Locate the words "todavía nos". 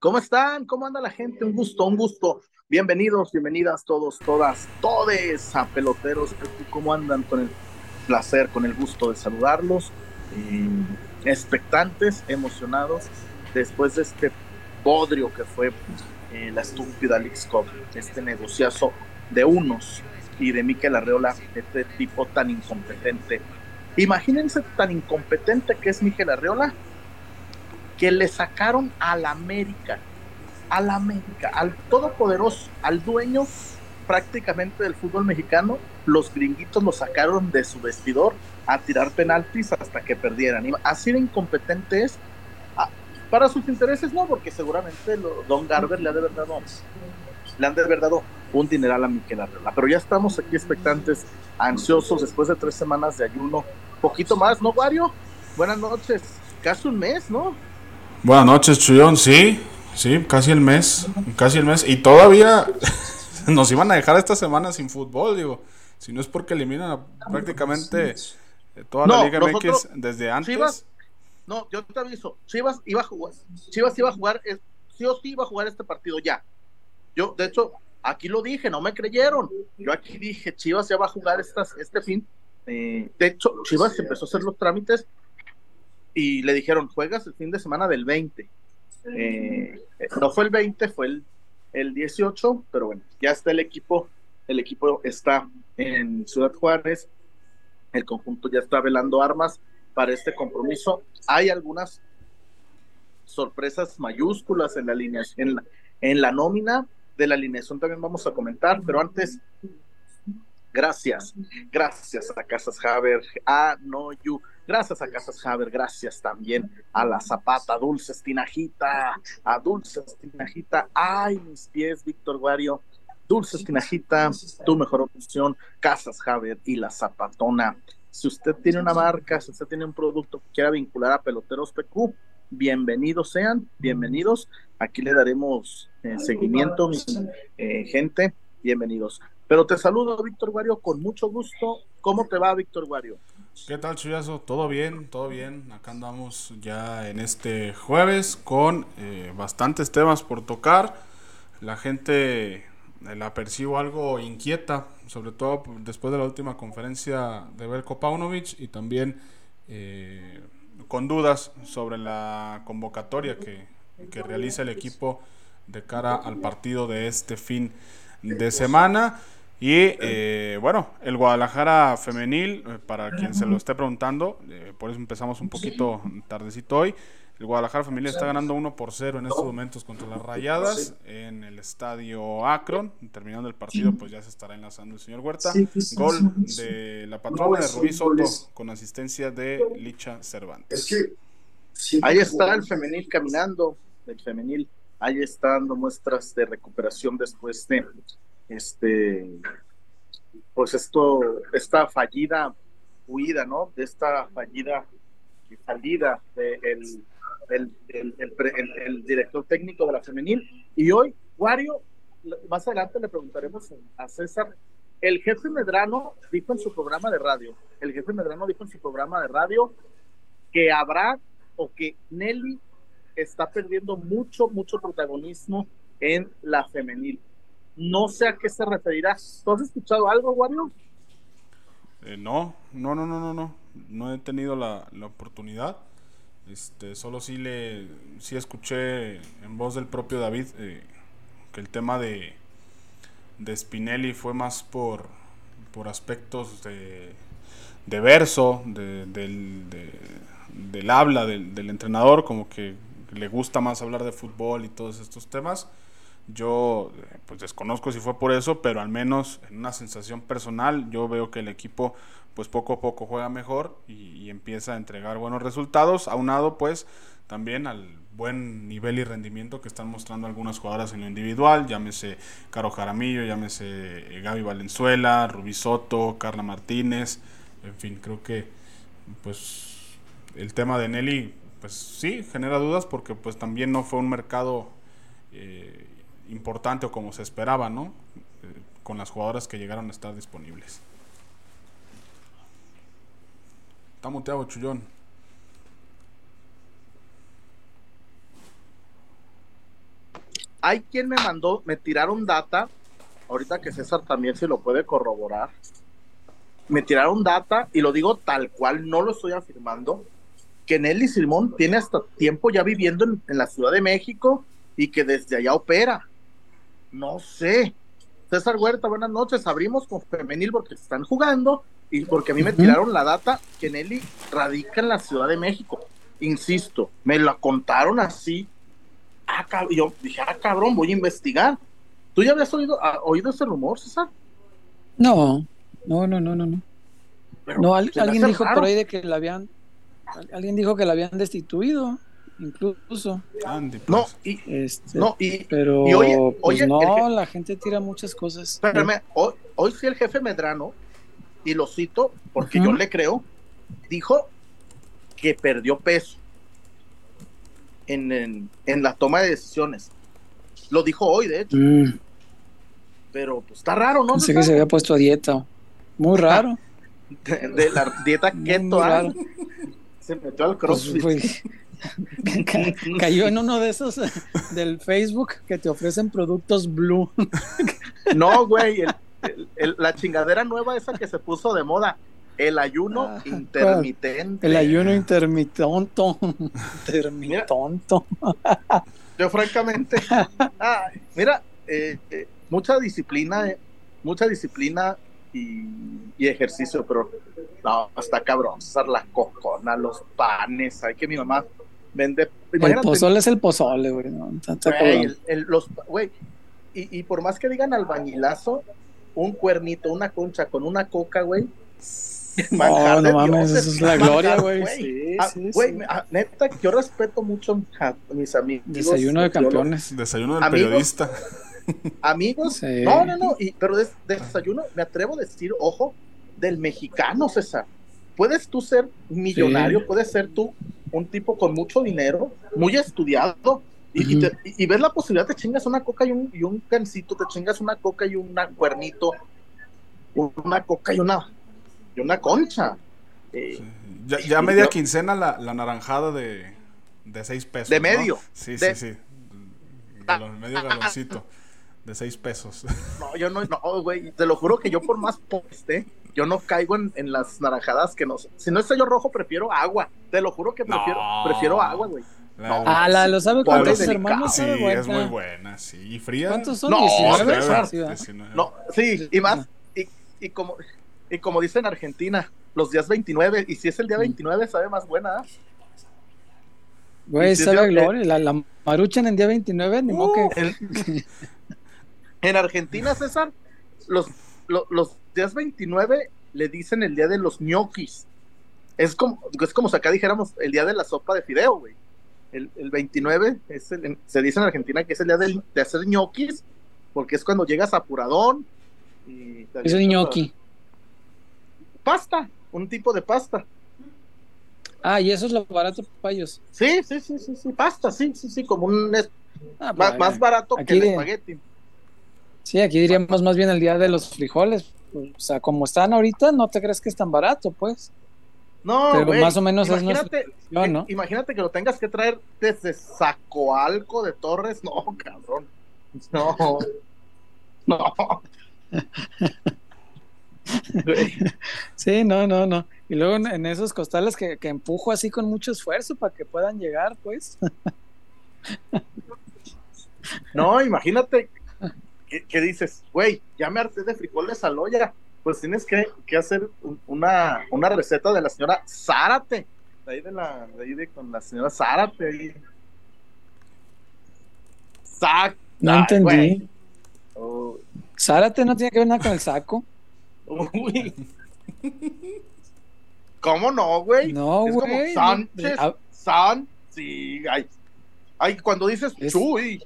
61.96-63.72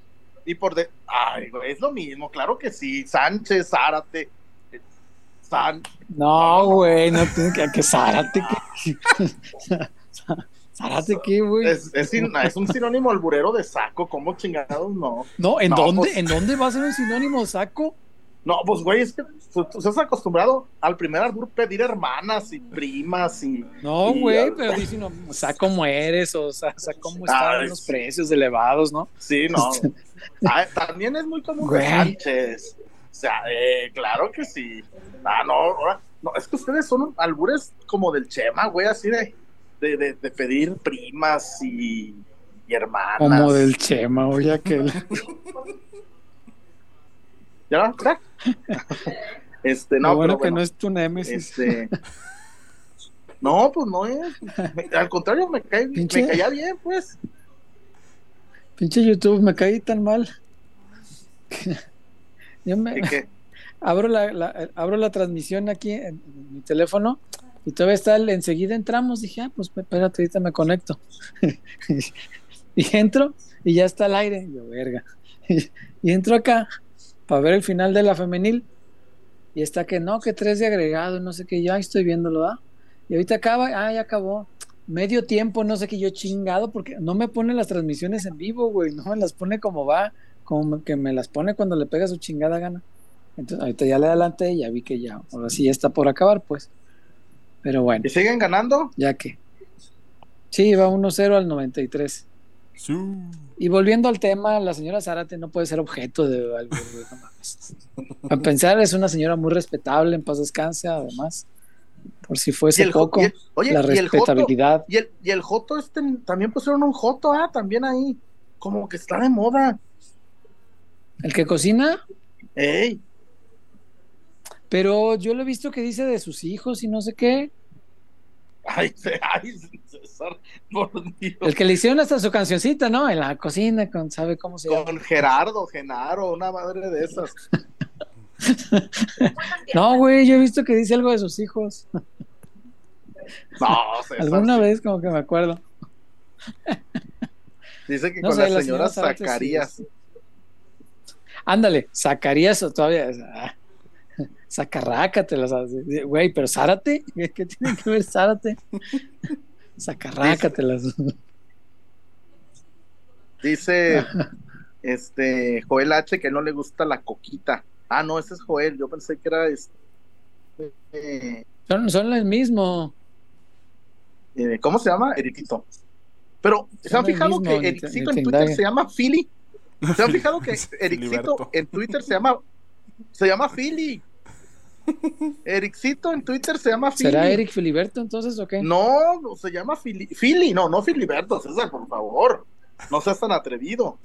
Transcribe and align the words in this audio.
y 0.47 0.55
por 0.55 0.75
de, 0.75 0.91
ay, 1.07 1.51
güey, 1.51 1.73
es 1.73 1.81
lo 1.81 1.91
mismo, 1.93 2.31
claro 2.31 2.59
que 2.59 2.71
sí, 2.71 3.07
Sánchez, 3.07 3.69
Zárate, 3.71 4.29
San, 5.43 5.83
No, 6.09 6.65
güey, 6.67 7.11
no 7.11 7.25
tiene 7.35 7.53
que. 7.53 7.67
que 7.73 7.83
Zárate, 7.83 8.43
que. 8.85 8.97
Zárate, 10.77 11.19
¿qué, 11.23 11.41
güey? 11.41 11.69
es, 11.69 11.95
es, 11.95 12.11
sin- 12.11 12.35
es 12.37 12.57
un 12.57 12.67
sinónimo 12.67 13.11
alburero 13.11 13.53
de 13.53 13.63
saco, 13.63 14.09
¿cómo 14.09 14.37
chingados 14.37 14.93
no? 14.95 15.25
No, 15.39 15.61
¿en 15.61 15.71
no, 15.71 15.77
dónde? 15.77 15.99
pues- 16.01 16.17
¿En 16.17 16.27
dónde 16.27 16.57
va 16.57 16.67
a 16.67 16.71
ser 16.73 16.83
un 16.83 16.93
sinónimo 16.93 17.47
saco? 17.47 17.95
No, 18.45 18.59
pues 18.67 18.83
güey, 18.83 19.01
es 19.01 19.13
que 19.15 19.23
tú, 19.53 19.65
tú 19.65 19.79
estás 19.79 19.97
acostumbrado 19.97 20.67
al 20.81 20.97
primer 20.99 21.23
albur 21.23 21.49
pedir 21.49 21.81
hermanas 21.81 22.53
y 22.53 22.61
primas 22.61 23.43
y. 23.43 23.65
No, 23.83 24.11
y- 24.15 24.21
güey, 24.21 24.51
pero 24.55 24.73
dice 24.75 24.97
uno, 24.97 25.11
o 25.29 25.33
sea, 25.33 25.55
cómo 25.55 25.87
eres, 25.87 26.35
o 26.35 26.53
sea, 26.53 26.75
cómo 27.01 27.25
están 27.25 27.63
Ay, 27.63 27.69
los 27.69 27.81
precios 27.83 28.31
elevados, 28.31 28.93
¿no? 28.93 29.09
Sí, 29.19 29.47
no. 29.49 29.71
Ah, 30.47 30.65
también 30.75 31.17
es 31.17 31.27
muy 31.27 31.43
común 31.43 31.69
Güey. 31.69 31.85
Sánchez. 31.87 32.77
O 32.79 33.15
sea, 33.15 33.43
eh, 33.51 33.91
claro 33.95 34.31
que 34.33 34.45
sí. 34.45 34.83
Ah, 35.23 35.43
no, 35.47 35.53
ahora, 35.53 36.01
no, 36.23 36.33
es 36.35 36.49
que 36.49 36.57
ustedes 36.57 36.87
son 36.87 37.15
albures 37.19 37.73
como 37.87 38.11
del 38.11 38.27
Chema, 38.29 38.67
güey, 38.69 38.87
así 38.87 39.11
de, 39.11 39.35
de, 39.81 39.97
de, 39.99 40.15
de 40.15 40.31
pedir 40.31 40.75
primas 40.77 41.63
y, 41.63 42.15
y 42.67 42.75
hermanas. 42.75 43.19
Como 43.19 43.53
del 43.53 43.77
Chema, 43.77 44.29
oye, 44.29 44.53
aquel. 44.53 44.91
¿Ya? 47.71 47.95
Este, 49.63 49.99
No, 49.99 50.09
no, 50.11 50.17
bueno 50.17 50.37
pero 50.39 50.51
que 50.51 50.55
no 50.55 50.61
es 50.61 50.73
tu 50.75 50.91
némesis. 50.91 51.59
este. 51.59 51.89
No, 53.41 53.73
pues 53.73 53.87
no 53.87 54.05
es. 54.05 54.43
Me- 54.75 54.95
al 54.95 55.09
contrario, 55.09 55.49
me, 55.49 55.63
cae, 55.63 55.87
me 55.89 56.07
caía 56.07 56.51
bien, 56.51 56.77
pues. 56.83 57.17
Pinche 58.77 59.03
YouTube, 59.03 59.41
me 59.41 59.55
caí 59.55 59.81
tan 59.81 60.03
mal. 60.03 60.29
Yo 62.67 62.77
me, 62.77 62.99
Y 62.99 63.03
que, 63.03 63.27
abro 63.81 64.09
la, 64.09 64.33
la- 64.33 64.69
abro 64.75 64.97
la 64.99 65.11
transmisión 65.11 65.69
aquí 65.71 65.93
en, 65.93 66.21
en 66.27 66.55
mi 66.55 66.61
teléfono 66.61 67.19
y 67.67 67.73
todavía 67.73 67.95
está 67.95 68.17
el, 68.17 68.29
enseguida 68.29 68.75
entramos 68.75 69.21
dije 69.23 69.41
ah 69.43 69.51
pues 69.55 69.71
espérate 69.75 70.23
ahorita 70.23 70.41
me 70.41 70.53
conecto 70.53 70.99
y 72.77 72.97
entro 72.97 73.35
y 73.65 73.75
ya 73.75 73.85
está 73.87 74.07
al 74.07 74.15
aire 74.17 74.47
yo 74.53 74.67
verga 74.69 75.05
y, 75.49 75.71
entro 76.11 76.35
acá 76.37 76.69
para 77.27 77.41
ver 77.41 77.55
el 77.55 77.63
final 77.63 77.95
de 77.95 78.03
la 78.03 78.15
femenil 78.15 78.65
y 79.55 79.63
está 79.63 79.85
que 79.85 80.01
no 80.01 80.21
que 80.21 80.33
tres 80.33 80.59
de 80.59 80.67
agregado 80.67 81.21
no 81.21 81.33
sé 81.33 81.45
qué 81.45 81.63
ya 81.63 81.79
estoy 81.79 82.05
viéndolo 82.05 82.47
¿ah? 82.47 82.61
y 83.09 83.15
ahorita 83.15 83.37
acaba 83.37 83.69
ah 83.75 83.93
ya 83.93 84.01
acabó 84.01 84.47
medio 84.87 85.25
tiempo 85.25 85.65
no 85.65 85.77
sé 85.77 85.89
qué 85.89 85.99
yo 85.99 86.11
chingado 86.11 86.71
porque 86.71 86.97
no 87.01 87.15
me 87.15 87.29
pone 87.29 87.55
las 87.55 87.69
transmisiones 87.69 88.27
en 88.27 88.37
vivo 88.37 88.71
güey 88.71 88.93
no 88.93 89.05
me 89.05 89.17
las 89.17 89.33
pone 89.33 89.61
como 89.61 89.87
va 89.87 90.13
como 90.43 90.85
que 90.85 90.97
me 90.97 91.13
las 91.13 91.29
pone 91.29 91.55
cuando 91.55 91.77
le 91.77 91.87
pega 91.87 92.07
su 92.07 92.17
chingada 92.17 92.59
gana 92.59 92.83
entonces, 93.37 93.61
ahorita 93.61 93.85
ya 93.85 93.99
le 93.99 94.07
adelanté 94.07 94.53
y 94.53 94.59
ya 94.59 94.71
vi 94.71 94.83
que 94.83 95.01
ya, 95.01 95.21
ahora 95.33 95.51
sí 95.51 95.65
ya 95.65 95.71
está 95.71 95.89
por 95.89 96.09
acabar, 96.09 96.41
pues. 96.43 96.71
Pero 97.63 97.83
bueno, 97.83 98.03
¿Y 98.07 98.11
siguen 98.11 98.39
ganando? 98.39 98.91
ya 98.97 99.15
que. 99.15 99.39
Sí, 100.51 100.75
va 100.75 100.89
1-0 100.89 101.35
al 101.35 101.49
93. 101.49 102.27
Y 103.59 103.69
volviendo 103.69 104.09
al 104.09 104.19
tema, 104.19 104.59
la 104.61 104.75
señora 104.75 105.01
Zárate 105.01 105.39
no 105.39 105.49
puede 105.49 105.67
ser 105.67 105.79
objeto 105.81 106.29
de 106.29 106.57
algo, 106.57 106.77
no 107.11 107.17
mames. 107.17 107.75
Para 108.23 108.41
pensar, 108.43 108.81
es 108.81 108.93
una 108.93 109.09
señora 109.09 109.37
muy 109.37 109.53
respetable, 109.53 110.17
en 110.17 110.23
paz 110.23 110.39
descanse, 110.39 110.89
además. 110.89 111.47
Por 112.27 112.39
si 112.39 112.53
fuese 112.53 112.83
el 112.83 112.91
poco, 112.91 113.21
el- 113.21 113.35
oye, 113.55 113.73
la 113.73 113.81
y 113.81 113.99
el 113.99 114.09
Joto, 114.09 114.25
respetabilidad. 114.27 114.85
y 114.89 114.97
el, 114.97 115.11
y 115.23 115.31
el 115.31 115.41
Joto 115.41 115.79
este, 115.79 116.01
también 116.25 116.53
pusieron 116.53 116.83
un 116.83 116.93
Joto, 116.93 117.33
ah, 117.33 117.51
también 117.53 117.85
ahí. 117.85 118.17
Como 118.59 118.89
que 118.89 118.97
está 118.97 119.21
de 119.21 119.29
moda. 119.29 119.79
El 121.23 121.33
que 121.33 121.47
cocina, 121.47 122.05
Ey, 122.55 123.01
pero 124.69 125.15
yo 125.17 125.35
lo 125.35 125.43
he 125.43 125.45
visto 125.45 125.71
que 125.71 125.81
dice 125.83 126.05
de 126.05 126.19
sus 126.19 126.45
hijos 126.45 126.83
y 126.83 126.89
no 126.89 127.01
sé 127.01 127.15
qué. 127.15 127.51
Ay, 128.67 128.93
se- 128.97 129.21
ay, 129.35 129.59
César, 129.87 130.39
por 130.71 130.91
Dios. 131.19 131.37
El 131.41 131.55
que 131.55 131.65
le 131.65 131.75
hicieron 131.75 132.01
hasta 132.01 132.19
su 132.19 132.31
cancioncita, 132.31 132.89
¿no? 132.89 133.09
En 133.09 133.21
la 133.21 133.37
cocina, 133.37 133.91
con, 133.91 134.11
¿sabe 134.11 134.37
cómo 134.37 134.59
se 134.59 134.69
llama? 134.71 134.85
Con 134.85 135.01
Gerardo, 135.01 135.67
Genaro, 135.67 136.33
una 136.33 136.51
madre 136.53 136.91
de 136.91 137.05
esas. 137.05 137.33
No, 139.75 139.97
güey, 139.97 140.27
yo 140.27 140.35
he 140.35 140.39
visto 140.39 140.65
que 140.65 140.75
dice 140.75 140.95
algo 140.95 141.11
de 141.13 141.19
sus 141.19 141.39
hijos. 141.39 141.87
No, 141.95 143.77
César, 144.03 144.21
Alguna 144.21 144.57
sí. 144.57 144.61
vez 144.61 144.81
como 144.83 145.01
que 145.01 145.09
me 145.09 145.19
acuerdo. 145.19 145.61
Dice 147.89 148.13
que 148.13 148.21
No 148.21 148.29
con 148.31 148.37
sé, 148.37 148.51
la 148.51 148.61
señora 148.61 148.89
Zacarías. 148.89 149.83
Ándale, 151.47 151.89
Zacarías 151.95 152.63
o 152.63 152.71
todavía. 152.73 153.11
Zacarrácatelas, 154.55 155.51
güey, 156.05 156.33
pero 156.33 156.47
Zárate, 156.47 157.05
¿qué, 157.35 157.47
tiene 157.47 157.77
que 157.77 157.91
ver 157.91 158.05
Zárate? 158.05 158.57
Zacarrácatelas. 159.81 160.95
Dice 163.43 164.05
este 164.83 165.63
Joel 165.63 165.93
H 165.93 166.21
que 166.21 166.31
no 166.31 166.41
le 166.41 166.53
gusta 166.53 166.85
la 166.85 167.01
coquita. 167.03 167.65
Ah, 167.89 168.03
no, 168.05 168.19
ese 168.19 168.35
es 168.35 168.43
Joel. 168.43 168.79
Yo 168.79 168.89
pensé 168.89 169.17
que 169.17 169.29
era 169.29 169.49
este. 169.49 169.73
eh, 170.93 171.45
Son, 171.67 171.91
son 171.91 172.13
el 172.13 172.25
mismo. 172.25 172.95
eh, 174.37 174.59
¿Cómo 174.61 174.79
se 174.79 174.89
llama? 174.89 175.15
Eriquito. 175.17 175.65
Pero, 176.41 176.69
¿se 176.81 176.91
Son 176.91 176.99
han 177.01 177.07
fijado 177.07 177.41
mismo, 177.41 177.61
que 177.61 177.61
ni 177.61 177.69
en 177.69 177.81
te 177.81 178.23
Twitter 178.23 178.49
se 178.55 178.63
llama 178.63 178.89
Philly? 178.89 179.29
¿Se 179.97 180.03
han 180.03 180.13
fijado 180.13 180.41
que 180.41 180.51
Ericito 180.81 180.81
Filiberto. 180.81 181.51
en 181.53 181.67
Twitter 181.67 182.03
se 182.03 182.15
llama 182.15 182.39
se 183.11 183.27
llama 183.27 183.49
Philly? 183.49 184.01
Ericito 185.45 186.13
en 186.13 186.25
Twitter 186.25 186.59
se 186.59 186.71
llama 186.71 186.91
Philly. 186.91 187.11
¿Será 187.11 187.29
Eric 187.31 187.51
Filiberto 187.51 188.01
entonces 188.01 188.39
o 188.39 188.47
qué? 188.47 188.63
No, 188.63 189.21
no, 189.21 189.37
se 189.37 189.51
llama 189.51 189.77
Philly. 189.77 190.07
Philly, 190.07 190.53
no, 190.53 190.69
no 190.69 190.83
Filiberto, 190.83 191.41
César, 191.41 191.71
por 191.71 191.87
favor. 191.89 192.47
No 192.91 193.01
seas 193.01 193.19
tan 193.19 193.33
atrevido. 193.33 193.99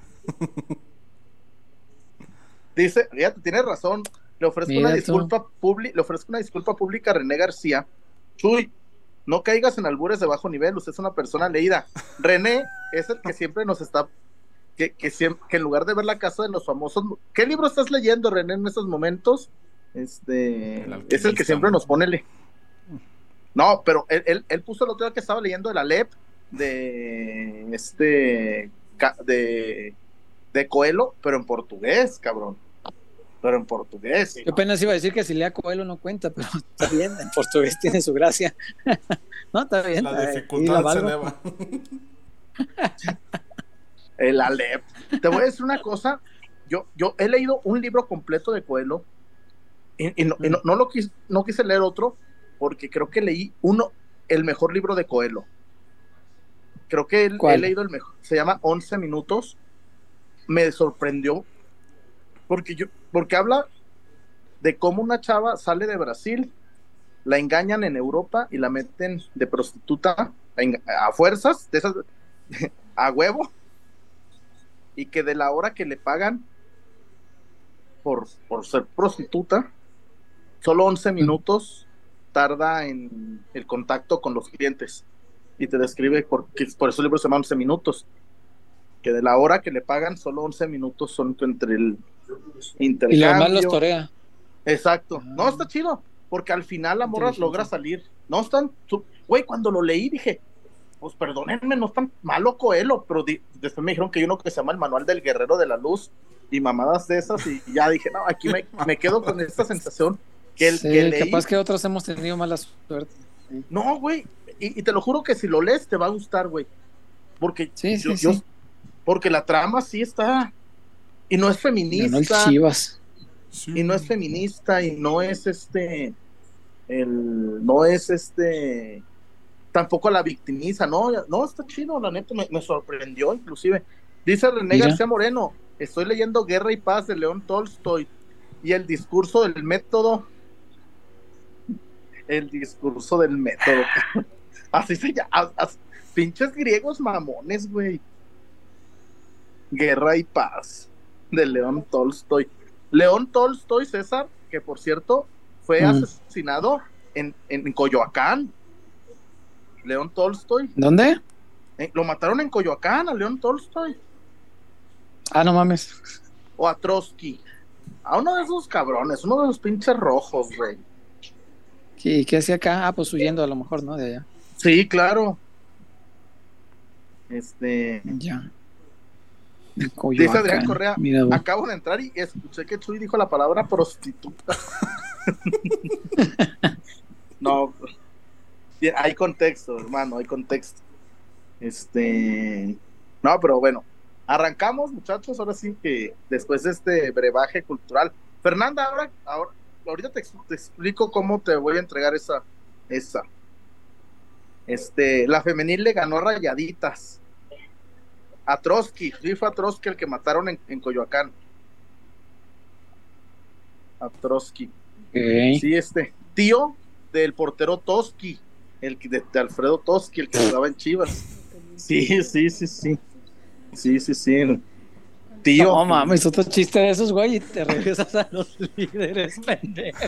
Dice, 2.75 3.09
fíjate, 3.11 3.41
tienes 3.41 3.65
razón. 3.65 4.03
Le 4.39 4.47
ofrezco 4.47 4.69
Mira 4.69 4.81
una 4.81 4.89
tú. 4.91 4.95
disculpa 4.95 5.45
pública, 5.59 5.93
le 5.95 6.01
ofrezco 6.01 6.27
una 6.29 6.39
disculpa 6.39 6.75
pública 6.75 7.11
a 7.11 7.15
René 7.15 7.35
García. 7.35 7.85
Chuy, 8.37 8.71
no 9.25 9.43
caigas 9.43 9.77
en 9.77 9.85
albures 9.85 10.21
de 10.21 10.27
bajo 10.27 10.49
nivel, 10.49 10.77
usted 10.77 10.93
es 10.93 10.99
una 10.99 11.13
persona 11.13 11.49
leída. 11.49 11.87
René 12.19 12.63
es 12.93 13.09
el 13.09 13.19
que 13.21 13.33
siempre 13.33 13.65
nos 13.65 13.81
está 13.81 14.07
que, 14.77 14.93
que, 14.93 15.11
siempre, 15.11 15.43
que 15.49 15.57
en 15.57 15.63
lugar 15.63 15.83
de 15.83 15.93
ver 15.93 16.05
la 16.05 16.17
casa 16.17 16.43
de 16.43 16.49
los 16.49 16.65
famosos, 16.65 17.03
¿qué 17.33 17.45
libro 17.45 17.67
estás 17.67 17.91
leyendo, 17.91 18.29
René, 18.29 18.53
en 18.53 18.65
estos 18.65 18.87
momentos? 18.87 19.49
Este 19.93 20.83
El 20.83 21.05
es 21.09 21.25
el 21.25 21.35
que 21.35 21.43
siempre 21.43 21.71
nos 21.71 21.85
pone 21.85 22.07
le- 22.07 22.25
no, 23.55 23.81
pero 23.83 24.05
él, 24.09 24.23
él, 24.25 24.45
él 24.47 24.61
puso 24.61 24.85
el 24.85 24.91
otro 24.91 25.05
día 25.07 25.13
que 25.13 25.19
estaba 25.19 25.41
leyendo 25.41 25.71
el 25.71 25.77
Alep 25.77 26.11
de 26.51 27.67
este 27.73 28.69
de, 29.25 29.95
de 30.53 30.67
Coelho, 30.67 31.15
pero 31.21 31.37
en 31.37 31.45
portugués, 31.45 32.19
cabrón. 32.19 32.57
Pero 33.41 33.55
en 33.55 33.65
portugués. 33.65 34.35
Yo 34.45 34.51
apenas 34.51 34.81
iba 34.81 34.91
a 34.91 34.95
decir 34.95 35.13
que 35.13 35.23
si 35.23 35.33
lea 35.33 35.51
Coelho 35.51 35.85
no 35.85 35.97
cuenta, 35.97 36.29
pero 36.29 36.47
está 36.55 36.87
bien, 36.87 37.11
en 37.19 37.29
portugués 37.31 37.79
tiene 37.79 38.01
su 38.01 38.13
gracia. 38.13 38.55
no, 39.53 39.63
está 39.63 39.81
bien. 39.81 40.03
La 40.03 40.29
dificultad 40.29 40.83
se 40.93 40.99
eleva. 40.99 41.39
El 44.17 44.41
Alep. 44.41 44.83
Te 45.21 45.27
voy 45.29 45.41
a 45.41 45.45
decir 45.45 45.63
una 45.63 45.81
cosa. 45.81 46.19
Yo, 46.67 46.85
yo 46.95 47.15
he 47.17 47.27
leído 47.29 47.61
un 47.63 47.81
libro 47.81 48.07
completo 48.07 48.51
de 48.51 48.63
Coelho 48.63 49.03
y, 49.99 50.19
y 50.23 50.25
no, 50.25 50.35
y 50.41 50.49
no- 50.49 50.61
no 50.63 50.75
lo 50.75 50.87
quise, 50.89 51.11
no 51.27 51.43
quise 51.43 51.63
leer 51.63 51.81
otro 51.81 52.15
porque 52.57 52.89
creo 52.89 53.09
que 53.11 53.21
leí 53.21 53.53
uno, 53.61 53.91
el 54.27 54.43
mejor 54.43 54.73
libro 54.73 54.95
de 54.95 55.05
Coelho. 55.05 55.45
Creo 56.87 57.05
que 57.05 57.25
el- 57.25 57.33
he 57.33 57.37
leído 57.61 57.81
el 57.83 57.89
mejor. 57.89 58.15
Se 58.21 58.35
llama 58.35 58.57
11 58.63 58.97
minutos. 58.97 59.57
Me 60.47 60.71
sorprendió 60.71 61.45
porque 62.47 62.73
yo, 62.73 62.87
porque 63.11 63.35
habla 63.35 63.67
de 64.61 64.75
cómo 64.77 65.03
una 65.03 65.21
chava 65.21 65.55
sale 65.57 65.85
de 65.85 65.95
Brasil, 65.97 66.51
la 67.23 67.37
engañan 67.37 67.83
en 67.83 67.95
Europa 67.95 68.47
y 68.49 68.57
la 68.57 68.69
meten 68.71 69.21
de 69.35 69.45
prostituta 69.45 70.13
a, 70.17 71.07
a 71.07 71.11
fuerzas, 71.11 71.69
de 71.71 71.77
esas, 71.77 71.93
a 72.95 73.11
huevo, 73.11 73.51
y 74.95 75.05
que 75.05 75.21
de 75.23 75.35
la 75.35 75.51
hora 75.51 75.73
que 75.75 75.85
le 75.85 75.95
pagan 75.97 76.43
por, 78.03 78.27
por 78.47 78.65
ser 78.65 78.85
prostituta, 78.85 79.71
solo 80.59 80.85
11 80.85 81.11
minutos 81.13 81.87
tarda 82.31 82.85
en 82.85 83.43
el 83.53 83.65
contacto 83.65 84.21
con 84.21 84.33
los 84.33 84.49
clientes. 84.49 85.05
Y 85.57 85.67
te 85.67 85.77
describe, 85.77 86.23
por, 86.23 86.47
por 86.77 86.89
eso 86.89 87.01
el 87.01 87.05
libro 87.05 87.17
se 87.17 87.23
llama 87.23 87.37
11 87.37 87.55
minutos, 87.55 88.05
que 89.01 89.11
de 89.11 89.21
la 89.21 89.37
hora 89.37 89.61
que 89.61 89.71
le 89.71 89.81
pagan, 89.81 90.17
solo 90.17 90.43
11 90.43 90.67
minutos 90.67 91.11
son 91.11 91.35
entre 91.41 91.75
el 91.75 91.97
Y 92.77 92.85
intercambio. 92.85 93.27
lo 93.27 93.33
demás 93.33 93.51
los 93.51 93.67
torea. 93.67 94.09
Exacto. 94.65 95.19
Ah. 95.21 95.25
No, 95.25 95.49
está 95.49 95.67
chido. 95.67 96.01
Porque 96.29 96.53
al 96.53 96.63
final 96.63 96.99
la 96.99 97.07
morra 97.07 97.31
logra 97.37 97.65
salir. 97.65 98.03
No 98.27 98.41
están. 98.41 98.71
Güey, 99.27 99.43
cuando 99.43 99.71
lo 99.71 99.81
leí 99.81 100.09
dije, 100.09 100.39
pues 100.99 101.15
perdónenme, 101.15 101.75
no 101.75 101.87
es 101.87 101.93
tan 101.93 102.11
malo 102.21 102.57
Coelho. 102.57 103.03
Pero 103.07 103.25
después 103.55 103.83
me 103.83 103.93
dijeron 103.93 104.11
que 104.11 104.19
hay 104.19 104.25
uno 104.25 104.37
que 104.37 104.51
se 104.51 104.57
llama 104.57 104.71
El 104.71 104.77
Manual 104.77 105.05
del 105.05 105.21
Guerrero 105.21 105.57
de 105.57 105.65
la 105.65 105.77
Luz 105.77 106.11
y 106.51 106.61
mamadas 106.61 107.07
de 107.07 107.17
esas. 107.17 107.45
Y 107.47 107.61
ya 107.73 107.89
dije, 107.89 108.11
no, 108.11 108.19
aquí 108.27 108.47
me, 108.49 108.67
me 108.85 108.97
quedo 108.97 109.23
con 109.23 109.41
esta 109.41 109.65
sensación 109.65 110.19
que 110.59 110.67
el 110.67 110.77
Sí, 110.79 110.87
que 110.89 111.03
leí. 111.09 111.19
capaz 111.31 111.45
que 111.47 111.57
otros 111.57 111.83
hemos 111.85 112.03
tenido 112.03 112.37
mala 112.37 112.57
suerte. 112.57 113.15
No, 113.69 113.97
güey. 113.99 114.25
Y, 114.59 114.79
y 114.79 114.83
te 114.83 114.91
lo 114.91 115.01
juro 115.01 115.23
que 115.23 115.33
si 115.33 115.47
lo 115.47 115.61
lees 115.61 115.87
te 115.87 115.97
va 115.97 116.05
a 116.05 116.09
gustar, 116.09 116.47
güey. 116.47 116.67
Porque 117.39 117.71
Sí, 117.73 117.97
yo- 117.97 118.15
sí, 118.15 118.23
yo- 118.23 118.33
sí. 118.33 118.43
porque 119.05 119.29
la 119.31 119.43
trama 119.45 119.81
sí 119.81 120.01
está. 120.01 120.53
Y 121.29 121.37
no 121.37 121.49
es 121.49 121.61
Ganó 121.63 121.77
el 121.77 121.81
feminista. 121.87 122.45
Chivas. 122.47 123.01
Y 123.67 123.81
no 123.83 123.93
es 123.95 124.05
feminista 124.05 124.83
y 124.83 124.91
no 124.91 125.21
es 125.23 125.47
este 125.47 126.13
el 126.87 127.65
no 127.65 127.85
es 127.85 128.09
este 128.09 129.01
tampoco 129.71 130.09
la 130.09 130.21
victimiza 130.23 130.85
no 130.87 131.11
no 131.27 131.45
está 131.45 131.65
chido 131.65 131.99
la 131.99 132.09
neta 132.11 132.33
me, 132.33 132.47
me 132.51 132.61
sorprendió 132.61 133.33
inclusive 133.33 133.83
dice 134.25 134.49
René 134.51 134.75
Mira. 134.75 134.87
García 134.87 135.05
Moreno 135.07 135.53
estoy 135.79 136.05
leyendo 136.05 136.45
Guerra 136.45 136.71
y 136.73 136.77
Paz 136.77 137.07
de 137.07 137.15
León 137.15 137.41
Tolstoy 137.45 138.07
y 138.63 138.71
el 138.73 138.85
discurso 138.87 139.43
del 139.47 139.63
método 139.63 140.27
el 142.29 142.49
discurso 142.49 143.17
del 143.17 143.37
método 143.37 143.81
así 144.71 144.95
se 144.95 145.11
llama 145.13 145.51
pinches 146.13 146.53
griegos 146.53 146.99
mamones 147.01 147.69
güey 147.71 147.99
Guerra 149.71 150.15
y 150.17 150.23
Paz 150.23 150.87
de 151.31 151.45
León 151.45 151.85
Tolstoy 151.89 152.47
León 152.91 153.27
Tolstoy, 153.31 153.85
César, 153.85 154.27
que 154.49 154.61
por 154.61 154.79
cierto 154.79 155.27
fue 155.63 155.81
Mm. 155.81 155.85
asesinado 156.03 156.81
en, 157.13 157.35
en 157.49 157.71
Coyoacán. 157.71 158.51
León 159.83 160.09
Tolstoy, 160.09 160.71
¿Dónde? 160.75 161.21
eh, 161.77 161.91
lo 161.93 162.03
mataron 162.03 162.39
en 162.41 162.49
Coyoacán 162.49 163.07
a 163.09 163.13
León 163.13 163.39
Tolstoy 163.39 163.95
Ah, 165.31 165.43
no 165.43 165.53
mames. 165.53 166.21
o 166.57 166.67
a 166.67 166.73
Trotsky. 166.75 167.39
A 168.03 168.17
uno 168.17 168.33
de 168.35 168.41
esos 168.43 168.67
cabrones, 168.67 169.23
uno 169.23 169.41
de 169.41 169.47
los 169.47 169.59
pinches 169.59 169.95
rojos, 169.95 170.49
güey. 170.57 170.77
¿Y 172.03 172.25
qué 172.25 172.37
hacía 172.37 172.55
acá? 172.55 172.87
Ah, 172.87 172.91
pues 172.93 173.11
huyendo 173.13 173.43
a 173.43 173.47
lo 173.47 173.55
mejor, 173.55 173.83
¿no? 173.83 173.97
De 173.97 174.05
allá. 174.05 174.25
Sí, 174.57 174.87
claro. 174.87 175.37
Este, 177.29 178.01
Ya. 178.05 178.49
Dice 180.11 180.37
Adrián 180.37 180.65
Correa, 180.65 180.95
Mira, 180.97 181.25
acabo 181.31 181.65
de 181.65 181.73
entrar 181.73 182.01
y 182.01 182.11
escuché 182.13 182.65
que 182.65 182.77
Chuy 182.77 182.99
dijo 182.99 183.15
la 183.15 183.29
palabra 183.29 183.65
prostituta. 183.65 184.53
no, 187.39 187.73
bien, 188.81 188.93
hay 188.97 189.15
contexto, 189.15 189.77
hermano, 189.79 190.17
hay 190.17 190.25
contexto. 190.25 190.81
Este, 191.61 192.77
no, 193.23 193.39
pero 193.39 193.59
bueno, 193.61 193.85
arrancamos, 194.27 194.91
muchachos, 194.91 195.39
ahora 195.39 195.53
sí 195.53 195.77
que 195.81 196.13
después 196.29 196.63
de 196.63 196.71
este 196.71 197.11
brebaje 197.11 197.63
cultural. 197.63 198.11
Fernanda, 198.43 198.83
ahora, 198.83 199.09
ahora 199.23 199.51
ahorita 199.89 200.09
te, 200.09 200.19
ex- 200.19 200.33
te 200.47 200.55
explico 200.55 201.11
cómo 201.11 201.39
te 201.39 201.55
voy 201.55 201.77
a 201.77 201.79
entregar 201.79 202.15
esa, 202.15 202.43
esa. 202.87 203.21
Este, 204.67 205.27
la 205.27 205.41
femenil 205.41 205.83
le 205.83 205.93
ganó 205.93 206.17
a 206.17 206.21
rayaditas 206.21 207.19
a 208.45 208.59
Trotsky, 208.59 209.13
sí 209.21 209.35
fue 209.35 209.47
a 209.47 209.51
Trotsky 209.51 209.89
el 209.89 209.95
que 209.95 210.07
mataron 210.07 210.49
en, 210.49 210.59
en 210.67 210.79
Coyoacán. 210.79 211.31
A 213.99 214.09
Trotsky. 214.09 214.69
Sí, 215.11 215.75
este, 215.75 216.13
tío 216.33 216.75
del 217.11 217.33
portero 217.33 217.77
Toski, 217.77 218.39
el 218.81 218.97
de, 218.97 219.23
de 219.31 219.39
Alfredo 219.39 219.79
Toski, 219.79 220.21
el 220.21 220.29
que 220.29 220.37
jugaba 220.39 220.67
en 220.67 220.75
Chivas. 220.75 221.25
Sí, 221.75 222.23
sí, 222.23 222.49
sí, 222.49 222.67
sí. 222.67 222.99
Sí, 223.73 223.99
sí, 223.99 224.13
sí. 224.15 224.61
Tío. 225.43 225.65
No 225.65 225.85
mames, 225.85 226.25
otro 226.25 226.43
chiste 226.43 226.79
de 226.79 226.89
esos, 226.89 227.11
güey, 227.13 227.35
y 227.37 227.39
te 227.39 227.63
regresas 227.63 228.13
a 228.15 228.27
los 228.31 228.57
líderes, 228.75 229.39
pendejo. 229.45 229.99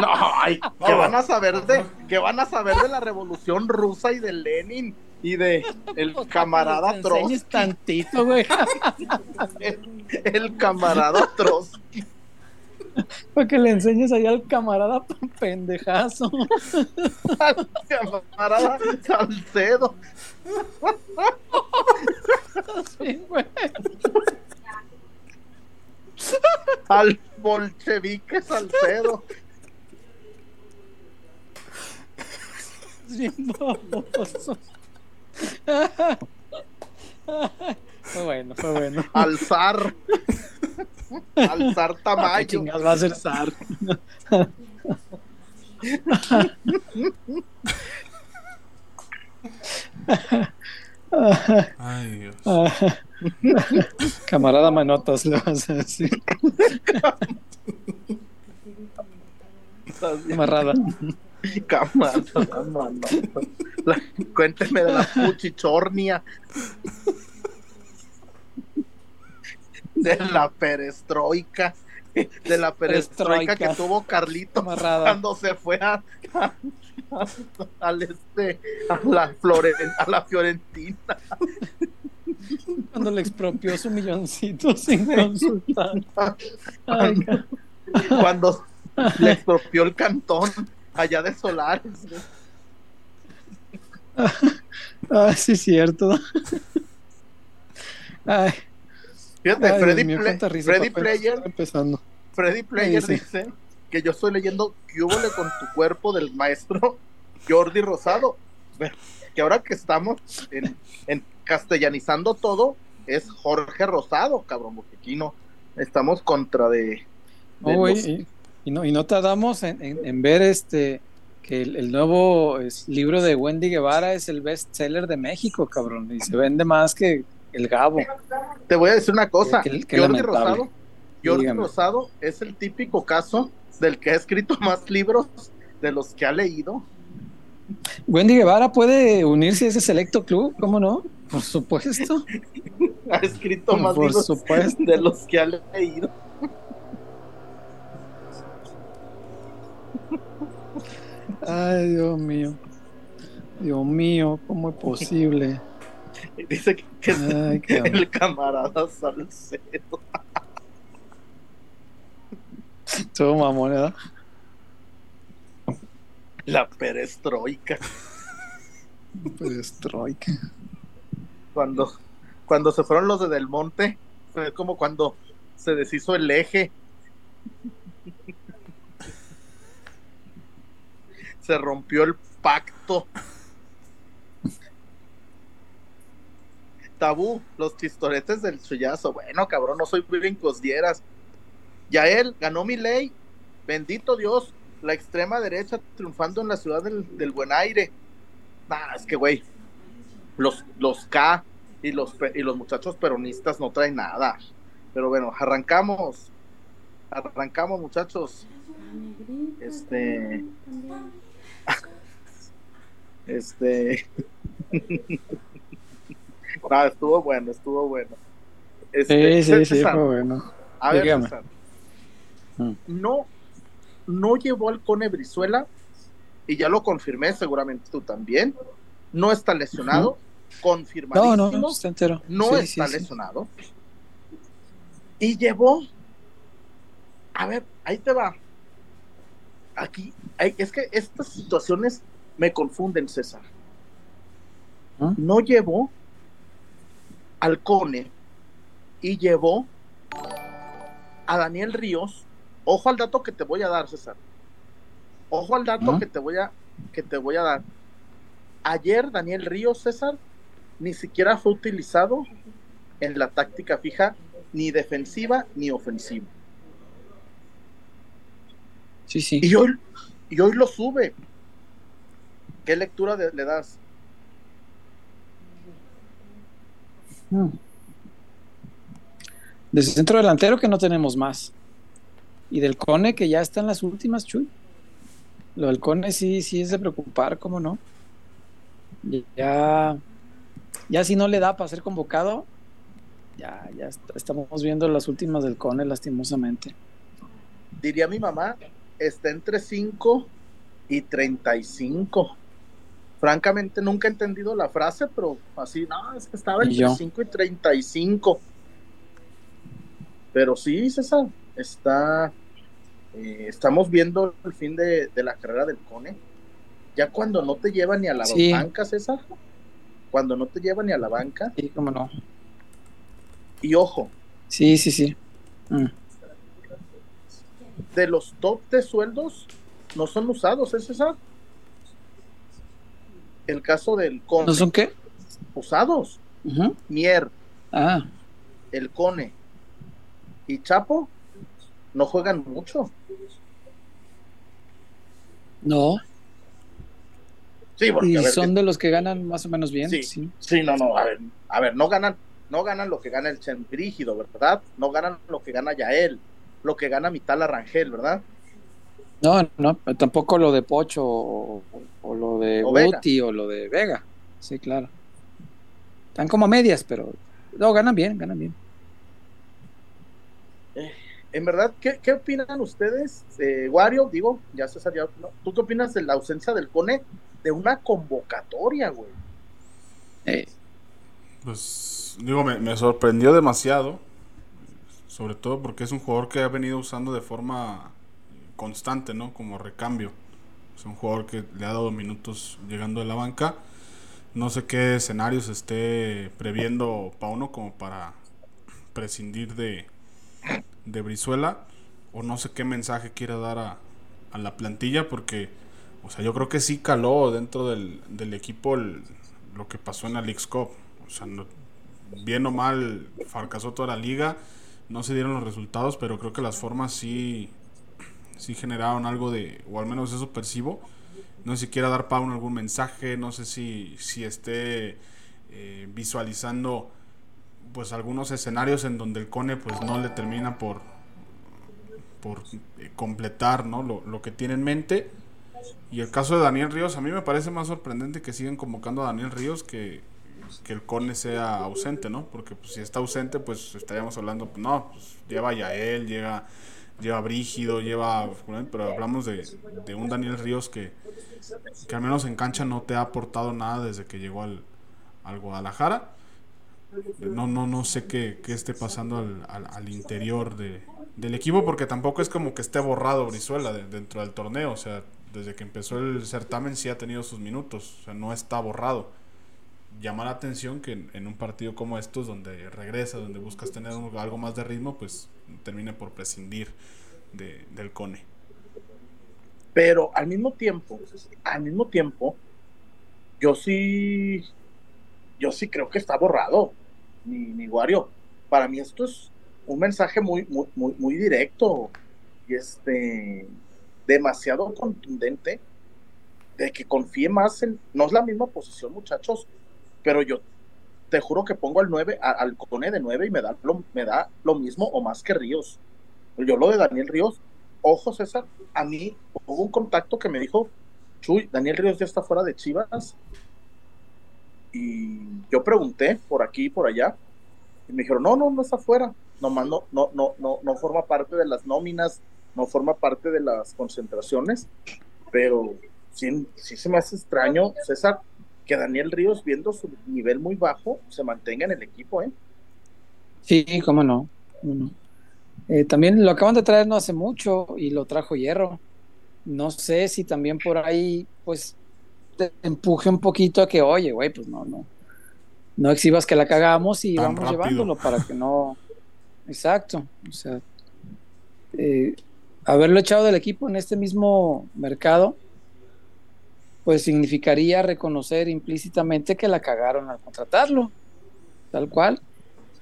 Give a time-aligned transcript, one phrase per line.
[0.00, 0.08] No,
[0.42, 4.18] ay, que van a saber de, que van a saber de la revolución rusa y
[4.20, 5.64] de Lenin y de
[5.96, 7.40] el camarada Trotsky.
[7.50, 8.46] tantito, güey,
[9.60, 12.04] El, el camarada Trotsky.
[13.34, 15.04] para que le enseñes ahí al camarada
[15.40, 16.30] pendejazo.
[17.38, 19.94] al camarada Salcedo.
[22.98, 23.44] Sí, güey.
[26.88, 29.24] Al bolchevique Salcedo.
[33.08, 34.58] Bien baboso.
[38.02, 39.04] Fue bueno, fue bueno.
[39.12, 39.94] al zar.
[41.36, 42.46] al zar Ay, Tamayo.
[42.46, 43.52] chingados, va a ser zar.
[51.78, 52.36] Ay, Dios.
[54.26, 56.10] Camarada Manotas, le vas a decir.
[60.32, 60.74] Amarrada.
[61.66, 62.22] Camarada.
[63.84, 64.00] La-
[64.34, 66.22] cuénteme de la puchichornia.
[69.94, 71.74] De la perestroika.
[72.44, 74.62] De la perestroika que tuvo Carlito
[75.04, 75.94] cuando se fue a,
[76.34, 76.52] a- a-
[77.80, 80.96] al este a la Floren- a la Fiorentina.
[82.92, 86.02] Cuando le expropió su milloncito sin consultar.
[86.86, 87.14] Ay,
[88.08, 88.64] Cuando
[89.18, 90.50] le expropió el cantón
[90.94, 91.92] allá de Solares.
[95.10, 96.18] Ay, sí, cierto.
[98.26, 98.52] Ay,
[99.42, 102.00] Fíjate, ay, Freddy, mío, Play- Freddy Player empezando.
[102.32, 103.12] Freddy Player dice?
[103.12, 103.52] dice
[103.90, 106.96] que yo estoy leyendo ¿Qué hubo con tu cuerpo del maestro
[107.48, 108.36] Jordi Rosado.
[109.34, 110.18] Que ahora que estamos
[110.50, 115.34] en, en castellanizando todo, es Jorge Rosado, cabrón, porque aquí no
[115.76, 117.04] estamos contra de.
[117.60, 118.26] De los- y,
[118.64, 121.00] y no, y no tardamos en, en- en ver este
[121.42, 125.66] que el, el nuevo es, libro de Wendy Guevara es el best seller de México,
[125.66, 128.00] cabrón, y se vende más que el Gabo.
[128.66, 129.62] Te voy a decir una cosa.
[129.62, 130.22] Jordi lamentable.
[130.22, 130.68] Rosado,
[131.24, 131.62] Jordi Dígame.
[131.62, 133.50] Rosado es el típico caso
[133.80, 135.26] del que ha escrito más libros
[135.80, 136.82] de los que ha leído.
[138.06, 141.02] Wendy Guevara puede unirse a ese selecto club, ¿cómo no?
[141.30, 142.24] Por supuesto,
[143.10, 144.82] Ha escrito más por libros supuesto.
[144.82, 146.10] de los que ha leído.
[151.46, 152.54] Ay, Dios mío.
[153.60, 155.60] Dios mío, ¿cómo es posible?
[156.48, 160.00] Dice que, es Ay, el camarada Salcedo.
[163.14, 163.94] Todo mamón, ¿verdad?
[166.44, 167.78] La perestroika.
[169.38, 170.32] Perestroika.
[171.52, 171.92] Cuando,
[172.46, 173.98] cuando se fueron los de Del Monte,
[174.32, 175.16] fue como cuando
[175.56, 176.70] se deshizo el eje.
[181.40, 183.06] Se rompió el pacto.
[186.98, 189.12] Tabú, los chistoretes del chullazo.
[189.12, 191.02] Bueno, cabrón, no soy bien cosdieras.
[191.90, 193.12] Yael ganó mi ley,
[193.66, 197.90] bendito Dios, la extrema derecha triunfando en la ciudad del, buen aire.
[198.68, 199.42] Nah, es que, güey,
[200.36, 201.44] los, los K
[201.82, 204.38] y los, y los muchachos peronistas no traen nada.
[204.94, 206.30] Pero bueno, arrancamos.
[207.10, 208.46] Arrancamos, muchachos.
[209.60, 210.44] Este.
[213.26, 214.06] Este.
[216.70, 218.16] ah, estuvo bueno, estuvo bueno.
[218.90, 220.50] Este, sí, sí, sí, fue bueno.
[220.80, 221.20] A ver,
[222.58, 222.72] mm.
[222.86, 223.26] no,
[224.06, 225.66] no llevó al Cone Brizuela,
[226.48, 228.54] y ya lo confirmé, seguramente tú también.
[229.12, 230.16] No está lesionado,
[230.62, 231.36] confirmadísimo.
[231.36, 232.22] No, no, está entero.
[232.26, 233.46] No está lesionado.
[235.18, 235.82] Y llevó.
[237.34, 238.34] A ver, ahí te va.
[239.76, 242.00] Aquí, es que estas situaciones
[242.38, 243.42] me confunden, César.
[244.98, 245.12] ¿Ah?
[245.18, 245.90] No llevó
[247.40, 248.10] al Cone
[249.02, 249.66] y llevó
[251.26, 252.24] a Daniel Ríos.
[252.70, 254.14] Ojo al dato que te voy a dar, César.
[255.30, 255.98] Ojo al dato ¿Ah?
[255.98, 256.52] que te voy a
[256.92, 257.62] que te voy a dar.
[258.62, 260.18] Ayer Daniel Ríos, César,
[260.78, 262.26] ni siquiera fue utilizado
[263.00, 264.14] en la táctica fija,
[264.52, 266.26] ni defensiva ni ofensiva.
[269.06, 269.40] Sí, sí.
[269.42, 269.78] Y hoy,
[270.28, 271.14] y hoy lo sube.
[272.66, 273.78] ¿Qué lectura le das?
[277.30, 277.48] Hmm.
[279.72, 281.54] De centro delantero que no tenemos más.
[282.50, 284.48] Y del Cone que ya está en las últimas, Chuy.
[285.56, 287.78] Lo del Cone sí, sí es de preocupar, ¿cómo no?
[289.36, 289.96] Ya,
[290.88, 292.46] ya si no le da para ser convocado,
[293.36, 296.74] ya, ya estamos viendo las últimas del Cone, lastimosamente.
[297.82, 298.56] Diría mi mamá,
[298.98, 300.26] está entre 5
[300.88, 302.36] y 35
[303.18, 307.24] francamente nunca he entendido la frase, pero así, no, es que estaba entre 5 y
[307.24, 308.40] 35.
[310.32, 311.26] Pero sí, César,
[311.58, 312.32] está,
[313.14, 316.16] eh, estamos viendo el fin de, la carrera del Cone.
[316.96, 319.20] Ya cuando no te lleva ni a la banca, César,
[320.10, 321.52] cuando no te lleva ni a la banca.
[321.56, 322.10] Sí, cómo no.
[323.60, 324.10] Y ojo.
[324.48, 325.16] Sí, sí, sí.
[325.68, 325.86] Mm.
[327.94, 329.46] De los top de sueldos,
[329.94, 331.14] no son usados, ¿eh, César?
[333.48, 334.46] el caso del Cone.
[334.46, 334.92] ¿No son qué?
[335.54, 336.20] Usados.
[336.88, 337.28] Mier.
[337.72, 338.04] Ah.
[338.70, 339.32] El Cone.
[340.46, 341.08] Y Chapo
[341.94, 342.90] no juegan mucho.
[345.62, 345.98] No.
[347.76, 349.88] Sí, porque, y son de los que ganan más o menos bien.
[349.88, 352.16] Sí, sí, no, no, a ver, a ver, no ganan,
[352.50, 354.62] no ganan lo que gana el Chen Brígido, ¿verdad?
[354.76, 356.18] No ganan lo que gana Yael,
[356.64, 358.20] lo que gana Mital Arrangel, ¿verdad?
[359.20, 361.62] No, no, tampoco lo de Pocho o,
[362.02, 364.02] lo de Guti o lo de Vega.
[364.40, 364.88] Sí, claro.
[366.08, 367.12] Están como medias, pero
[367.56, 368.54] no, ganan bien, ganan bien.
[371.38, 374.08] En verdad, ¿qué, opinan ustedes, eh, Wario?
[374.10, 375.08] Digo, ya se salió.
[375.44, 377.04] ¿Tú qué opinas de la ausencia del Cone
[377.44, 379.08] de una convocatoria, güey?
[380.26, 380.48] Eh.
[381.44, 384.00] Pues, digo, me, me sorprendió demasiado.
[385.06, 387.92] Sobre todo porque es un jugador que ha venido usando de forma
[388.56, 389.32] constante, ¿no?
[389.32, 390.10] Como recambio.
[390.76, 393.54] Es un jugador que le ha dado minutos llegando de la banca.
[394.34, 398.14] No sé qué escenarios esté previendo Pauno como para
[398.92, 399.86] prescindir de,
[400.92, 401.66] de Brizuela.
[402.12, 403.78] O no sé qué mensaje quiera dar a,
[404.32, 405.50] a la plantilla porque,
[406.02, 410.14] o sea, yo creo que sí caló dentro del, del equipo lo que pasó en
[410.14, 410.70] la League's Cup.
[411.06, 411.26] O sea,
[412.24, 414.36] bien o mal fracasó toda la liga.
[414.88, 417.50] No se dieron los resultados, pero creo que las formas sí
[418.38, 420.80] si generaron algo de, o al menos eso percibo.
[421.44, 424.98] No sé si quiera dar Pauno algún mensaje, no sé si, si esté
[425.50, 426.90] eh, visualizando
[427.72, 430.80] pues algunos escenarios en donde el Cone pues no le termina por,
[432.20, 432.42] por
[432.78, 433.82] eh, completar ¿no?
[433.82, 435.10] lo, lo que tiene en mente.
[435.90, 439.02] Y el caso de Daniel Ríos, a mí me parece más sorprendente que sigan convocando
[439.02, 440.02] a Daniel Ríos que,
[440.62, 442.26] que el Cone sea ausente, ¿no?
[442.26, 446.46] Porque pues, si está ausente, pues estaríamos hablando, pues, no, pues, lleva ya él, llega
[447.00, 448.28] lleva Brígido, lleva.
[448.70, 449.44] Pero hablamos de,
[449.94, 450.92] un Daniel Ríos que,
[451.88, 454.62] que al menos en cancha no te ha aportado nada desde que llegó al,
[455.24, 456.10] al Guadalajara.
[457.20, 460.82] No, no, no sé qué, qué esté pasando al, al, interior de,
[461.16, 464.72] del equipo, porque tampoco es como que esté borrado Brizuela dentro del torneo.
[464.72, 467.98] O sea, desde que empezó el certamen sí ha tenido sus minutos.
[468.00, 469.10] O sea, no está borrado.
[470.00, 474.38] Llama la atención que en, un partido como estos, donde regresa, donde buscas tener algo
[474.38, 475.28] más de ritmo, pues
[475.64, 476.72] termine por prescindir
[477.32, 478.22] de, del Cone.
[479.74, 481.00] Pero al mismo tiempo,
[481.44, 482.36] al mismo tiempo,
[483.40, 484.44] yo sí,
[485.38, 486.72] yo sí creo que está borrado,
[487.28, 488.08] mi, mi Wario.
[488.48, 489.30] Para mí esto es
[489.66, 491.90] un mensaje muy, muy, muy, muy directo
[492.48, 493.46] y este
[494.06, 495.60] demasiado contundente
[496.56, 499.46] de que confíe más en, no es la misma posición muchachos,
[500.02, 500.40] pero yo
[501.10, 504.04] te juro que pongo al 9, al Cone de 9 y me da, lo, me
[504.04, 505.78] da lo mismo o más que Ríos.
[506.36, 507.40] Yo lo de Daniel Ríos,
[507.82, 510.68] ojo César, a mí hubo un contacto que me dijo,
[511.20, 513.16] Chuy, Daniel Ríos ya está fuera de Chivas.
[514.72, 517.16] Y yo pregunté por aquí y por allá,
[517.88, 521.02] y me dijeron, no, no, no está fuera, nomás no, no, no, no, no forma
[521.02, 522.20] parte de las nóminas,
[522.54, 524.66] no forma parte de las concentraciones,
[525.30, 525.74] pero
[526.12, 528.20] sí, sí se me hace extraño, César,
[528.66, 532.30] que Daniel Ríos, viendo su nivel muy bajo, se mantenga en el equipo, ¿eh?
[533.40, 534.28] Sí, cómo no.
[535.68, 538.78] Eh, también lo acaban de traer no hace mucho y lo trajo Hierro.
[539.44, 541.74] No sé si también por ahí, pues,
[542.38, 544.86] te empuje un poquito a que, oye, güey, pues no, no.
[545.76, 548.76] No exhibas que la cagamos y vamos llevándolo para que no.
[549.46, 550.04] Exacto.
[550.28, 550.60] O sea,
[551.76, 552.16] eh,
[552.64, 555.36] haberlo echado del equipo en este mismo mercado
[556.88, 560.90] pues significaría reconocer implícitamente que la cagaron al contratarlo,
[561.70, 562.18] tal cual.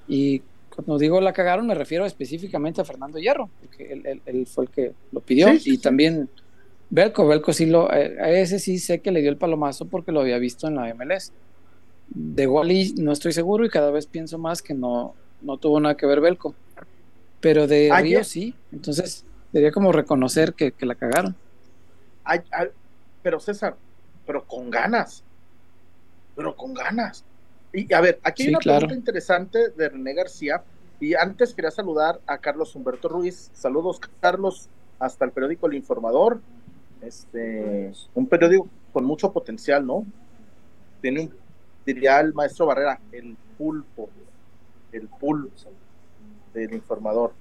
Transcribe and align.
Y 0.07 0.41
cuando 0.73 0.97
digo 0.97 1.19
la 1.19 1.33
cagaron 1.33 1.67
me 1.67 1.75
refiero 1.75 2.05
específicamente 2.05 2.79
a 2.79 2.85
Fernando 2.85 3.19
Hierro, 3.19 3.49
porque 3.59 4.21
él, 4.25 4.47
fue 4.47 4.63
el 4.63 4.69
que 4.69 4.93
lo 5.11 5.19
pidió 5.19 5.49
y 5.53 5.77
también 5.79 6.29
Belco, 6.89 7.27
Belco 7.27 7.51
sí 7.51 7.65
lo, 7.65 7.91
eh, 7.93 8.17
a 8.19 8.29
ese 8.29 8.59
sí 8.59 8.79
sé 8.79 8.99
que 8.99 9.11
le 9.11 9.21
dio 9.21 9.29
el 9.29 9.37
palomazo 9.37 9.85
porque 9.85 10.11
lo 10.11 10.21
había 10.21 10.37
visto 10.37 10.67
en 10.67 10.75
la 10.75 10.93
MLS. 10.93 11.33
De 12.07 12.47
Wally 12.47 12.93
no 12.97 13.11
estoy 13.11 13.33
seguro 13.33 13.65
y 13.65 13.69
cada 13.69 13.91
vez 13.91 14.07
pienso 14.07 14.37
más 14.37 14.61
que 14.61 14.73
no, 14.73 15.13
no 15.41 15.57
tuvo 15.57 15.79
nada 15.79 15.97
que 15.97 16.05
ver 16.05 16.21
Belco. 16.21 16.55
Pero 17.41 17.67
de 17.67 17.91
Río 18.01 18.23
sí, 18.23 18.55
entonces 18.71 19.25
sería 19.51 19.71
como 19.71 19.91
reconocer 19.91 20.53
que, 20.53 20.73
la 20.79 20.95
cagaron. 20.95 21.35
pero 23.21 23.39
César, 23.39 23.75
pero 24.25 24.45
con 24.45 24.69
ganas. 24.69 25.23
Pero 26.35 26.55
con 26.55 26.73
ganas. 26.73 27.25
Y 27.73 27.93
a 27.93 28.01
ver, 28.01 28.19
aquí 28.23 28.43
hay 28.43 28.49
una 28.49 28.59
pregunta 28.59 28.95
interesante 28.95 29.69
de 29.69 29.89
René 29.89 30.13
García. 30.13 30.63
Y 30.99 31.13
antes 31.13 31.53
quería 31.53 31.69
saludar 31.69 32.21
a 32.25 32.39
Carlos 32.39 32.75
Humberto 32.75 33.07
Ruiz. 33.07 33.51
Saludos, 33.53 33.99
Carlos, 34.19 34.67
hasta 34.97 35.25
el 35.25 35.31
periódico 35.31 35.67
El 35.67 35.75
Informador. 35.75 36.41
Este, 37.01 37.91
un 38.13 38.27
periódico 38.27 38.67
con 38.91 39.05
mucho 39.05 39.31
potencial, 39.31 39.85
¿no? 39.85 40.05
Tiene 41.01 41.21
un, 41.21 41.33
diría 41.85 42.19
el 42.19 42.33
maestro 42.33 42.65
Barrera, 42.65 42.99
el 43.11 43.37
pulpo, 43.57 44.09
el 44.91 45.07
pulso 45.07 45.69
del 46.53 46.73
informador. 46.73 47.33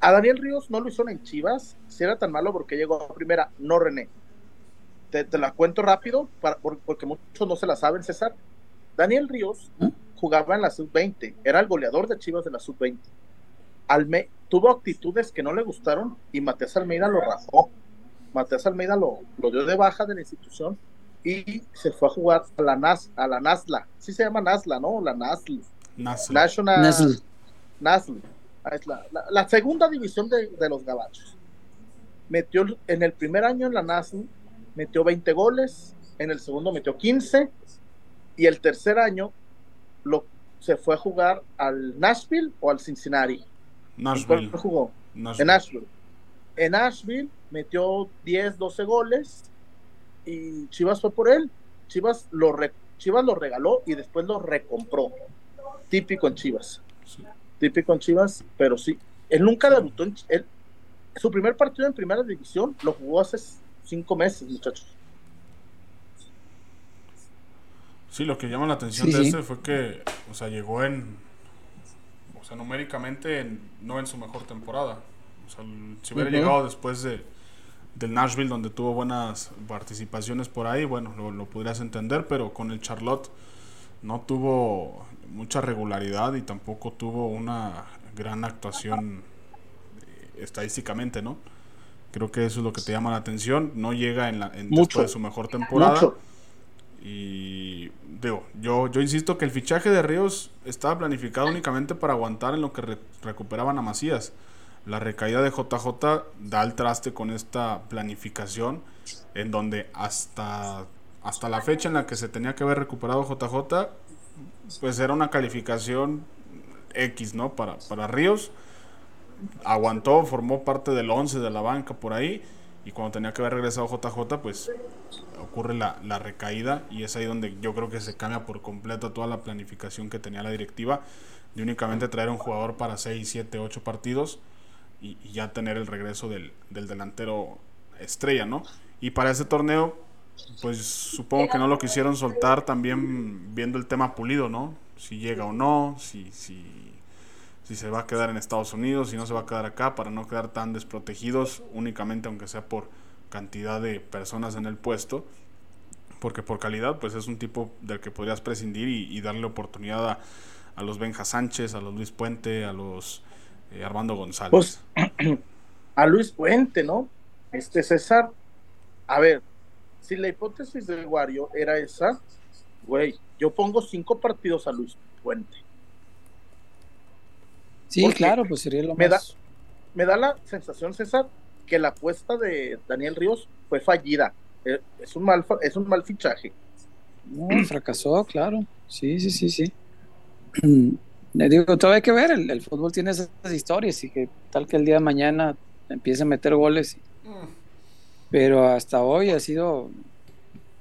A 0.00 0.12
Daniel 0.12 0.38
Ríos 0.38 0.70
no 0.70 0.80
lo 0.80 0.88
hicieron 0.88 1.10
en 1.10 1.22
Chivas, 1.22 1.76
si 1.88 2.04
era 2.04 2.16
tan 2.16 2.32
malo 2.32 2.52
porque 2.52 2.76
llegó 2.76 3.02
a 3.02 3.14
primera, 3.14 3.50
no 3.58 3.78
René 3.78 4.08
te, 5.10 5.38
la 5.38 5.52
cuento 5.52 5.82
rápido, 5.82 6.28
porque 6.84 7.06
muchos 7.06 7.48
no 7.48 7.56
se 7.56 7.66
la 7.66 7.76
saben, 7.76 8.02
César. 8.02 8.34
Daniel 8.96 9.28
Ríos 9.28 9.70
jugaba 10.16 10.56
en 10.56 10.62
la 10.62 10.70
sub-20, 10.70 11.34
era 11.44 11.60
el 11.60 11.66
goleador 11.66 12.08
de 12.08 12.18
Chivas 12.18 12.44
de 12.44 12.50
la 12.50 12.58
sub-20. 12.58 12.98
Alme 13.86 14.28
tuvo 14.48 14.70
actitudes 14.70 15.32
que 15.32 15.42
no 15.42 15.54
le 15.54 15.62
gustaron 15.62 16.16
y 16.32 16.40
Matías 16.40 16.76
Almeida 16.76 17.08
lo 17.08 17.20
rajó. 17.20 17.70
Matías 18.38 18.66
Almeida 18.66 18.96
lo, 18.96 19.20
lo 19.38 19.50
dio 19.50 19.64
de 19.64 19.76
baja 19.76 20.06
de 20.06 20.14
la 20.14 20.20
institución 20.20 20.78
y 21.24 21.62
se 21.72 21.90
fue 21.92 22.08
a 22.08 22.12
jugar 22.12 22.44
a 22.56 22.62
la, 22.62 22.76
Nas, 22.76 23.10
a 23.16 23.26
la 23.26 23.40
Nasla. 23.40 23.86
Sí 23.98 24.12
se 24.12 24.24
llama 24.24 24.40
Nasla, 24.40 24.78
¿no? 24.80 25.00
La 25.00 25.14
Nasl. 25.14 25.60
National 25.96 26.80
Nasl. 27.80 28.12
Ah, 28.64 28.76
la, 28.86 29.24
la, 29.30 29.48
segunda 29.48 29.88
división 29.88 30.28
de, 30.28 30.48
de, 30.48 30.68
los 30.68 30.84
gabachos. 30.84 31.36
Metió 32.28 32.66
en 32.86 33.02
el 33.02 33.12
primer 33.12 33.44
año 33.44 33.66
en 33.66 33.74
la 33.74 33.82
Nasl 33.82 34.24
metió 34.78 35.02
20 35.02 35.32
goles, 35.32 35.96
en 36.18 36.30
el 36.30 36.38
segundo 36.38 36.72
metió 36.72 36.96
15 36.96 37.50
y 38.36 38.46
el 38.46 38.60
tercer 38.60 38.98
año 38.98 39.32
lo, 40.04 40.24
se 40.60 40.76
fue 40.76 40.94
a 40.94 40.98
jugar 40.98 41.42
al 41.56 41.98
Nashville 41.98 42.52
o 42.60 42.70
al 42.70 42.78
Cincinnati. 42.78 43.44
Nashville. 43.96 44.48
jugó? 44.52 44.92
En 45.16 45.46
Nashville. 45.48 45.86
En 46.58 46.72
Nashville 46.72 47.28
metió 47.50 48.08
10, 48.24 48.58
12 48.58 48.84
goles 48.84 49.44
y 50.26 50.66
Chivas 50.68 51.00
fue 51.00 51.10
por 51.12 51.30
él. 51.30 51.50
Chivas 51.86 52.26
lo, 52.32 52.54
Chivas 52.98 53.24
lo 53.24 53.34
regaló 53.36 53.82
y 53.86 53.94
después 53.94 54.26
lo 54.26 54.40
recompró. 54.40 55.12
Típico 55.88 56.26
en 56.26 56.34
Chivas. 56.34 56.82
Típico 57.60 57.92
en 57.92 58.00
Chivas, 58.00 58.44
pero 58.56 58.76
sí. 58.76 58.98
Él 59.30 59.44
nunca 59.44 59.70
debutó 59.70 60.02
en. 60.02 60.16
Él, 60.28 60.44
su 61.14 61.30
primer 61.30 61.56
partido 61.56 61.86
en 61.86 61.94
primera 61.94 62.22
división 62.22 62.76
lo 62.82 62.92
jugó 62.92 63.20
hace 63.20 63.38
cinco 63.84 64.16
meses, 64.16 64.48
muchachos. 64.48 64.86
Sí, 68.10 68.24
lo 68.24 68.36
que 68.36 68.48
llama 68.48 68.66
la 68.66 68.74
atención 68.74 69.10
de 69.10 69.22
este 69.22 69.42
fue 69.42 69.60
que, 69.60 70.02
o 70.28 70.34
sea, 70.34 70.48
llegó 70.48 70.82
en, 70.82 71.16
o 72.40 72.44
sea, 72.44 72.56
numéricamente 72.56 73.58
no 73.80 74.00
en 74.00 74.08
su 74.08 74.16
mejor 74.16 74.44
temporada. 74.44 74.98
O 75.48 75.50
sea, 75.50 75.64
si 76.02 76.14
hubiera 76.14 76.30
llegado 76.30 76.64
después 76.64 77.02
de 77.02 77.24
del 77.94 78.14
Nashville 78.14 78.48
donde 78.48 78.70
tuvo 78.70 78.92
buenas 78.92 79.50
participaciones 79.66 80.48
por 80.48 80.68
ahí, 80.68 80.84
bueno, 80.84 81.14
lo, 81.16 81.32
lo 81.32 81.46
podrías 81.46 81.80
entender, 81.80 82.28
pero 82.28 82.52
con 82.54 82.70
el 82.70 82.80
Charlotte 82.80 83.28
no 84.02 84.20
tuvo 84.20 85.04
mucha 85.32 85.60
regularidad 85.60 86.34
y 86.34 86.42
tampoco 86.42 86.92
tuvo 86.92 87.28
una 87.28 87.86
gran 88.16 88.44
actuación 88.44 89.22
eh, 90.06 90.42
estadísticamente, 90.42 91.22
¿no? 91.22 91.38
Creo 92.12 92.30
que 92.30 92.46
eso 92.46 92.60
es 92.60 92.64
lo 92.64 92.72
que 92.72 92.80
te 92.80 92.92
llama 92.92 93.10
la 93.10 93.16
atención. 93.16 93.72
No 93.74 93.92
llega 93.92 94.28
en, 94.28 94.40
la, 94.40 94.50
en 94.54 94.70
después 94.70 95.06
de 95.06 95.08
su 95.08 95.18
mejor 95.18 95.48
temporada. 95.48 96.14
Y 97.02 97.90
digo, 98.20 98.44
yo, 98.60 98.88
yo 98.88 99.00
insisto 99.00 99.38
que 99.38 99.44
el 99.44 99.50
fichaje 99.50 99.90
de 99.90 100.02
Ríos 100.02 100.50
estaba 100.64 100.98
planificado 100.98 101.48
únicamente 101.48 101.94
para 101.94 102.14
aguantar 102.14 102.54
en 102.54 102.60
lo 102.60 102.72
que 102.72 102.98
recuperaban 103.22 103.78
a 103.78 103.82
Macías. 103.82 104.32
La 104.88 104.98
recaída 104.98 105.42
de 105.42 105.50
JJ 105.50 106.24
da 106.40 106.62
el 106.62 106.74
traste 106.74 107.12
con 107.12 107.30
esta 107.30 107.82
planificación 107.88 108.82
en 109.34 109.50
donde 109.50 109.90
hasta, 109.92 110.86
hasta 111.22 111.48
la 111.48 111.60
fecha 111.60 111.88
en 111.88 111.94
la 111.94 112.06
que 112.06 112.16
se 112.16 112.28
tenía 112.28 112.54
que 112.54 112.64
haber 112.64 112.78
recuperado 112.78 113.22
JJ, 113.22 113.90
pues 114.80 114.98
era 114.98 115.12
una 115.12 115.28
calificación 115.30 116.24
X, 116.94 117.34
¿no? 117.34 117.54
Para, 117.54 117.76
para 117.88 118.06
Ríos 118.06 118.50
aguantó, 119.64 120.24
formó 120.24 120.64
parte 120.64 120.92
del 120.92 121.10
11 121.10 121.40
de 121.40 121.50
la 121.50 121.60
banca 121.60 121.94
por 121.94 122.12
ahí. 122.12 122.42
Y 122.84 122.92
cuando 122.92 123.12
tenía 123.12 123.32
que 123.34 123.42
haber 123.42 123.54
regresado 123.54 123.86
JJ, 123.86 124.38
pues 124.40 124.70
ocurre 125.40 125.74
la, 125.74 126.18
recaída. 126.18 126.84
Y 126.90 127.02
es 127.02 127.16
ahí 127.16 127.26
donde 127.26 127.56
yo 127.60 127.74
creo 127.74 127.90
que 127.90 128.00
se 128.00 128.16
cambia 128.16 128.46
por 128.46 128.62
completo 128.62 129.12
toda 129.12 129.26
la 129.26 129.42
planificación 129.42 130.08
que 130.08 130.18
tenía 130.18 130.42
la 130.42 130.50
directiva. 130.50 131.02
De 131.54 131.62
únicamente 131.62 132.08
traer 132.08 132.30
un 132.30 132.38
jugador 132.38 132.76
para 132.76 132.96
6, 132.96 133.28
7, 133.28 133.58
8 133.58 133.84
partidos. 133.84 134.38
Y, 135.00 135.16
ya 135.32 135.52
tener 135.52 135.76
el 135.76 135.86
regreso 135.86 136.28
del, 136.28 136.52
delantero 136.70 137.58
estrella, 138.00 138.46
¿no? 138.46 138.62
Y 139.00 139.10
para 139.10 139.30
ese 139.30 139.44
torneo, 139.44 139.96
pues 140.62 140.78
supongo 140.84 141.48
que 141.48 141.58
no 141.58 141.68
lo 141.68 141.78
quisieron 141.78 142.16
soltar 142.16 142.62
también 142.62 143.54
viendo 143.54 143.78
el 143.78 143.86
tema 143.86 144.14
pulido, 144.14 144.48
¿no? 144.48 144.74
Si 144.96 145.18
llega 145.18 145.44
o 145.44 145.52
no, 145.52 145.96
si, 145.98 146.30
si 146.32 146.88
si 147.68 147.76
se 147.76 147.90
va 147.90 148.00
a 148.00 148.06
quedar 148.06 148.30
en 148.30 148.38
Estados 148.38 148.72
Unidos, 148.72 149.10
si 149.10 149.16
no 149.18 149.26
se 149.26 149.34
va 149.34 149.40
a 149.40 149.46
quedar 149.46 149.66
acá, 149.66 149.94
para 149.94 150.10
no 150.10 150.26
quedar 150.26 150.48
tan 150.48 150.72
desprotegidos, 150.72 151.62
únicamente 151.74 152.26
aunque 152.26 152.48
sea 152.48 152.66
por 152.66 152.88
cantidad 153.28 153.78
de 153.78 154.00
personas 154.00 154.56
en 154.56 154.64
el 154.64 154.78
puesto, 154.78 155.26
porque 156.18 156.42
por 156.42 156.58
calidad, 156.58 156.98
pues 156.98 157.12
es 157.12 157.26
un 157.26 157.36
tipo 157.36 157.70
del 157.82 158.00
que 158.00 158.10
podrías 158.10 158.40
prescindir 158.40 158.88
y, 158.88 159.20
darle 159.20 159.44
oportunidad 159.44 160.18
a, 160.76 160.82
los 160.82 160.98
Benja 160.98 161.26
Sánchez, 161.26 161.74
a 161.74 161.82
los 161.82 161.94
Luis 161.94 162.10
Puente, 162.10 162.64
a 162.64 162.72
los 162.72 163.22
eh, 163.72 163.84
Armando 163.84 164.14
González. 164.16 164.50
Pues, 164.50 164.80
a 165.94 166.06
Luis 166.06 166.30
Puente, 166.30 166.82
¿no? 166.82 167.08
Este 167.52 167.82
César, 167.82 168.30
a 169.06 169.20
ver, 169.20 169.42
si 170.02 170.16
la 170.16 170.28
hipótesis 170.28 170.86
del 170.86 171.06
Wario 171.06 171.48
era 171.54 171.78
esa, 171.78 172.20
güey, 172.86 173.14
yo 173.38 173.50
pongo 173.50 173.80
cinco 173.82 174.18
partidos 174.18 174.66
a 174.66 174.72
Luis 174.72 174.96
Puente 175.22 175.56
Sí, 177.88 178.02
Porque 178.02 178.16
claro, 178.18 178.44
pues 178.46 178.60
sería 178.60 178.82
lo 178.82 178.94
me 178.94 179.08
más. 179.08 179.34
Me 179.94 180.04
da 180.04 180.16
la 180.16 180.36
sensación, 180.44 180.92
César, 180.92 181.26
que 181.66 181.78
la 181.78 181.88
apuesta 181.88 182.36
de 182.36 182.78
Daniel 182.86 183.16
Ríos 183.16 183.48
fue 183.68 183.80
fallida. 183.80 184.32
Eh, 184.64 184.80
Es 185.00 185.16
un 185.16 185.24
mal, 185.24 185.42
fa- 185.44 185.58
es 185.62 185.74
un 185.76 185.88
mal 185.88 186.04
fichaje. 186.04 186.52
No, 187.30 187.48
fracasó, 187.64 188.22
claro. 188.24 188.60
Sí, 188.86 189.18
sí, 189.18 189.30
sí, 189.30 189.48
sí. 189.48 189.72
Le 191.34 191.48
digo, 191.48 191.76
todavía 191.76 191.96
hay 191.96 192.02
que 192.02 192.12
ver, 192.12 192.30
el, 192.30 192.50
el 192.50 192.62
fútbol 192.62 192.90
tiene 192.92 193.10
esas 193.10 193.28
historias 193.52 194.02
y 194.04 194.10
que 194.10 194.28
tal 194.50 194.66
que 194.66 194.76
el 194.76 194.84
día 194.84 194.94
de 194.94 195.00
mañana 195.00 195.56
empiece 195.88 196.22
a 196.22 196.26
meter 196.26 196.54
goles. 196.54 196.94
y- 196.96 197.00
Pero 198.30 198.66
hasta 198.66 199.02
hoy 199.02 199.30
ha 199.30 199.40
sido 199.40 199.82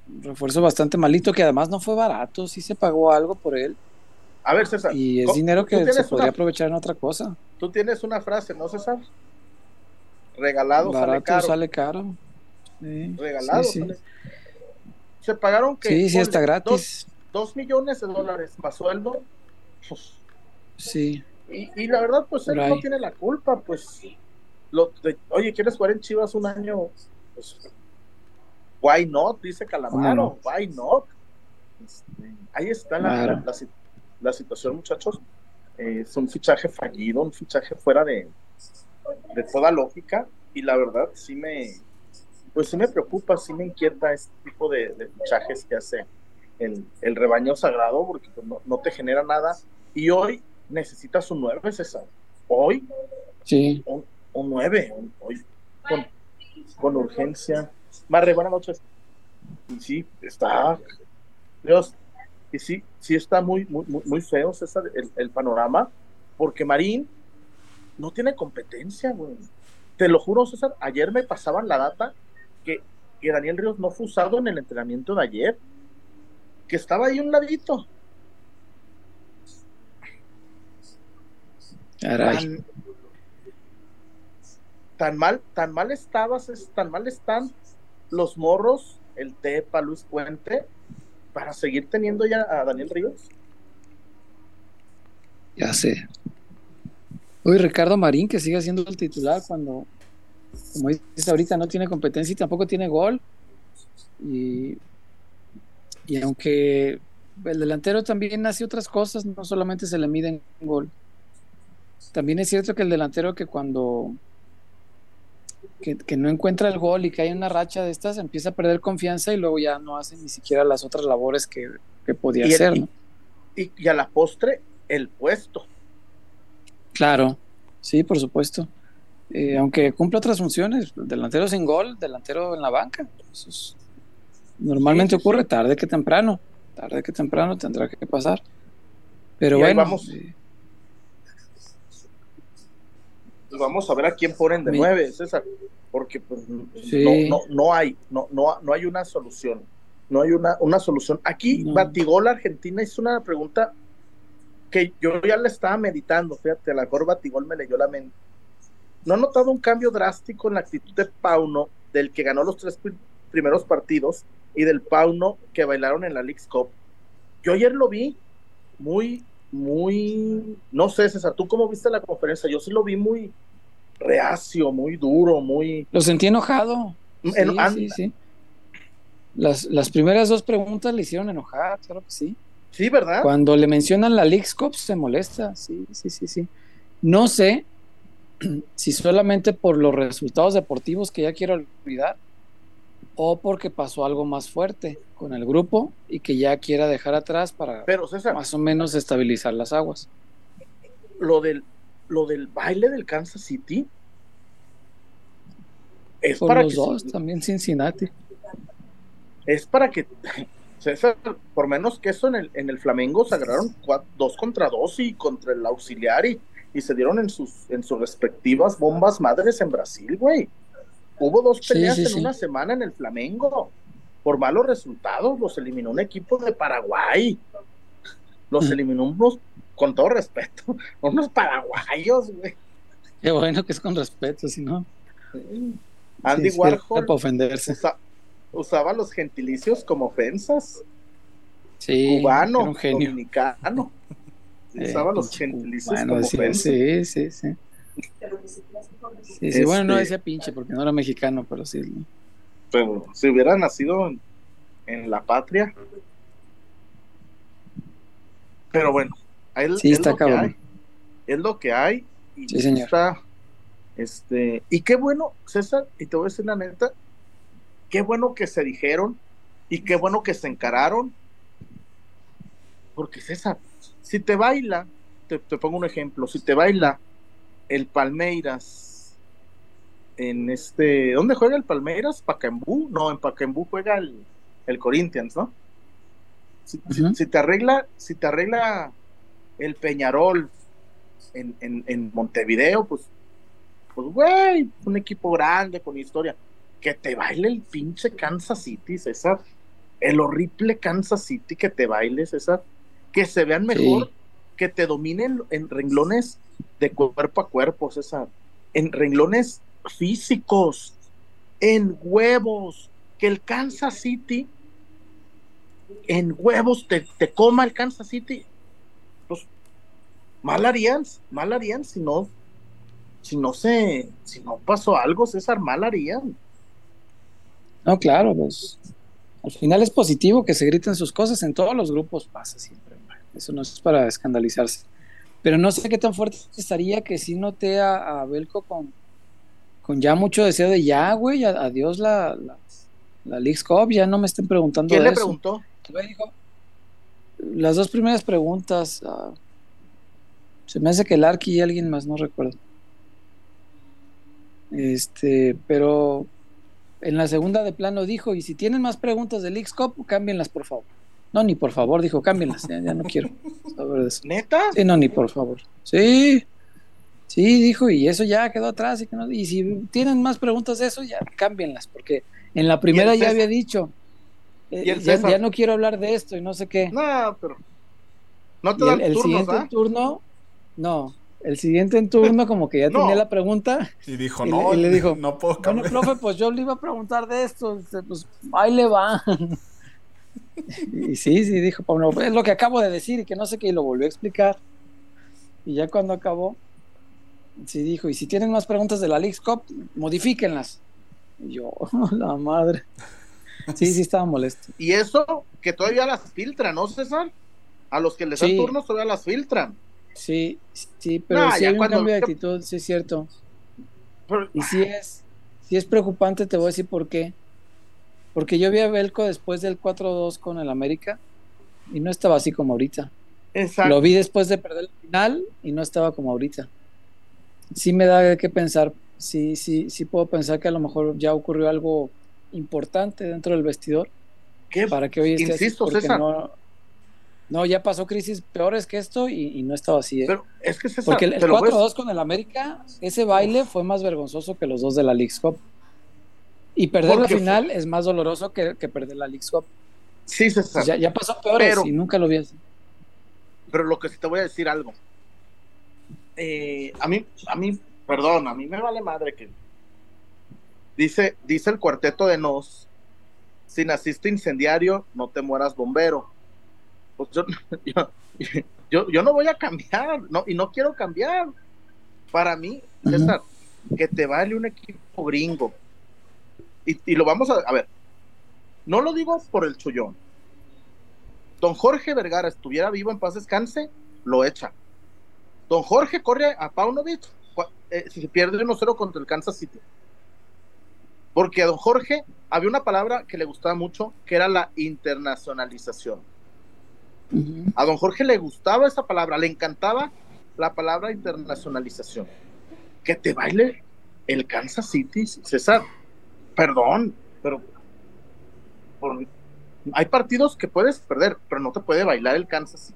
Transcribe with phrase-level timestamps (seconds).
[0.09, 3.75] un refuerzo bastante malito, que además no fue barato, sí se pagó algo por él
[4.43, 4.95] A ver, César.
[4.95, 7.35] y es ¿cómo- dinero que se podría una- aprovechar en otra cosa.
[7.59, 8.97] Tú tienes una frase, ¿no, César?
[10.37, 11.47] Regalado sale Barato caro.
[11.47, 12.05] sale caro.
[12.79, 13.79] Sí, Regalado sí, sí.
[13.79, 13.97] sale-
[15.21, 17.07] Se pagaron que Sí, sí, está Dos, gratis.
[17.33, 19.21] dos millones de dólares más sueldo.
[19.89, 20.13] Pues,
[20.77, 24.01] Sí, y, y la verdad, pues él no tiene la culpa, pues.
[24.71, 26.89] Lo, de- oye, ¿quieres jugar en Chivas un año?
[27.33, 27.57] Pues,
[28.81, 29.41] why not?
[29.41, 30.39] Dice ¿Cómo Calamaro, no?
[30.43, 31.05] why not?
[31.83, 32.11] Este,
[32.53, 33.33] ahí está la, Claro.
[33.37, 33.67] la- la si-
[34.21, 35.19] la situación, muchachos.
[35.77, 38.27] Eh, es un fichaje fallido, un fichaje fuera de,
[39.35, 40.27] de toda lógica.
[40.53, 41.75] Y la verdad, sí me,
[42.53, 46.05] pues sí me preocupa, sí me inquieta este tipo de, de fichajes que hace
[46.59, 49.55] el, el rebaño sagrado, porque pues, no, no te genera nada.
[49.93, 52.03] Y hoy necesitas un 9, César.
[52.47, 52.87] Hoy
[53.43, 53.81] sí.
[53.85, 54.03] un,
[54.33, 55.41] un 9, un- hoy
[55.87, 56.05] con,
[56.79, 57.69] con urgencia.
[58.09, 58.81] Marre, buenas noches.
[59.69, 60.77] Y sí, está,
[61.63, 61.93] Dios,
[62.51, 65.89] y sí, sí está muy, muy, muy, muy feo, César, el, el panorama,
[66.37, 67.07] porque Marín
[67.97, 69.35] no tiene competencia, güey.
[69.97, 72.13] Te lo juro, César, ayer me pasaban la data
[72.63, 72.81] que,
[73.19, 75.57] que Daniel Ríos no fue usado en el entrenamiento de ayer,
[76.67, 77.87] que estaba ahí un ladito.
[81.99, 82.37] Caray.
[82.37, 82.65] tan,
[84.97, 87.51] tan mal, tan mal estabas, es- tan mal están
[88.09, 90.65] los morros, el Tepa, Luis Puente,
[91.33, 93.29] para seguir teniendo ya a Daniel Ríos.
[95.55, 96.07] Ya sé.
[97.43, 99.85] Uy, Ricardo Marín, que sigue siendo el titular cuando,
[100.73, 103.21] como dices ahorita, no tiene competencia y tampoco tiene gol.
[104.19, 104.77] Y,
[106.05, 106.99] y aunque
[107.45, 110.27] el delantero también hace otras cosas, no solamente se le mide
[110.59, 110.89] en gol.
[112.13, 114.13] También es cierto que el delantero que cuando
[115.81, 118.53] que, que no encuentra el gol y que hay una racha de estas, empieza a
[118.53, 121.67] perder confianza y luego ya no hace ni siquiera las otras labores que,
[122.05, 122.89] que podía Y el- hacer, ¿no?
[123.55, 125.65] Y, y a la postre, el puesto.
[126.93, 127.37] Claro,
[127.81, 128.67] sí, por supuesto.
[129.29, 133.07] Eh, aunque cumple otras funciones, delantero sin gol, delantero en la banca.
[133.31, 133.75] Eso es-
[134.59, 136.39] normalmente Sí, sí, ocurre tarde que temprano,
[136.75, 138.41] tarde que temprano tendrá que pasar.
[139.37, 140.09] Pero Y ahí bueno, vamos.
[140.09, 140.33] eh, Y
[143.51, 145.43] vamos a ver a quién ponen de nueve, César,
[145.91, 146.41] porque pues,
[146.83, 147.03] Sí.
[147.29, 149.61] no, no, no hay, no, no, no hay una solución.
[150.09, 151.19] No hay una, una solución.
[151.23, 151.73] Aquí No.
[151.73, 153.73] Batigol Argentina hizo una pregunta
[154.71, 158.13] que yo ya la estaba meditando, fíjate, a la mejor Batigol me leyó la mente.
[159.05, 162.57] ¿No ha notado un cambio drástico en la actitud de Pauno, del que ganó los
[162.57, 162.93] tres pri-
[163.31, 164.23] primeros partidos,
[164.55, 166.69] y del Pauno que bailaron en la League's Cup?
[167.43, 168.15] Yo ayer lo vi
[168.79, 172.49] muy, muy, no sé, César, ¿tú cómo viste la conferencia?
[172.49, 173.31] Yo sí lo vi muy
[173.99, 175.87] reacio, muy duro, muy...
[175.91, 176.93] lo sentí enojado.
[177.23, 178.13] Sí, en- sí, sí.
[179.35, 182.35] Las, las primeras dos preguntas le hicieron enojar, claro que sí.
[182.71, 183.21] Sí, ¿verdad?
[183.23, 186.47] Cuando le mencionan la League's Cup se molesta, sí, sí, sí, sí.
[187.01, 187.65] No sé
[188.75, 192.17] si solamente por los resultados deportivos que ya quiero olvidar
[193.17, 197.51] o porque pasó algo más fuerte con el grupo y que ya quiera dejar atrás
[197.51, 200.07] para Pero César, más o menos estabilizar las aguas.
[201.19, 201.63] lo del,
[202.07, 203.87] lo del baile del Kansas City
[206.21, 208.07] es Por para los que dos, se- también Cincinnati.
[209.45, 210.07] es para que
[210.79, 211.17] César,
[211.53, 214.99] por menos que eso en el, en el Flamengo se agarraron cua- dos contra dos
[214.99, 216.39] y contra el auxiliar y,
[216.73, 220.47] y se dieron en sus, en sus respectivas bombas madres en Brasil, güey.
[221.19, 222.19] Hubo dos peleas sí, en sí.
[222.19, 223.71] una semana en el Flamengo.
[224.23, 227.37] Por malos resultados, los eliminó un equipo de Paraguay.
[228.49, 228.73] Los Mm.
[228.73, 229.39] eliminó unos,
[229.75, 230.63] con todo respeto,
[231.01, 232.55] unos paraguayos, güey.
[233.21, 234.85] Qué bueno que es con respeto, si no.
[236.23, 237.71] Andy Warhol para ofenderse.
[237.73, 237.97] usa-
[238.51, 240.81] usaba los gentilicios como ofensas.
[241.79, 243.91] Sí, cubano, dominicano.
[244.73, 246.61] Eh, Usaba los gentilicios como ofensas.
[246.63, 247.55] Sí, sí, sí.
[249.23, 251.81] Sí, sí, bueno, no decía pinche porque no era mexicano, pero sí.
[252.71, 254.19] Pero si hubiera nacido en,
[254.85, 255.73] en la patria.
[258.71, 259.15] Pero bueno,
[259.55, 260.55] es, Sí, es está lo que hay.
[261.25, 262.05] Es lo que hay.
[262.35, 262.85] Y Sí, señor.
[262.85, 263.21] está,
[263.95, 266.91] este, y qué bueno, César, y te voy a decir la neta,
[267.89, 269.17] qué bueno que se dijeron
[269.69, 271.13] y qué bueno que se encararon.
[272.95, 273.57] Porque César,
[274.01, 274.87] si te baila
[275.27, 276.99] te, te pongo un ejemplo, si te baila
[277.69, 279.15] el Palmeiras
[280.17, 282.21] en este, ¿dónde juega el Palmeiras?
[282.21, 284.15] Pacaembú, no, en Pacaembú juega el,
[284.65, 285.51] el Corinthians, ¿no?
[286.65, 287.13] Si, si- Ujú.
[287.15, 288.91] si te arregla, si te arregla
[289.59, 290.49] el Peñarol
[291.33, 293.01] en, en, en Montevideo, pues,
[293.93, 296.35] pues güey, un equipo grande con historia.
[296.81, 299.39] Que te baile el pinche Kansas City, César.
[299.99, 302.63] El horrible Kansas City que te baile, César.
[303.11, 304.13] Que se vean mejor, Sí.
[304.57, 306.37] Que te dominen en renglones
[306.79, 308.27] de cuerpo a cuerpo, César.
[308.73, 310.93] En renglones físicos,
[311.59, 312.89] en huevos.
[313.17, 314.47] Que el Kansas City,
[316.07, 318.45] en huevos, te, te coma el Kansas City.
[319.27, 319.45] Pues
[320.43, 322.29] mal harían, mal harían si no,
[323.23, 326.35] si no se, si no pasó algo, César, mal harían.
[327.83, 328.77] No, claro, pues
[329.43, 332.86] al final es positivo que se griten sus cosas, en todos los grupos pasa siempre.
[333.37, 334.81] Eso no es para escandalizarse.
[335.41, 338.91] Pero no sé qué tan fuerte estaría que sí noté a, a Belco con,
[339.81, 342.57] con ya mucho deseo de ya, güey, adiós la, la,
[343.25, 345.21] la Leagues Cup, ya no me estén preguntando ¿Quién de le eso.
[345.21, 345.61] preguntó?
[346.05, 346.31] Dijo,
[347.39, 349.31] las dos primeras preguntas, ah,
[350.65, 352.57] se me hace que el Arqui y alguien más, no recuerdo.
[354.71, 356.25] Este, pero
[356.99, 360.65] en la segunda de plano dijo, y si tienen más preguntas de Cup, cámbienlas, por
[360.65, 360.83] favor.
[361.33, 363.29] No, ni por favor, dijo, cámbienlas, ya, ya no quiero
[363.75, 364.21] saber de eso.
[364.23, 364.61] ¿Neta?
[364.73, 365.57] Sí, no, ni por favor.
[365.83, 366.43] Sí,
[367.27, 369.01] sí, dijo, y eso ya quedó atrás.
[369.01, 372.23] Y, que no- y si tienen más preguntas de eso, ya cámbienlas, porque
[372.53, 373.89] en la primera ya había dicho,
[374.71, 376.89] eh, ¿Y el ya, no quiero hablar de esto y no sé qué.
[376.89, 377.57] No, pero.
[378.63, 379.67] No te Y dan el, el turnos, siguiente ¿ah?
[379.69, 380.21] turno,
[380.75, 382.99] no, el siguiente en turno como que ya No.
[383.01, 383.89] tenía la pregunta.
[384.07, 385.89] Y dijo, Y le- no, y le dijo, no puedo Bueno, cambiar.
[385.91, 389.23] profe, pues yo le iba a preguntar de esto, pues ahí le va.
[390.91, 393.57] Y sí, sí, dijo Pablo, es lo que acabo de decir y que no sé
[393.57, 394.57] qué, y lo volvió a explicar.
[395.65, 396.55] Y ya cuando acabó,
[397.65, 399.63] sí dijo, y si tienen más preguntas de la Leagues Cup,
[399.95, 400.79] modifíquenlas.
[401.39, 401.71] Y yo,
[402.11, 402.83] la madre.
[403.75, 404.69] Sí, sí, estaba molesto.
[404.77, 407.31] Y eso que todavía las filtran, ¿no, César?
[407.89, 409.75] A los que les dan turnos todavía las filtran.
[410.13, 413.27] Sí, sí, pero No, sí hay un cuando- cambio de actitud, sí es cierto.
[414.27, 415.23] Pero- Y sí es,
[415.67, 417.33] sí es preocupante, te voy a decir por qué.
[418.37, 421.17] Porque yo vi a Belco después del 4-2 con el América
[421.91, 423.09] y no estaba así como ahorita.
[423.55, 423.89] Exacto.
[423.89, 426.67] Lo vi después de perder el final y no estaba como ahorita.
[427.73, 428.93] Sí me da qué pensar.
[429.17, 432.11] Sí, sí, sí puedo pensar que a lo mejor ya ocurrió algo
[432.51, 434.07] importante dentro del vestidor
[434.69, 434.87] ¿Qué?
[434.87, 436.19] para que hoy esté Insisto, César.
[436.19, 436.51] no,
[437.49, 440.21] no, ya pasó crisis peores que esto y, y no estaba así.
[440.21, 440.25] ¿eh?
[440.27, 442.85] Pero es que César, Porque el, el te lo voy a- 4-2 con el América,
[443.01, 445.57] ese baile fue más vergonzoso que los dos de la Leagues Cup.
[446.79, 449.65] Y perder la Porque fue- final es más doloroso que, que perder la Leagues Cup.
[450.25, 450.85] Sí, César.
[450.85, 452.53] Ya, ya pasó peores Pero- y nunca lo vi así.
[453.71, 454.93] Pero lo que sí te voy a decir algo.
[456.35, 459.49] Eh, a mí, a mí, perdón, a mí me vale madre que
[460.95, 462.87] dice, dice el cuarteto de Nos,
[463.65, 466.27] si naciste incendiario, no te mueras bombero.
[467.17, 467.45] Pues yo,
[467.85, 468.11] yo,
[468.91, 471.47] yo, yo no voy a cambiar, no, y no quiero cambiar.
[472.31, 472.83] Para mí.
[473.03, 473.41] César,
[473.97, 475.73] que te vale un equipo gringo.
[476.87, 477.87] Y, y lo vamos a, a ver,
[478.87, 480.15] no lo digo por el chullón.
[481.59, 483.91] Don Jorge Vergara estuviera vivo en paz descanse,
[484.23, 484.71] lo echa.
[485.69, 487.21] Don Jorge corre a Paunovic
[487.89, 489.79] eh, si se pierde 1-0 contra el Kansas City.
[491.33, 496.19] Porque a don Jorge había una palabra que le gustaba mucho, que era la internacionalización.
[497.75, 500.11] A don Jorge le gustaba esa palabra, le encantaba
[500.55, 502.27] la palabra internacionalización.
[503.03, 503.83] Que te baile
[504.27, 505.83] el Kansas City, César.
[506.57, 507.61] Perdón, pero
[508.99, 509.25] por-
[509.93, 512.93] hay partidos que puedes perder, pero no te puede bailar el Kansas.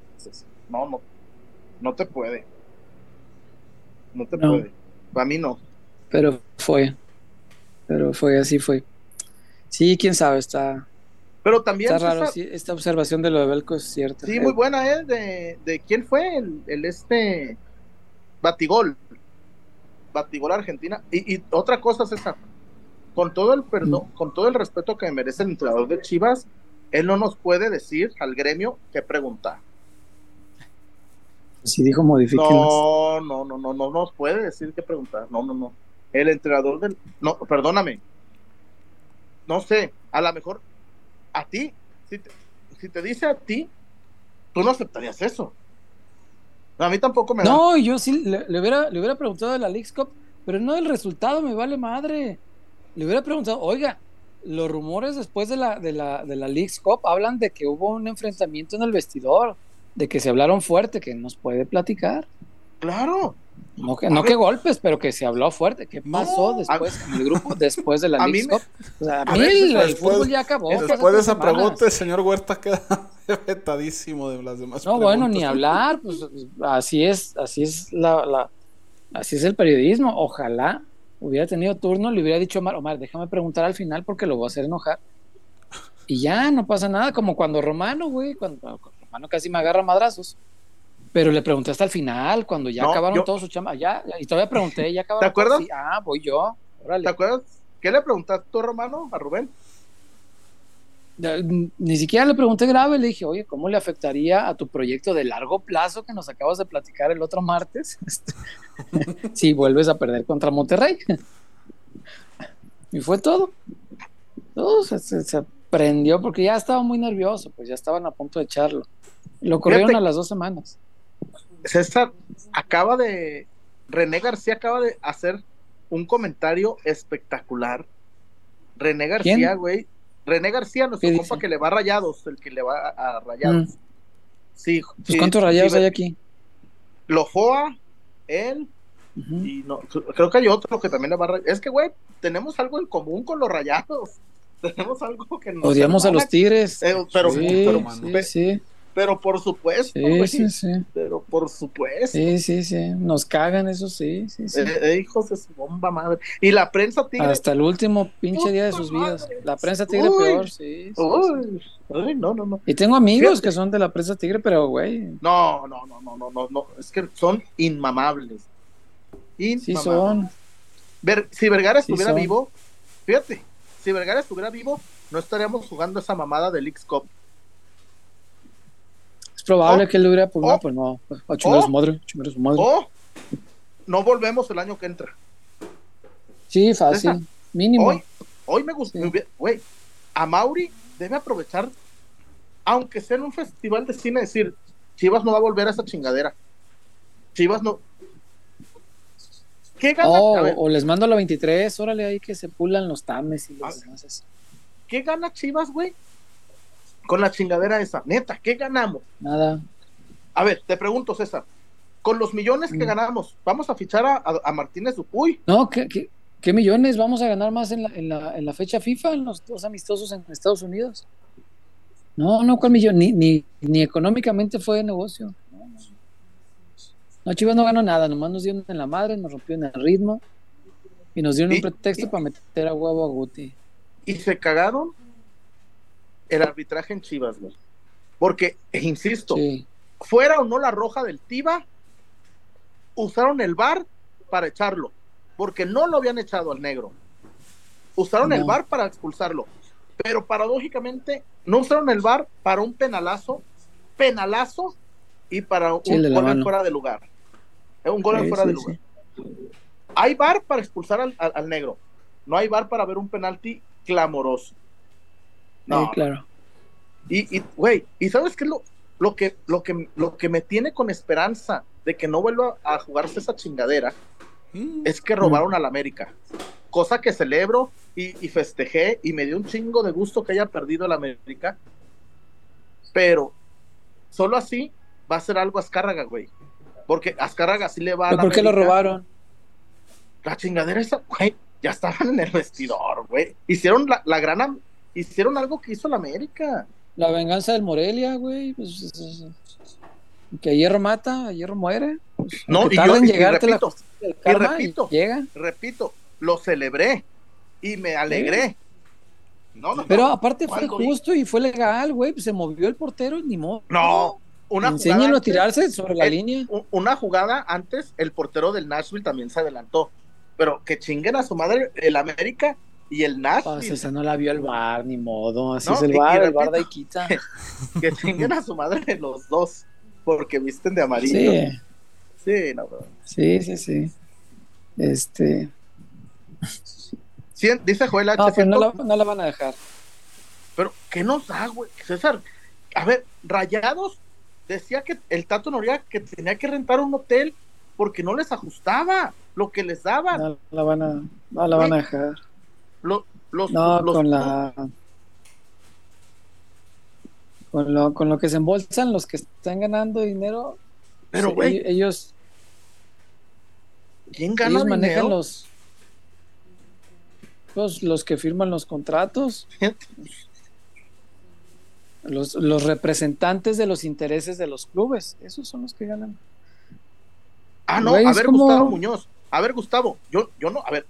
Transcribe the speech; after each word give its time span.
No, 0.70 0.90
no, 0.90 1.02
no 1.80 1.94
te 1.96 2.06
puede. 2.06 2.44
No 4.14 4.26
te 4.26 4.36
No. 4.38 4.50
puede. 4.52 4.72
Para 5.14 5.26
mí 5.26 5.38
no. 5.38 5.58
Pero 6.10 6.42
fue. 6.58 6.96
Pero 7.88 8.14
fue, 8.14 8.38
así 8.40 8.60
fue. 8.60 8.84
Sí, 9.70 9.96
quién 9.98 10.16
sabe, 10.16 10.40
está, 10.40 10.86
Pero 11.44 11.64
también, 11.64 11.94
está 11.94 12.14
raro. 12.14 12.28
Sí, 12.28 12.48
esta 12.52 12.74
observación 12.74 13.22
de 13.22 13.30
lo 13.30 13.40
de 13.40 13.46
Belco 13.46 13.76
es 13.76 13.84
cierta. 13.84 14.26
Sí, 14.26 14.38
Eh, 14.38 14.42
muy 14.42 14.52
buena, 14.54 14.86
¿eh? 14.92 15.04
De, 15.06 15.60
de 15.64 15.80
quién 15.80 16.06
fue 16.06 16.38
el, 16.38 16.62
el 16.68 16.84
este 16.86 17.58
Batigol. 18.42 18.98
Batigol 20.14 20.52
Argentina. 20.52 21.02
Y, 21.12 21.36
y 21.36 21.44
otra 21.52 21.80
cosa, 21.80 22.06
César, 22.06 22.36
con 23.16 23.34
todo 23.34 23.54
el 23.54 23.64
perdón, 23.64 24.08
con 24.16 24.34
todo 24.34 24.48
el 24.48 24.54
respeto 24.54 24.98
que 24.98 25.12
merece 25.12 25.44
el 25.44 25.50
entrenador 25.52 25.88
de 25.88 26.02
Chivas, 26.02 26.48
él 26.92 27.08
no 27.08 27.18
nos 27.18 27.36
puede 27.36 27.70
decir 27.70 28.14
al 28.20 28.36
gremio 28.36 28.78
qué 28.92 29.02
preguntar. 29.02 29.60
Sí, 31.64 31.84
dijo 31.84 32.04
modifíquenlas. 32.04 32.52
No, 32.52 33.22
no, 33.22 33.46
no, 33.46 33.58
no, 33.58 33.74
no 33.74 33.92
nos 33.92 34.12
puede 34.14 34.44
decir 34.44 34.74
qué 34.74 34.82
preguntar. 34.82 35.28
No, 35.30 35.44
no, 35.44 35.54
no. 35.54 35.74
El 36.12 36.30
entrenador 36.30 36.80
del. 36.80 36.98
No, 37.20 37.38
perdóname. 37.38 38.00
No 39.48 39.62
sé, 39.62 39.94
a 40.12 40.22
lo 40.22 40.34
mejor 40.34 40.62
a 41.34 41.46
ti, 41.46 41.74
si 42.10 42.18
te, 42.18 42.32
si 42.80 42.90
te 42.90 43.02
dice 43.02 43.26
a 43.26 43.36
ti, 43.36 43.70
tú 44.54 44.64
no 44.64 44.72
aceptarías 44.72 45.22
eso. 45.22 45.54
A 46.78 46.90
mí 46.90 46.98
tampoco 46.98 47.36
me 47.36 47.44
da. 47.44 47.50
No, 47.50 47.78
yo 47.78 48.00
sí 48.00 48.24
le, 48.24 48.46
le 48.48 48.60
hubiera, 48.60 48.90
le 48.90 49.00
hubiera 49.00 49.16
preguntado 49.16 49.52
de 49.52 49.60
la 49.60 49.70
Leagues 49.70 49.94
Cup, 49.94 50.10
pero 50.46 50.60
no 50.60 50.74
del 50.74 50.86
resultado, 50.86 51.42
me 51.42 51.54
vale 51.54 51.78
madre. 51.78 52.40
Le 52.96 53.06
hubiera 53.06 53.22
preguntado, 53.24 53.60
oiga, 53.62 53.98
los 54.44 54.70
rumores 54.70 55.16
después 55.16 55.50
de 55.50 55.58
la, 55.58 55.80
de 55.80 55.92
la, 55.92 56.26
de 56.26 56.36
la 56.36 56.48
Leagues 56.48 56.80
Cup 56.80 57.02
hablan 57.06 57.40
de 57.40 57.52
que 57.52 57.68
hubo 57.68 57.90
un 57.90 58.08
enfrentamiento 58.08 58.76
en 58.76 58.82
el 58.84 58.92
vestidor. 58.92 59.56
de 59.96 60.08
que 60.08 60.20
se 60.20 60.30
hablaron 60.30 60.62
fuerte, 60.62 61.00
que 61.00 61.14
nos 61.14 61.36
puede 61.36 61.66
platicar. 61.66 62.26
Claro. 62.80 63.36
No 63.78 63.96
que, 63.96 64.08
A 64.08 64.10
no 64.10 64.24
que 64.24 64.36
golpes, 64.36 64.80
pero 64.80 64.98
que 65.00 65.12
se 65.12 65.26
habló 65.26 65.52
fuerte. 65.52 65.86
¿Qué 65.88 66.02
pasó 66.02 66.52
No, 66.54 66.58
después 66.60 67.00
en 67.08 67.14
el 67.14 67.24
grupo, 67.26 67.56
después 67.56 68.02
de 68.02 68.10
la 68.10 68.18
a 68.24 68.28
Leagues 68.28 68.48
Cup? 68.48 68.62
O 69.00 69.06
sea, 69.06 69.20
a 69.20 69.22
a 69.24 69.34
mí 69.34 69.40
ver, 69.40 69.52
el, 69.52 69.74
después- 69.74 69.98
fútbol 70.00 70.30
ya 70.30 70.40
acabó. 70.42 70.70
Después 70.70 71.14
de 71.14 71.20
esa 71.20 71.32
semanas. 71.34 71.54
pregunta, 71.54 71.86
el 71.86 71.92
señor 71.92 72.20
Huerta 72.22 72.60
queda 72.60 72.82
vetadísimo 73.48 74.30
de 74.30 74.42
las 74.44 74.60
demás 74.60 74.86
No, 74.86 74.98
bueno, 75.00 75.28
ni 75.28 75.44
hablar, 75.44 76.00
pues 76.02 76.26
así 76.62 77.04
es, 77.04 77.36
así 77.38 77.64
es 77.64 77.92
la, 77.94 78.26
la- 78.26 78.50
así 79.14 79.36
es 79.36 79.44
el 79.44 79.56
periodismo. 79.56 80.14
Ojalá 80.16 80.82
hubiera 81.22 81.48
tenido 81.48 81.76
turno, 81.76 82.12
le 82.12 82.22
hubiera 82.22 82.38
dicho 82.40 82.60
Omar, 82.60 82.76
Omar, 82.76 83.00
déjame 83.00 83.28
preguntar 83.28 83.64
al 83.64 83.74
final 83.74 84.04
porque 84.04 84.26
lo 84.26 84.36
voy 84.36 84.46
a 84.46 84.48
hacer 84.48 84.66
enojar. 84.66 85.00
Y 86.08 86.20
ya, 86.20 86.52
no 86.52 86.68
pasa 86.68 86.90
nada, 86.90 87.14
como 87.14 87.36
cuando 87.38 87.62
Romano, 87.62 88.10
güey, 88.10 88.34
cuando, 88.34 88.60
cuando 88.60 88.92
Romano 89.06 89.28
casi 89.30 89.50
me 89.50 89.60
agarra 89.60 89.82
madrazos. 89.82 90.36
Pero 91.14 91.32
le 91.32 91.42
pregunté 91.42 91.72
hasta 91.72 91.84
el 91.86 91.90
final, 91.90 92.46
cuando 92.46 92.70
ya 92.70 92.84
No, 92.84 92.92
acabaron 92.92 93.16
yo- 93.18 93.24
todos 93.24 93.40
sus 93.42 93.50
chambas, 93.50 93.78
ya, 93.80 94.04
ya, 94.06 94.16
y 94.20 94.26
todavía 94.26 94.50
pregunté, 94.50 94.92
ya 94.92 95.02
acabaron. 95.02 95.28
¿Te 95.28 95.32
acuerdas? 95.32 95.58
todos? 95.60 95.66
Sí, 95.68 95.72
ah, 95.74 96.02
voy 96.04 96.22
yo. 96.22 96.56
Órale. 96.84 97.04
¿Te 97.04 97.10
acuerdas? 97.10 97.42
¿Qué 97.80 97.92
le 97.92 98.02
preguntaste 98.02 98.46
tú, 98.52 98.62
Romano, 98.62 99.10
a 99.12 99.18
Rubén? 99.18 99.50
Ni 101.78 101.98
siquiera 101.98 102.26
le 102.26 102.34
pregunté 102.34 102.66
grave, 102.66 102.98
le 102.98 103.08
dije, 103.08 103.26
oye, 103.26 103.46
¿cómo 103.46 103.70
le 103.70 103.78
afectaría 103.78 104.48
a 104.48 104.56
tu 104.56 104.68
proyecto 104.68 105.14
de 105.14 105.24
largo 105.24 105.60
plazo 105.60 106.04
que 106.04 106.14
nos 106.14 106.30
acabas 106.30 106.58
de 106.58 106.66
platicar 106.66 107.12
el 107.12 107.22
otro 107.22 107.42
martes? 107.42 107.98
Este, 108.08 108.34
si 109.34 109.54
vuelves 109.54 109.88
a 109.88 109.98
perder 110.00 110.26
contra 110.26 110.50
Monterrey. 110.50 110.98
y 112.92 113.00
fue 113.02 113.18
todo. 113.20 113.52
Todo 114.56 114.84
se, 114.84 115.00
se- 115.00 115.24
se 115.24 115.44
prendió 115.70 116.22
porque 116.22 116.44
ya 116.44 116.56
estaba 116.56 116.82
muy 116.84 116.98
nervioso, 116.98 117.52
pues 117.56 117.68
ya 117.70 117.76
estaban 117.76 118.06
a 118.06 118.12
punto 118.12 118.40
de 118.40 118.46
echarlo. 118.46 118.84
Lo 119.42 119.60
corrieron 119.60 119.88
Fíjate- 119.90 119.98
a 119.98 120.02
las 120.02 120.16
dos 120.16 120.28
semanas. 120.28 120.78
César 121.66 122.12
acaba 122.54 122.98
de. 122.98 123.48
René 123.88 124.20
García 124.20 124.56
acaba 124.56 124.80
de 124.82 124.98
hacer 125.02 125.44
un 125.90 126.06
comentario 126.06 126.78
espectacular. 126.84 127.86
René 128.78 129.08
García, 129.08 129.54
güey. 129.54 129.86
René 130.32 130.52
García, 130.52 130.88
nuestro 130.88 131.10
¿Qué 131.10 131.18
compa 131.18 131.36
dice? 131.36 131.42
que 131.42 131.48
le 131.50 131.58
va 131.58 131.68
a 131.68 131.72
rayados, 131.72 132.26
el 132.28 132.38
que 132.38 132.50
le 132.52 132.62
va 132.62 132.90
a, 132.90 133.18
a 133.18 133.20
rayados. 133.22 133.68
Mm. 133.70 133.74
Sí, 134.56 134.82
Pues, 134.82 135.08
sí, 135.08 135.18
¿Cuántos 135.18 135.42
rayados 135.44 135.72
sí, 135.74 135.78
hay 135.80 135.86
aquí? 135.86 136.16
Lojoa, 137.08 137.76
él, 138.28 138.68
y 139.16 139.64
no, 139.68 139.80
creo 140.16 140.30
que 140.30 140.38
hay 140.38 140.48
otro 140.48 140.80
que 140.80 140.88
también 140.90 141.10
le 141.10 141.16
va 141.18 141.26
a 141.26 141.28
rayar. 141.30 141.50
Es 141.50 141.60
que, 141.60 141.70
güey, 141.70 141.90
tenemos 142.22 142.58
algo 142.60 142.80
en 142.80 142.86
común 142.86 143.24
con 143.24 143.40
los 143.40 143.50
rayados. 143.50 144.12
Tenemos 144.62 145.02
algo 145.02 145.40
que 145.40 145.52
nos. 145.52 145.66
Odiamos 145.66 146.06
a 146.06 146.12
los 146.12 146.28
tigres. 146.30 146.84
Eh, 146.84 146.96
pero, 147.12 147.32
sí, 147.32 147.40
pero, 147.66 147.84
sí, 147.92 148.12
pe- 148.12 148.24
sí, 148.24 148.62
pero 148.94 149.20
por 149.20 149.40
supuesto, 149.42 150.00
sí, 150.00 150.28
sí, 150.28 150.50
sí. 150.50 150.68
pero 150.94 151.22
por 151.22 151.50
supuesto. 151.50 152.18
Sí, 152.18 152.40
sí, 152.40 152.64
sí. 152.64 152.90
Nos 152.98 153.26
cagan, 153.26 153.68
eso 153.70 153.88
sí, 153.88 154.28
sí, 154.30 154.48
sí. 154.50 154.60
Eh, 154.62 154.80
eh, 154.82 154.98
hijos 155.00 155.30
de 155.30 155.38
su 155.38 155.54
bomba 155.56 155.92
madre. 155.92 156.20
Y 156.42 156.52
la 156.52 156.72
prensa 156.72 157.08
tigre. 157.08 157.28
Hasta 157.28 157.52
el 157.54 157.62
último 157.62 158.12
pinche 158.20 158.52
día 158.52 158.66
de 158.66 158.72
sus 158.72 158.92
vidas. 158.92 159.28
La 159.44 159.58
prensa 159.58 159.86
tigre 159.86 160.10
Uy. 160.10 160.24
peor, 160.24 160.50
sí. 160.50 160.56
sí, 160.88 160.94
sí. 160.96 161.02
Uy, 161.02 161.62
ay, 161.94 162.16
no, 162.16 162.34
no, 162.34 162.46
no. 162.46 162.60
Y 162.66 162.74
tengo 162.74 162.96
amigos 162.96 163.32
Fíjate. 163.32 163.48
que 163.48 163.52
son 163.52 163.72
de 163.72 163.80
la 163.80 163.92
prensa 163.92 164.16
tigre, 164.16 164.40
pero 164.40 164.68
güey, 164.68 165.18
No, 165.22 165.68
no, 165.68 165.86
no, 165.86 166.02
no, 166.02 166.18
no, 166.18 166.32
no, 166.32 166.48
no. 166.50 166.68
Es 166.80 166.92
que 166.92 167.08
son 167.14 167.44
inmamables. 167.58 168.42
sí 169.38 169.54
Inmamables. 169.72 169.84
son. 169.84 170.30
Ver- 171.02 171.28
si 171.32 171.50
Vergara 171.50 171.82
Sí 171.82 171.92
estuviera 171.92 172.14
vivo, 172.14 172.52
fíjate, 173.06 173.42
si 173.84 173.92
Vergara 173.92 174.20
estuviera 174.20 174.50
vivo, 174.52 174.80
no 175.10 175.18
estaríamos 175.20 175.66
jugando 175.68 176.00
esa 176.00 176.14
mamada 176.16 176.52
del 176.52 176.68
X 176.68 176.86
Cup. 176.86 177.06
Es 179.42 179.46
probable 179.46 179.86
Oh, 179.86 179.88
que 179.90 179.98
él 179.98 180.06
hubiera, 180.06 180.30
pues 180.30 180.46
no, 180.46 180.54
oh, 180.54 180.60
pues 180.60 180.76
no. 180.76 181.00
A 181.28 181.36
chingar 181.36 181.58
a 181.58 181.62
su 181.64 181.68
oh. 181.68 181.72
madre, 181.72 182.00
chingar 182.06 182.28
a 182.28 182.32
su 182.32 182.40
madre. 182.40 182.60
O 182.62 182.88
no 183.88 184.04
volvemos 184.04 184.48
el 184.52 184.60
año 184.60 184.78
que 184.78 184.86
entra. 184.86 185.16
Sí, 186.48 186.72
fácil. 186.76 187.10
Esa. 187.10 187.20
Mínimo. 187.52 187.88
Hoy, 187.88 188.04
hoy 188.46 188.64
me 188.64 188.72
gusta, 188.72 189.00
Sí. 189.02 189.12
güey, 189.40 189.60
a 190.14 190.28
Mauri 190.28 190.70
debe 191.00 191.16
aprovechar, 191.16 191.68
aunque 192.64 193.02
sea 193.02 193.18
en 193.18 193.24
un 193.24 193.34
festival 193.34 193.84
de 193.88 193.96
cine, 193.96 194.22
decir, 194.22 194.54
Chivas 194.96 195.24
no 195.24 195.32
va 195.32 195.40
a 195.40 195.42
volver 195.42 195.68
a 195.68 195.72
esa 195.72 195.84
chingadera. 195.84 196.36
Chivas 197.34 197.64
no. 197.64 197.80
¿Qué 199.80 199.94
gana? 199.94 200.10
Oh, 200.12 200.38
o 200.66 200.70
les 200.70 200.86
mando 200.86 201.06
a 201.06 201.08
la 201.08 201.16
23, 201.16 201.80
órale 201.80 202.06
ahí 202.06 202.20
que 202.20 202.36
se 202.36 202.48
pulan 202.48 202.88
los 202.88 203.04
tames 203.04 203.50
y 203.50 203.54
Ah. 203.56 203.68
los 203.70 203.82
demás. 203.82 204.04
así. 204.06 204.22
¿Qué 204.88 205.02
gana 205.02 205.34
Chivas, 205.34 205.72
güey? 205.72 205.96
Con 207.12 207.20
la 207.20 207.30
chingadera 207.30 207.82
esa. 207.82 208.02
Neta, 208.06 208.40
¿qué 208.42 208.54
ganamos? 208.56 209.02
Nada. 209.20 209.60
A 210.34 210.46
ver, 210.46 210.62
te 210.66 210.78
pregunto, 210.78 211.14
César. 211.14 211.44
Con 212.02 212.18
los 212.18 212.34
millones 212.34 212.72
que 212.72 212.78
Mm. 212.86 212.88
ganamos, 212.88 213.36
¿vamos 213.44 213.70
a 213.70 213.76
fichar 213.76 214.06
a, 214.06 214.16
a- 214.16 214.40
a 214.46 214.52
Martínez 214.54 214.96
Dupuy? 214.96 215.42
No, 215.46 215.70
¿qué, 215.70 215.90
qué, 215.90 216.10
qué 216.40 216.54
millones 216.54 216.96
vamos 216.96 217.22
a 217.22 217.28
ganar 217.28 217.52
más 217.52 217.70
en 217.74 217.84
la, 217.84 217.90
en, 217.96 218.08
la, 218.08 218.38
en 218.38 218.46
la 218.46 218.54
fecha 218.54 218.80
FIFA, 218.80 219.12
en 219.12 219.26
los 219.26 219.46
dos 219.46 219.66
amistosos 219.66 220.10
en 220.14 220.24
Estados 220.30 220.62
Unidos? 220.62 221.06
No, 222.16 222.44
no, 222.44 222.56
¿cuál 222.56 222.72
millón? 222.72 222.98
Ni, 222.98 223.12
ni, 223.12 223.44
ni 223.60 223.82
económicamente 223.82 224.58
fue 224.60 224.82
negocio. 224.82 225.34
No, 227.26 227.34
Chivas 227.34 227.58
no 227.58 227.66
ganó 227.66 227.84
nada, 227.84 228.08
nomás 228.08 228.32
nos 228.32 228.44
dieron 228.44 228.64
en 228.70 228.78
la 228.78 228.88
madre, 228.88 229.18
nos 229.18 229.34
rompieron 229.34 229.66
el 229.66 229.74
ritmo 229.74 230.22
y 231.14 231.22
nos 231.22 231.36
dieron 231.36 231.52
Y- 231.52 231.56
un 231.58 231.62
pretexto 231.62 232.10
para 232.10 232.24
meter 232.24 232.70
a 232.70 232.74
huevo 232.74 233.04
a 233.04 233.08
Guti. 233.10 233.54
Y 234.06 234.14
se 234.16 234.40
cagaron 234.40 234.92
el 236.32 236.42
arbitraje 236.42 236.94
en 236.94 237.02
Chivas, 237.02 237.40
güey. 237.40 237.54
Porque, 238.18 238.58
e 238.72 238.80
insisto, 238.82 239.36
Sí. 239.36 239.66
fuera 240.00 240.40
o 240.40 240.44
no 240.46 240.58
la 240.60 240.72
roja 240.72 241.04
del 241.04 241.20
Tiba, 241.20 241.66
usaron 242.96 243.42
el 243.42 243.56
bar 243.56 243.86
para 244.30 244.48
echarlo, 244.48 244.92
porque 245.38 245.66
no 245.66 245.88
lo 245.88 245.98
habían 245.98 246.18
echado 246.18 246.52
al 246.52 246.62
negro. 246.62 246.92
Usaron 247.96 248.32
el 248.32 248.44
bar 248.46 248.66
para 248.66 248.86
expulsarlo, 248.86 249.46
pero 249.98 250.26
paradójicamente 250.26 251.24
no 251.46 251.60
usaron 251.60 251.90
el 251.90 252.00
bar 252.00 252.28
para 252.44 252.62
un 252.62 252.74
penalazo, 252.74 253.42
penalazo 253.98 254.74
y 255.30 255.42
para 255.42 255.74
un 255.74 255.82
gol 256.14 256.30
en 256.30 256.44
fuera 256.44 256.64
de 256.64 256.72
lugar. 256.72 257.02
Eh, 257.84 257.90
Un 257.90 258.02
gol 258.02 258.18
en 258.20 258.30
fuera 258.30 258.44
sí, 258.44 258.50
de 258.50 258.54
lugar. 258.54 258.78
Hay 259.96 260.16
bar 260.16 260.42
para 260.44 260.62
expulsar 260.62 261.02
al, 261.02 261.14
al- 261.18 261.34
al 261.36 261.50
negro, 261.50 261.78
no 262.26 262.38
hay 262.38 262.48
bar 262.48 262.70
para 262.70 262.86
ver 262.86 262.98
un 262.98 263.10
penalti 263.10 263.62
clamoroso. 263.86 264.54
No, 265.66 265.86
Sí, 265.86 265.92
claro. 265.94 266.26
y, 267.10 267.40
güey, 267.56 267.86
¿y 268.00 268.10
sabes 268.10 268.36
qué 268.36 268.44
es 268.46 268.50
lo, 268.50 268.64
lo, 269.00 269.16
que, 269.16 269.36
lo, 269.48 269.64
que, 269.64 269.90
lo 269.96 270.18
que 270.18 270.30
me 270.30 270.42
tiene 270.42 270.74
con 270.74 270.90
esperanza 270.90 271.64
de 271.86 271.96
que 271.96 272.08
no 272.08 272.22
vuelva 272.22 272.58
a 272.64 272.80
jugarse 272.80 273.20
esa 273.20 273.36
chingadera? 273.36 273.94
Mm. 274.54 274.82
Es 274.86 275.02
que 275.02 275.16
robaron 275.16 275.54
al 275.54 275.66
América. 275.66 276.14
Cosa 276.70 277.02
que 277.02 277.12
celebro 277.14 277.72
y, 277.96 278.26
y 278.26 278.30
festejé 278.30 279.00
y 279.04 279.14
me 279.14 279.26
dio 279.26 279.38
un 279.38 279.46
chingo 279.46 279.84
de 279.84 279.92
gusto 279.92 280.24
que 280.24 280.34
haya 280.34 280.46
perdido 280.46 280.86
el 280.86 280.92
América. 280.92 281.58
Pero 282.94 283.34
solo 284.10 284.38
así 284.38 284.72
va 285.12 285.18
a 285.18 285.22
ser 285.22 285.38
algo 285.38 285.60
a 285.60 285.62
Azcárraga, 285.62 286.04
güey. 286.04 286.30
Porque 286.88 287.16
Azcárraga 287.20 287.70
sí 287.70 287.82
le 287.82 287.96
va 287.96 288.08
a 288.08 288.10
¿Pero 288.12 288.18
la 288.18 288.24
por 288.24 288.32
qué 288.34 288.42
lo 288.42 288.52
robaron? 288.52 289.06
La 290.24 290.38
chingadera 290.38 290.80
esa, 290.80 291.02
güey, 291.08 291.36
ya 291.62 291.72
estaban 291.72 292.10
en 292.10 292.20
el 292.20 292.32
vestidor, 292.32 293.08
güey. 293.08 293.36
Hicieron 293.48 293.86
la, 293.88 294.02
la 294.06 294.20
gran... 294.20 294.62
Hicieron 294.94 295.38
algo 295.38 295.62
que 295.62 295.72
hizo 295.74 295.88
la 295.88 295.96
América. 295.98 296.68
La 296.96 297.10
venganza 297.12 297.54
del 297.54 297.62
Morelia, 297.64 298.16
güey. 298.16 298.54
Pues, 298.54 298.70
es- 298.82 299.00
es- 299.00 299.26
que 300.42 300.56
hierro 300.56 300.80
mata, 300.80 301.28
a 301.28 301.32
hierro 301.34 301.56
muere. 301.56 301.98
Pues, 302.16 302.44
No, 302.48 302.72
y 302.72 302.76
yo- 302.76 302.96
en 302.96 303.06
y- 303.06 303.08
llegarte 303.08 303.48
la 303.48 303.58
repito, 303.60 303.76
y 304.02 304.34
repito, 304.34 304.90
llega. 304.90 305.24
repito, 305.36 305.94
lo 306.20 306.38
celebré 306.38 307.04
y 307.62 307.76
me 307.78 307.96
alegré. 307.96 308.56
No, 309.54 309.76
no, 309.76 309.86
Pero 309.86 310.04
no. 310.04 310.08
aparte 310.14 310.48
fue 310.48 310.68
justo 310.68 311.14
y 311.14 311.26
fue 311.26 311.42
legal, 311.42 311.92
güey. 311.94 312.14
Pues 312.14 312.24
se 312.24 312.32
movió 312.32 312.68
el 312.70 312.76
portero, 312.76 313.20
ni 313.22 313.36
modo. 313.38 313.64
No, 313.68 314.20
una 314.48 314.70
Enséñalo 314.70 315.02
jugada 315.04 315.18
a 315.18 315.22
tirarse 315.22 315.70
sobre 315.72 315.96
la 315.96 316.06
el- 316.06 316.12
línea. 316.12 316.46
una 316.72 316.96
jugada 316.96 317.44
antes, 317.48 317.94
el 317.98 318.12
portero 318.14 318.54
del 318.54 318.68
Nashville 318.70 319.04
también 319.04 319.30
se 319.30 319.40
adelantó. 319.42 319.92
Pero 320.38 320.64
que 320.64 320.80
chinguen 320.80 321.18
a 321.18 321.24
su 321.24 321.36
madre 321.36 321.72
el 321.76 321.98
América 321.98 322.56
y 322.92 323.04
el 323.06 323.14
Pues 323.14 323.44
Nashville. 323.46 323.74
esa 323.74 323.90
no 323.92 324.04
la 324.04 324.16
vio 324.18 324.32
el 324.32 324.42
bar, 324.42 324.86
ni 324.86 324.98
modo. 324.98 325.56
Así 325.56 325.70
No, 325.70 325.76
es 325.76 325.82
el 325.82 325.94
bar, 325.98 326.22
el 326.24 326.32
bar 326.32 326.52
de. 326.52 326.64
Que 327.82 327.92
chinguen 327.94 328.32
a 328.34 328.44
su 328.44 328.56
madre 328.56 328.98
los 329.00 329.28
dos. 329.30 329.66
Porque 330.04 330.38
visten 330.40 330.76
de 330.76 330.82
amarillo. 330.84 331.32
Sí, 331.32 331.60
Sí, 332.24 332.54
no, 332.56 332.68
bro. 332.68 332.86
sí, 333.04 333.42
sí, 333.42 333.58
sí. 333.58 333.92
Este. 334.78 335.50
Cien- 337.36 337.62
dice 337.66 337.88
Joel 337.88 338.10
H. 338.10 338.18
No, 338.18 338.26
pero 338.34 338.46
no 338.48 338.58
ciento- 338.60 338.74
la, 338.78 338.84
no 338.84 338.96
la 338.96 339.04
van 339.04 339.22
a 339.22 339.26
dejar. 339.26 339.54
Pero, 340.56 340.74
¿qué 340.90 341.04
nos 341.04 341.28
da, 341.28 341.48
güey? 341.48 341.70
César, 341.86 342.22
a 342.76 342.86
ver, 342.86 343.06
Rayados 343.24 343.98
decía 344.48 344.82
que 344.84 345.00
el 345.10 345.26
Tato 345.26 345.50
Noriega 345.50 345.80
que 345.90 346.02
tenía 346.02 346.36
que 346.36 346.48
rentar 346.48 346.80
un 346.80 346.94
hotel 346.94 347.34
porque 347.78 348.04
no 348.04 348.16
les 348.16 348.32
ajustaba 348.32 349.14
lo 349.36 349.50
que 349.50 349.64
les 349.64 349.82
daban. 349.84 350.20
No 350.20 350.38
la 350.52 350.64
van 350.64 350.82
a, 350.82 351.02
no 351.32 351.48
la 351.48 351.56
van 351.58 351.74
a 351.74 351.78
dejar. 351.78 352.16
Los, 352.82 353.04
No, 353.52 353.82
los- 353.82 353.96
con 353.96 354.10
la. 354.10 354.54
con 357.52 357.74
lo, 357.74 357.94
con 357.94 358.10
lo 358.10 358.18
que 358.18 358.30
se 358.30 358.38
embolsan 358.38 358.94
los 358.94 359.06
que 359.06 359.18
están 359.18 359.60
ganando 359.60 360.02
dinero, 360.02 360.58
Pero, 361.12 361.30
sí, 361.30 361.36
güey, 361.36 361.62
ellos, 361.66 362.14
¿quién 364.14 364.36
gana 364.36 364.52
ellos 364.60 364.66
manejan 364.68 364.96
dinero? 365.04 365.10
los, 365.10 365.46
los 367.56 367.84
los 367.84 368.04
que 368.06 368.16
firman 368.18 368.50
los 368.50 368.66
contratos, 368.66 369.48
los, 372.04 372.36
los 372.36 372.64
representantes 372.64 373.58
de 373.58 373.66
los 373.68 373.84
intereses 373.84 374.38
de 374.38 374.48
los 374.48 374.66
clubes, 374.68 375.18
esos 375.22 375.48
son 375.48 375.64
los 375.64 375.74
que 375.74 375.86
ganan. 375.88 376.18
Ah, 377.68 377.82
no, 377.82 377.96
a 377.96 378.14
ver, 378.14 378.26
como- 378.26 378.46
Gustavo 378.46 378.70
Muñoz. 378.70 379.08
A 379.30 379.40
ver, 379.42 379.54
Gustavo, 379.54 379.98
yo, 380.10 380.30
yo 380.40 380.50
no, 380.50 380.62
a 380.66 380.72
ver. 380.72 380.86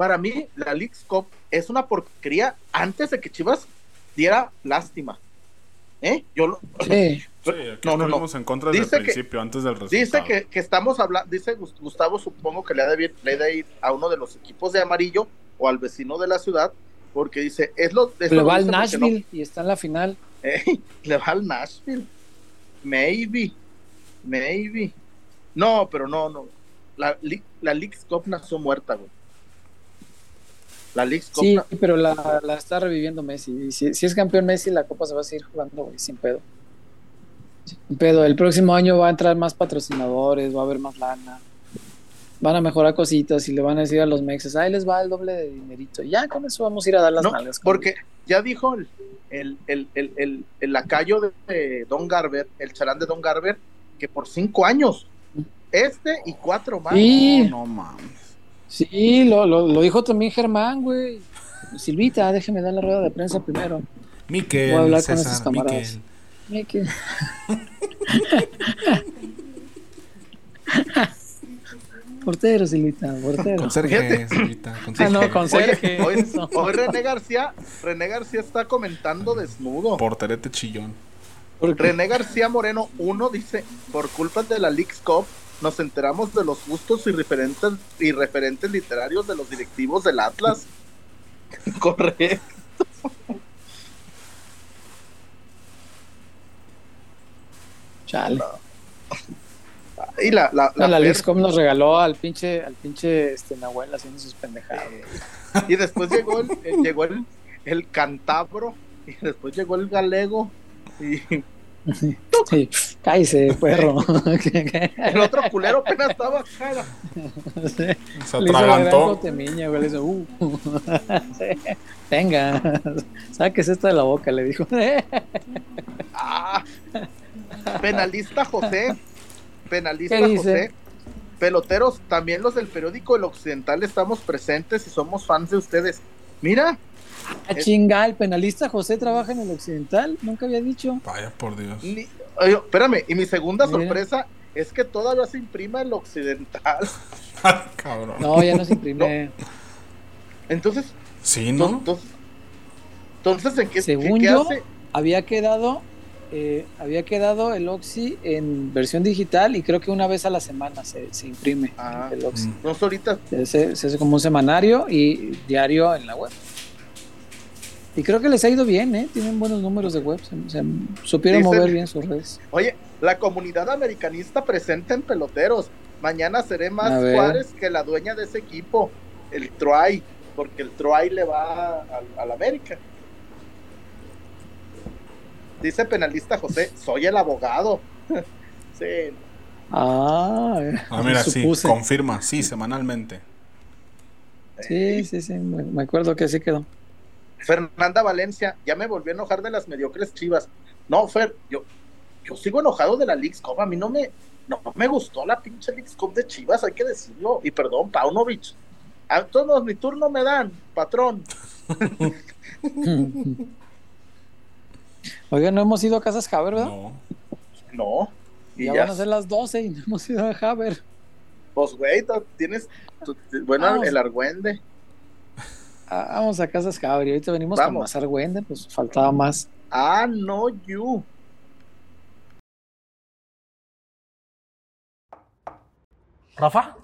Para 0.00 0.16
mí, 0.16 0.46
la 0.56 0.72
League's 0.72 1.04
Cup 1.06 1.26
es 1.50 1.68
una 1.68 1.84
porquería 1.86 2.56
antes 2.72 3.10
de 3.10 3.20
que 3.20 3.28
Chivas 3.28 3.66
diera 4.16 4.50
lástima. 4.64 5.18
¿Eh? 6.00 6.24
Yo 6.34 6.46
lo- 6.46 6.60
Sí, 6.88 7.22
Sí, 7.44 7.50
aquí 7.50 7.86
No, 7.86 7.98
no, 7.98 8.26
en 8.34 8.44
contra 8.44 8.70
desde 8.70 8.84
Dice 8.84 8.96
el 8.96 9.02
que- 9.02 9.12
principio, 9.12 9.42
antes 9.42 9.62
del 9.62 9.74
resultado. 9.78 10.24
Dice 10.24 10.24
que, 10.24 10.46
que 10.50 10.58
estamos 10.58 10.98
hablando, 11.00 11.30
dice 11.30 11.54
Gus- 11.54 11.74
Gustavo, 11.78 12.18
supongo 12.18 12.64
que 12.64 12.72
le 12.72 12.80
ha, 12.82 12.86
de, 12.86 12.96
ir- 12.96 13.14
le 13.22 13.32
ha 13.34 13.36
de 13.36 13.56
ir 13.56 13.66
a 13.82 13.92
uno 13.92 14.08
de 14.08 14.16
los 14.16 14.36
equipos 14.36 14.72
de 14.72 14.80
amarillo 14.80 15.28
o 15.58 15.68
al 15.68 15.76
vecino 15.76 16.16
de 16.16 16.28
la 16.28 16.38
ciudad, 16.38 16.72
porque 17.12 17.40
dice, 17.40 17.74
es 17.76 17.92
lo... 17.92 18.10
eso 18.18 18.34
le 18.34 18.42
va 18.42 18.54
al 18.54 18.64
no- 18.64 18.72
Nashville 18.72 19.26
y 19.30 19.42
está 19.42 19.60
en 19.60 19.66
la 19.66 19.76
final. 19.76 20.16
Le 21.04 21.16
va 21.18 21.24
al 21.26 21.46
Nashville. 21.46 22.06
Maybe. 22.82 23.52
Maybe. 24.24 24.94
No, 25.54 25.90
pero 25.92 26.08
no, 26.08 26.30
no. 26.30 26.46
La, 26.96 27.18
la 27.60 27.74
League's 27.74 28.06
Cup 28.08 28.22
nació 28.24 28.58
muerta, 28.58 28.94
güey. 28.94 29.10
La 30.94 31.04
League's 31.04 31.30
Cup 31.30 31.44
Sí, 31.44 31.56
pero 31.78 31.96
la, 31.96 32.40
la 32.42 32.54
está 32.54 32.80
reviviendo 32.80 33.22
Messi. 33.22 33.52
Y 33.52 33.72
si, 33.72 33.94
si 33.94 34.06
es 34.06 34.14
campeón 34.14 34.46
Messi, 34.46 34.70
la 34.70 34.84
Copa 34.84 35.06
se 35.06 35.14
va 35.14 35.20
a 35.20 35.24
seguir 35.24 35.44
jugando, 35.44 35.84
güey, 35.84 35.98
sin 35.98 36.16
pedo. 36.16 36.40
Sin 37.64 37.96
pedo. 37.98 38.24
El 38.24 38.34
próximo 38.36 38.74
año 38.74 38.98
va 38.98 39.06
a 39.06 39.10
entrar 39.10 39.36
más 39.36 39.54
patrocinadores, 39.54 40.54
va 40.54 40.60
a 40.60 40.64
haber 40.64 40.78
más 40.78 40.98
lana. 40.98 41.38
Van 42.40 42.56
a 42.56 42.60
mejorar 42.60 42.94
cositas 42.94 43.46
y 43.48 43.52
le 43.52 43.60
van 43.60 43.76
a 43.76 43.82
decir 43.82 44.00
a 44.00 44.06
los 44.06 44.22
mexes, 44.22 44.56
ahí 44.56 44.72
les 44.72 44.88
va 44.88 45.02
el 45.02 45.10
doble 45.10 45.32
de 45.32 45.50
dinerito. 45.50 46.02
Y 46.02 46.08
ya 46.10 46.26
con 46.26 46.44
eso 46.46 46.64
vamos 46.64 46.86
a 46.86 46.88
ir 46.88 46.96
a 46.96 47.02
dar 47.02 47.12
las 47.12 47.22
No, 47.22 47.32
nalgas. 47.32 47.60
porque 47.62 47.96
ya 48.26 48.40
dijo 48.40 48.74
el, 48.74 48.88
el, 49.28 49.58
el, 49.66 49.88
el, 49.94 50.12
el- 50.16 50.44
el 50.60 50.72
lacayo 50.72 51.20
de, 51.20 51.30
de 51.46 51.84
Don 51.84 52.08
Garber, 52.08 52.48
el 52.58 52.72
charán 52.72 52.98
de 52.98 53.04
Don 53.06 53.20
Garber, 53.20 53.58
que 53.98 54.08
por 54.08 54.26
cinco 54.26 54.64
años, 54.64 55.06
este 55.70 56.16
y 56.24 56.32
cuatro 56.32 56.80
más. 56.80 56.94
Sí. 56.94 57.46
No 57.50 57.66
mames. 57.66 58.19
Sí, 58.70 59.24
lo, 59.24 59.44
lo, 59.46 59.66
lo 59.68 59.82
dijo 59.82 60.02
también 60.04 60.30
Germán, 60.32 60.80
güey. 60.82 61.18
Silvita, 61.76 62.32
déjeme 62.32 62.62
dar 62.62 62.72
la 62.72 62.80
rueda 62.80 63.00
de 63.02 63.10
prensa 63.10 63.40
primero. 63.40 63.82
Miquel, 64.28 64.70
Voy 64.70 64.78
a 64.78 64.82
hablar 64.84 65.04
con 65.04 65.16
César, 65.18 65.32
esos 65.32 65.42
camaradas. 65.42 65.98
Miquel. 66.48 66.84
Miki. 66.84 66.90
portero, 72.24 72.66
Silvita, 72.66 73.14
portero. 73.22 73.56
Conserje, 73.56 74.28
señorita, 74.28 74.74
Ah, 74.76 74.80
conserje. 74.84 75.12
no, 75.12 75.30
con 75.30 75.42
Oye, 75.42 75.48
Sergio. 75.48 76.06
hoy, 76.06 76.26
hoy 76.54 76.72
René 76.72 77.02
García, 77.02 77.54
René 77.82 78.08
García 78.08 78.40
está 78.40 78.66
comentando 78.66 79.34
desnudo. 79.34 79.96
Porterete 79.96 80.50
chillón. 80.50 80.92
René 81.60 82.06
García 82.08 82.48
Moreno, 82.48 82.88
uno 82.98 83.28
dice, 83.28 83.64
por 83.92 84.08
culpa 84.10 84.42
de 84.42 84.58
la 84.58 84.70
League's 84.70 85.00
Cup, 85.04 85.26
nos 85.60 85.78
enteramos 85.80 86.34
de 86.34 86.44
los 86.44 86.66
gustos 86.66 87.06
y 87.06 87.12
referentes, 87.12 87.72
y 87.98 88.12
referentes 88.12 88.70
literarios 88.70 89.26
de 89.26 89.36
los 89.36 89.48
directivos 89.50 90.04
del 90.04 90.20
Atlas. 90.20 90.66
Correcto. 91.78 92.40
Chale. 98.06 98.40
Y 100.22 100.30
la, 100.30 100.50
la, 100.52 100.72
No, 100.76 100.86
la 100.86 100.88
la 100.88 100.98
Fer- 100.98 101.02
Lixcom 101.08 101.40
nos 101.40 101.54
regaló 101.54 101.98
al 101.98 102.14
pinche, 102.16 102.62
al 102.64 102.74
pinche 102.74 103.34
este, 103.34 103.56
Nahuel 103.56 103.94
haciendo 103.94 104.18
sus 104.18 104.34
pendejadas. 104.34 104.84
y 105.68 105.76
después 105.76 106.10
llegó 106.10 106.40
el, 106.40 106.50
el- 106.64 106.82
llegó 106.82 107.04
el, 107.04 107.24
el 107.64 107.88
cantabro, 107.90 108.74
y 109.06 109.14
después 109.20 109.54
llegó 109.56 109.76
el 109.76 109.88
galego, 109.88 110.50
y 110.98 111.22
Sí, 111.94 112.68
cállese, 113.02 113.56
perro. 113.60 113.98
el 114.96 115.20
otro 115.20 115.42
culero 115.50 115.78
apenas 115.78 116.10
estaba 116.10 116.44
cara. 116.58 116.84
Sí. 117.66 117.86
Se 118.24 118.36
atragantó. 118.36 119.14
cotemiña, 119.14 119.68
güey. 119.68 119.82
Le 119.82 119.86
hizo, 119.88 120.02
uh. 120.04 120.26
Sí. 121.38 121.76
Venga, 122.10 122.80
sáquese 123.30 123.72
esto 123.72 123.86
de 123.86 123.92
la 123.92 124.02
boca, 124.02 124.32
le 124.32 124.44
dijo. 124.44 124.66
Ah, 126.14 126.64
penalista 127.80 128.44
José, 128.44 128.96
penalista. 129.68 130.18
José. 130.18 130.72
Peloteros, 131.38 132.00
también 132.06 132.42
los 132.42 132.54
del 132.54 132.66
periódico 132.66 133.16
El 133.16 133.24
Occidental 133.24 133.82
estamos 133.82 134.20
presentes 134.20 134.86
y 134.86 134.90
somos 134.90 135.24
fans 135.24 135.48
de 135.50 135.56
ustedes. 135.56 136.02
Mira, 136.42 136.78
A 137.48 137.54
chingar, 137.54 138.10
el 138.10 138.16
penalista 138.16 138.68
José 138.68 138.96
trabaja 138.98 139.32
en 139.32 139.40
el 139.40 139.50
Occidental, 139.50 140.16
nunca 140.22 140.46
había 140.46 140.60
dicho. 140.60 141.00
Vaya 141.04 141.30
por 141.36 141.56
Dios. 141.56 141.82
ni- 141.82 142.06
oye, 142.36 142.52
espérame, 142.54 143.04
y 143.08 143.14
mi 143.14 143.26
segunda 143.26 143.66
Mira. 143.66 143.78
sorpresa 143.80 144.26
es 144.54 144.72
que 144.72 144.84
todavía 144.84 145.26
se 145.26 145.38
imprima 145.38 145.82
El 145.82 145.92
Occidental. 145.92 146.78
Cabrón. 147.76 148.16
No, 148.20 148.42
ya 148.42 148.56
no 148.56 148.64
se 148.64 148.74
imprime. 148.74 149.30
Entonces, 150.48 150.86
Sí, 151.22 151.52
¿no? 151.52 151.80
to- 151.84 151.98
entonces 153.18 153.58
¿en 153.58 153.68
qué, 153.68 153.82
Según 153.82 154.14
qué- 154.18 154.26
qué 154.26 154.32
yo, 154.32 154.42
hace? 154.42 154.62
Había 154.92 155.22
quedado, 155.22 155.82
eh, 156.32 156.64
había 156.78 157.04
quedado 157.04 157.54
el 157.54 157.68
Oxy 157.68 158.16
en 158.24 158.72
versión 158.72 159.02
digital 159.02 159.54
y 159.56 159.62
creo 159.62 159.80
que 159.80 159.90
una 159.90 160.06
vez 160.06 160.24
a 160.24 160.30
la 160.30 160.40
semana 160.40 160.84
se, 160.84 161.12
se 161.12 161.26
imprime 161.28 161.72
Ah. 161.78 162.08
el 162.12 162.24
Oxy. 162.24 162.48
Mm. 162.48 162.54
No 162.64 162.76
ahorita, 162.80 163.18
se 163.44 163.64
hace 163.72 163.98
como 163.98 164.14
un 164.14 164.20
semanario 164.20 164.86
y 164.88 165.36
diario 165.46 165.94
en 165.94 166.06
la 166.06 166.16
web. 166.16 166.30
Y 167.96 168.02
creo 168.02 168.20
que 168.20 168.28
les 168.28 168.44
ha 168.44 168.48
ido 168.48 168.64
bien, 168.64 168.94
¿eh? 168.94 169.08
Tienen 169.12 169.38
buenos 169.40 169.60
números 169.62 169.92
de 169.92 169.98
web. 170.00 170.20
Se, 170.20 170.36
se 170.48 170.62
supieron 171.04 171.42
Dicen- 171.42 171.56
mover 171.58 171.70
bien 171.72 171.86
sus 171.86 172.04
redes. 172.06 172.40
oye, 172.50 172.74
la 173.00 173.18
comunidad 173.18 173.68
americanista 173.68 174.44
presente 174.44 174.94
en 174.94 175.02
peloteros. 175.02 175.68
Mañana 176.00 176.42
seré 176.42 176.70
más. 176.70 176.90
Juárez 176.90 177.48
que 177.58 177.68
la 177.68 177.82
dueña 177.82 178.14
de 178.14 178.24
ese 178.24 178.38
equipo, 178.38 178.90
el 179.32 179.50
Troy, 179.50 180.02
porque 180.36 180.62
el 180.62 180.70
Troy 180.70 181.10
le 181.10 181.24
va 181.24 181.84
al, 182.16 182.30
América. 182.30 182.78
Dice 185.62 185.84
penalista 185.84 186.38
José, 186.38 186.70
soy 186.82 187.06
el 187.06 187.16
abogado. 187.16 187.80
sí, 188.78 188.86
Ah, 189.72 190.58
Ah, 190.90 191.02
mira, 191.04 191.22
sí, 191.22 191.44
confirma, 191.62 192.22
sí, 192.22 192.42
semanalmente. 192.42 193.20
Sí, 194.60 195.04
sí, 195.04 195.22
sí, 195.22 195.34
me 195.34 195.82
acuerdo 195.82 196.16
que 196.16 196.24
así 196.24 196.40
quedó. 196.40 196.64
Fernanda 197.40 198.02
Valencia, 198.02 198.56
ya 198.66 198.76
me 198.76 198.86
volví 198.86 199.10
a 199.10 199.14
enojar 199.14 199.42
de 199.42 199.50
las 199.50 199.66
mediocres 199.68 200.12
chivas. 200.14 200.48
No, 200.88 201.06
Fer, 201.08 201.34
yo, 201.50 201.64
yo 202.24 202.36
sigo 202.36 202.60
enojado 202.60 202.96
de 202.96 203.06
la 203.06 203.14
League's 203.14 203.40
Cup. 203.40 203.60
A 203.60 203.66
mí 203.66 203.76
no 203.76 203.88
me, 203.88 204.10
no 204.48 204.60
me 204.74 204.86
gustó 204.86 205.24
la 205.26 205.40
pinche 205.40 205.72
League's 205.72 205.94
Cup 205.96 206.14
de 206.14 206.26
chivas, 206.26 206.62
hay 206.64 206.72
que 206.72 206.84
decirlo. 206.84 207.40
Y 207.42 207.50
perdón, 207.50 207.90
Paunovic. 207.90 208.54
A 209.08 209.24
todos 209.24 209.64
mi 209.64 209.74
turno 209.74 210.08
me 210.10 210.22
dan, 210.22 210.52
patrón. 210.74 211.24
Oiga, 215.30 215.50
no 215.50 215.62
hemos 215.62 215.82
ido 215.84 215.96
a 215.96 216.00
Casas 216.00 216.32
Haber, 216.32 216.54
¿verdad? 216.54 216.66
No. 216.68 216.92
No. 217.72 218.08
Y 218.56 218.66
ya, 218.66 218.74
ya, 218.74 218.80
van 218.82 218.90
a 218.90 218.94
ser 218.94 219.06
las 219.06 219.28
12 219.28 219.62
y 219.62 219.68
no 219.70 219.82
hemos 219.86 220.08
ido 220.10 220.24
a 220.26 220.30
Haber. 220.32 220.82
pues, 221.54 221.74
güey, 221.74 222.04
tienes, 222.36 222.68
tú- 223.04 223.16
bueno, 223.44 223.66
Vamos. 223.66 223.86
el 223.86 223.96
argüende. 223.96 224.60
Ah, 225.90 226.06
vamos 226.20 226.38
a 226.38 226.46
Casas 226.46 226.78
y 226.80 226.86
ahorita 226.86 227.32
venimos 227.32 227.58
Vamos. 227.58 227.72
con 227.72 227.80
más 227.82 227.96
Argüende, 227.96 228.42
pues 228.42 228.68
faltaba 228.72 229.10
más. 229.10 229.48
Ah, 229.70 230.06
no, 230.08 230.48
you. 230.66 231.02
Rafa. 236.36 236.76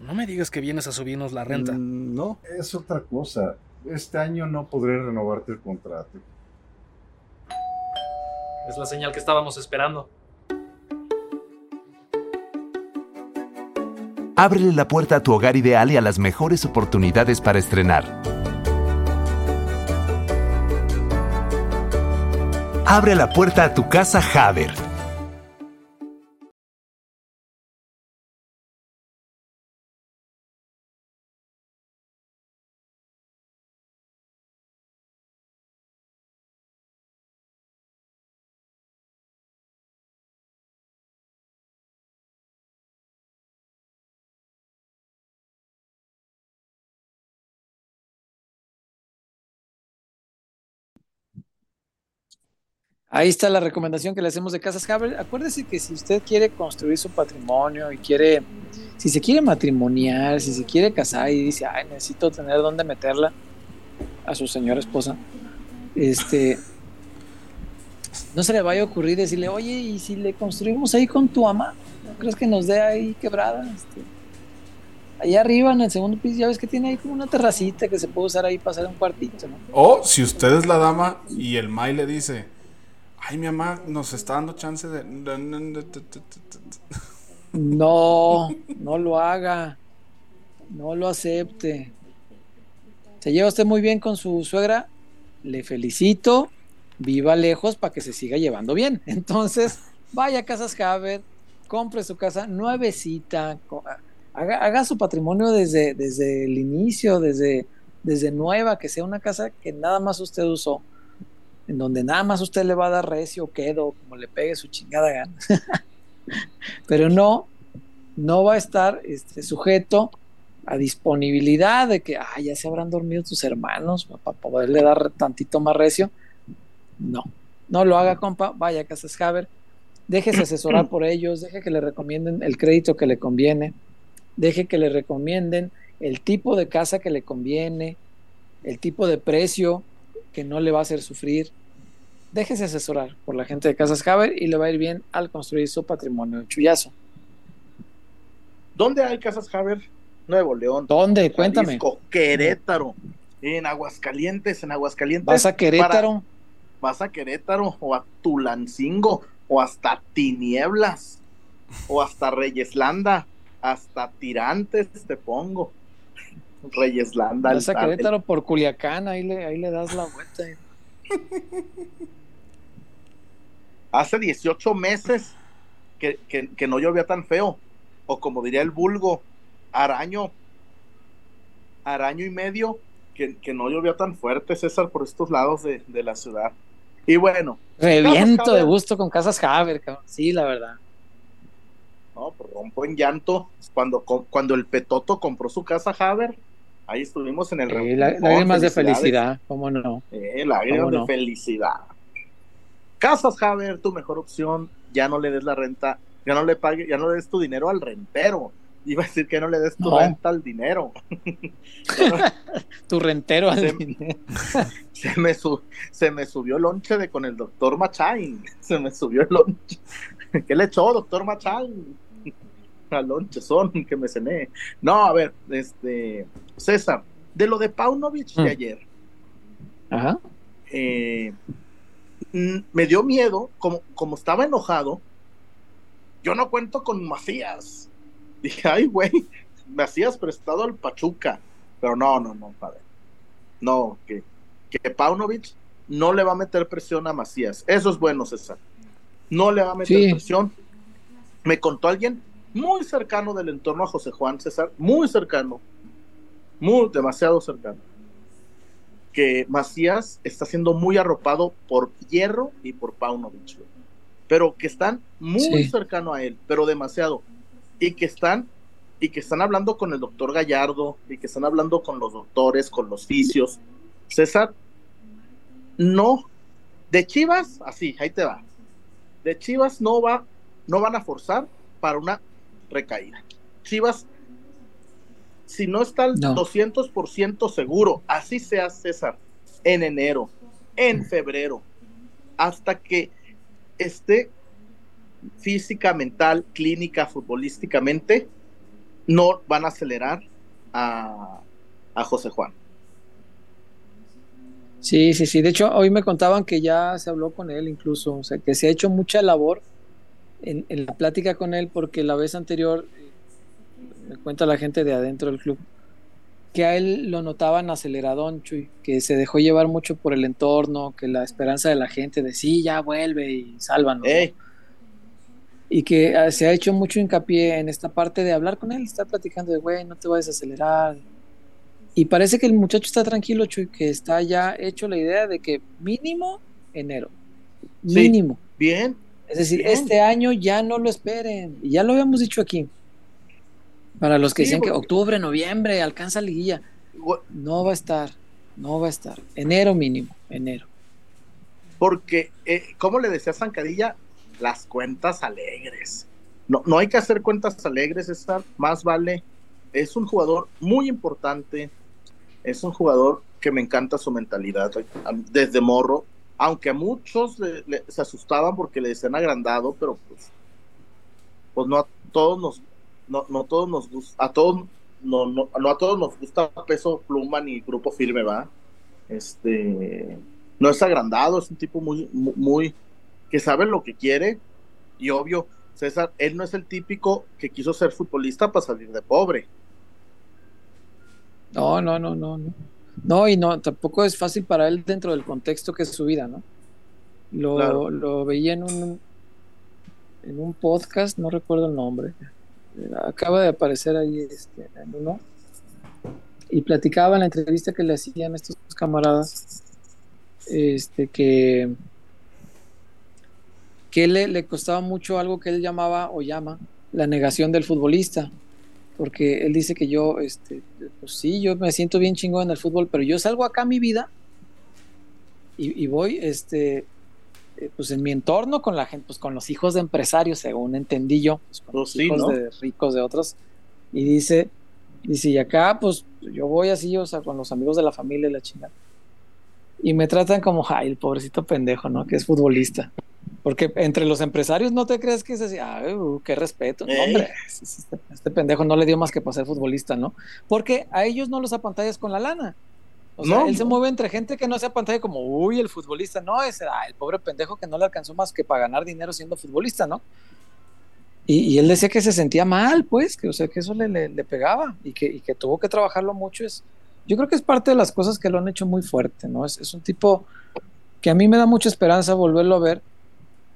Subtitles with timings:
[0.00, 1.72] No me digas que vienes a subirnos la renta.
[1.72, 3.56] Mm, No, Es otra cosa.
[3.84, 6.18] Este año no podré renovarte el contrato.
[8.68, 10.08] Es la señal que estábamos esperando.
[14.38, 18.20] Ábrele la puerta a tu hogar ideal y a las mejores oportunidades para estrenar.
[22.84, 24.85] Abre la puerta a tu casa Haber.
[53.16, 55.18] Ahí está la recomendación que le hacemos de Casas Haber.
[55.18, 58.42] Acuérdese que si usted quiere construir su patrimonio y quiere,
[58.98, 63.32] si se quiere matrimoniar, si se quiere casar y dice, ay, necesito tener dónde meterla
[64.26, 65.16] a su señora esposa,
[65.94, 66.58] este,
[68.34, 71.48] no se le vaya a ocurrir decirle, oye, ¿y si le construimos ahí con tu
[71.48, 71.72] ama?
[72.06, 73.66] ¿No crees que nos dé ahí quebrada?
[73.74, 74.02] Este,
[75.20, 77.98] allá arriba en el segundo piso, ya ves que tiene ahí como una terracita que
[77.98, 79.56] se puede usar ahí para hacer un cuartito, ¿no?
[79.72, 82.54] O si usted es la dama y el May le dice,
[83.28, 85.04] ay, mi mamá nos está dando chance de...
[87.52, 88.48] No,
[88.80, 89.78] no lo haga.
[90.70, 91.92] No lo acepte.
[93.20, 94.88] Se lleva usted muy bien con su suegra.
[95.42, 96.50] Le felicito.
[96.98, 99.02] Viva lejos para que se siga llevando bien.
[99.06, 99.78] Entonces,
[100.12, 101.22] vaya a Casas Haber,
[101.68, 103.84] compre su casa nuevecita, co-
[104.32, 107.66] haga, haga su patrimonio desde, desde el inicio, desde,
[108.02, 110.80] desde nueva, que sea una casa que nada más usted usó,
[111.68, 114.68] en donde nada más usted le va a dar recio, quedo, como le pegue su
[114.68, 115.32] chingada gana.
[116.86, 117.46] Pero no,
[118.16, 120.10] no va a estar este, sujeto
[120.64, 125.60] a disponibilidad de que ah, ya se habrán dormido tus hermanos para poderle dar tantito
[125.60, 126.10] más recio.
[126.98, 127.24] No,
[127.68, 128.52] no lo haga, compa.
[128.56, 129.48] Vaya a Casas Haber,
[130.08, 133.74] déjese asesorar por ellos, deje que le recomienden el crédito que le conviene,
[134.36, 137.96] deje que le recomienden el tipo de casa que le conviene,
[138.64, 139.82] el tipo de precio
[140.36, 141.50] que no le va a hacer sufrir.
[142.30, 145.30] Déjese asesorar por la gente de Casas Haber y le va a ir bien al
[145.30, 146.92] construir su patrimonio chullazo.
[148.74, 149.80] ¿Dónde hay Casas Haber?
[150.28, 150.86] Nuevo León.
[150.86, 151.32] ¿Dónde?
[151.32, 151.68] Cuéntame.
[151.68, 152.94] Jalisco, Querétaro.
[153.40, 155.24] En Aguascalientes, en Aguascalientes.
[155.24, 155.90] ¿Vas a Querétaro?
[155.90, 156.22] para-
[156.82, 161.18] vas a Querétaro o a Tulancingo o hasta Tinieblas
[161.88, 163.26] o hasta Reyeslanda,
[163.62, 165.72] hasta Tirantes te pongo.
[166.72, 167.52] Reyeslanda.
[167.52, 170.42] Vas a Querétaro por Culiacán, ahí le, ahí le das la vuelta.
[173.92, 175.32] Hace 18 meses
[175.98, 177.58] que, que- que no llovía tan feo.
[178.06, 179.22] O como diría el vulgo,
[179.72, 180.30] araño.
[181.84, 182.78] Araño y medio
[183.14, 186.52] que, que no llovía tan fuerte, César, por estos lados de, de la ciudad.
[187.06, 190.02] Y bueno, Reviento de gusto con Casas Haber, cabrón.
[190.06, 190.74] Sí, la verdad.
[192.14, 193.48] no, pues rompo en llanto.
[193.72, 196.36] Cuando, cuando el Petoto compró su casa Haber,
[196.86, 200.02] ahí estuvimos en el lá- reunión, lágrimas de felicidad, cómo no.
[200.12, 201.74] Eh, lágrimas ¿Cómo de felicidad.
[202.98, 204.70] Casas Haber, tu mejor opción.
[204.92, 207.38] Ya no le des la renta, ya no le pague, ya no le des tu
[207.40, 208.52] dinero al rentero.
[208.86, 209.98] Iba a decir que no le des tu No.
[209.98, 210.92] renta al dinero.
[212.88, 214.18] Tu rentero al Se- dinero.
[214.92, 215.34] se, me
[215.90, 218.42] se me subió el lonche de con el doctor Machain.
[218.60, 219.78] Se me subió el lonche.
[220.46, 221.96] ¿Qué le echó, doctor Machain?
[222.90, 224.48] Al lonche son que me cené.
[224.80, 226.26] No, a ver, este
[226.56, 227.02] César,
[227.34, 228.42] de lo de Paunovic Mm.
[228.44, 228.78] de ayer.
[229.90, 230.18] Ajá.
[230.72, 231.32] eh,
[232.32, 235.00] mm, me dio miedo, como, como estaba enojado,
[236.22, 237.88] yo no cuento con Macías.
[238.42, 239.12] Dije, ay, güey,
[239.68, 241.38] Macías prestado al Pachuca.
[241.80, 242.78] Pero no, no, no, padre.
[243.60, 244.22] No, que,
[244.70, 245.52] que Paunovic
[245.88, 247.64] no le va a meter presión a Macías.
[247.66, 248.58] Eso es bueno, César.
[249.30, 250.10] No le va a meter Sí.
[250.10, 250.52] presión.
[251.44, 252.20] Me contó alguien
[252.54, 255.60] muy cercano del entorno a José Juan César, muy cercano,
[256.60, 257.78] muy demasiado cercano
[259.12, 263.58] que Macías está siendo muy arropado por Hierro y por Paunovic,
[264.28, 265.70] pero que están muy Sí.
[265.70, 267.22] cercano a él, pero demasiado,
[267.80, 268.46] y que están
[269.00, 272.68] y que están hablando con el doctor Gallardo y que están hablando con los doctores,
[272.70, 273.58] con los fisios.
[274.08, 274.54] César,
[275.78, 276.24] no,
[276.90, 278.42] de Chivas, así, ahí te va.
[279.24, 280.24] De Chivas no va,
[280.66, 281.46] no van a forzar
[281.80, 282.20] para una
[282.70, 283.22] recaída.
[283.62, 284.06] Chivas,
[285.46, 286.34] si no está al No.
[286.34, 289.18] 200% seguro, así sea César,
[289.64, 290.28] en enero,
[290.76, 291.62] en febrero,
[292.36, 293.10] hasta que
[293.78, 294.30] esté
[295.38, 298.28] física, mental, clínica, futbolísticamente,
[299.06, 300.22] no van a acelerar
[300.72, 301.40] a,
[301.94, 302.52] a José Juan.
[304.80, 305.42] Sí, sí, sí.
[305.42, 308.54] De hecho, hoy me contaban que ya se habló con él incluso, o sea, que
[308.54, 309.62] se ha hecho mucha labor
[310.42, 313.10] en, en la plática con él porque la vez anterior, eh,
[314.08, 315.58] me cuenta la gente de adentro del club,
[316.56, 320.94] que a él lo notaban aceleradón, Chuy, que se dejó llevar mucho por el entorno,
[320.96, 324.08] que la esperanza de la gente de sí, ya vuelve y sálvanos.
[325.68, 328.84] Y que ah, se ha hecho mucho hincapié en esta parte de hablar con él,
[328.84, 330.96] estar platicando de, güey, no te vayas a acelerar.
[331.94, 335.40] Y parece que el muchacho está tranquilo, Chuy, que está ya hecho la idea de
[335.40, 336.40] que mínimo
[336.72, 337.10] enero.
[337.86, 337.96] Sí.
[337.96, 338.38] Mínimo.
[338.58, 338.96] bien,
[339.28, 339.70] Es decir, Bien.
[339.70, 341.58] este año ya no lo esperen.
[341.62, 342.68] Y ya lo habíamos dicho aquí.
[343.98, 346.62] Para los que Sí, decían que octubre, noviembre, alcanza liguilla.
[347.30, 348.10] No va a estar.
[348.56, 349.18] No va a estar.
[349.34, 350.14] Enero mínimo.
[350.28, 350.66] Enero.
[351.78, 353.96] porque, eh, como le decía Zancadilla,
[354.40, 356.06] las cuentas alegres.
[356.48, 359.22] No, no hay que hacer cuentas alegres, César, más vale.
[359.72, 361.70] Es un jugador muy importante,
[362.44, 364.70] es un jugador que me encanta su mentalidad
[365.30, 366.06] desde morro,
[366.38, 367.36] aunque a muchos
[367.88, 370.30] se asustaban porque le decían agrandado, pero pues,
[371.54, 372.62] pues no a todos nos,
[373.08, 374.64] no, no todos nos gusta, a todos,
[375.02, 378.48] no, no, no a todos nos gusta peso pluma ni grupo firme, va.
[379.08, 380.18] Este,
[380.58, 382.74] no es agrandado, es un tipo muy, muy, muy-
[383.30, 384.38] que sabe lo que quiere
[384.98, 389.02] y obvio, César, él no es el típico que quiso ser futbolista para salir de
[389.02, 389.46] pobre.
[391.52, 392.52] No, no, no, no, no.
[393.04, 396.26] No, y no, tampoco es fácil para él dentro del contexto que es su vida,
[396.28, 396.42] ¿no?
[397.32, 397.90] Lo, Claro.
[397.90, 399.00] lo veía en un,
[400.22, 402.14] en un podcast, no recuerdo el nombre.
[403.04, 405.20] Acaba de aparecer ahí este, en uno.
[406.50, 409.62] Y platicaba en la entrevista que le hacían estos camaradas,
[410.46, 411.72] este, que,
[413.90, 416.58] que le, le costaba mucho algo que él llamaba o llama
[416.92, 418.30] la negación del futbolista
[418.96, 420.62] porque él dice que yo, este,
[421.00, 423.66] pues sí, yo me siento bien chingón en el fútbol, pero yo salgo acá a
[423.66, 424.08] mi vida
[425.58, 426.84] y, y voy, este,
[427.58, 430.74] eh, pues en mi entorno con la gente, pues con los hijos de empresarios, según
[430.74, 432.28] entendí yo, pues con Pues los sí, hijos ¿no?
[432.28, 433.36] de ricos de otros,
[433.92, 434.48] y dice,
[435.02, 438.28] dice, y acá, pues yo voy así, o sea, con los amigos de la familia
[438.28, 438.72] y la chingada.
[439.82, 442.06] Y me tratan como, ay, el pobrecito pendejo, ¿no?
[442.06, 442.92] Que es futbolista.
[443.42, 446.84] Porque entre los empresarios no te crees que es así, ay, uh, qué respeto.
[446.86, 450.14] No, hombre, este, este pendejo no le dio más que para ser futbolista, ¿no?
[450.48, 452.56] Porque a ellos no los apantallas con la lana.
[453.16, 455.68] O sea, No, él se mueve entre gente que no se apantalla como, uy, el
[455.68, 456.20] futbolista.
[456.20, 459.12] No, es ah, el pobre pendejo que no le alcanzó más que para ganar dinero
[459.12, 460.02] siendo futbolista, ¿no?
[461.26, 463.88] Y, y él decía que se sentía mal, pues, que, o sea, que eso le,
[463.88, 466.44] le- le pegaba y que, y que tuvo que trabajarlo mucho.
[466.44, 466.62] Es,
[467.06, 469.44] yo creo que es parte de las cosas que lo han hecho muy fuerte, ¿no?
[469.44, 470.24] Es, es un tipo
[471.00, 472.82] que a mí me da mucha esperanza volverlo a ver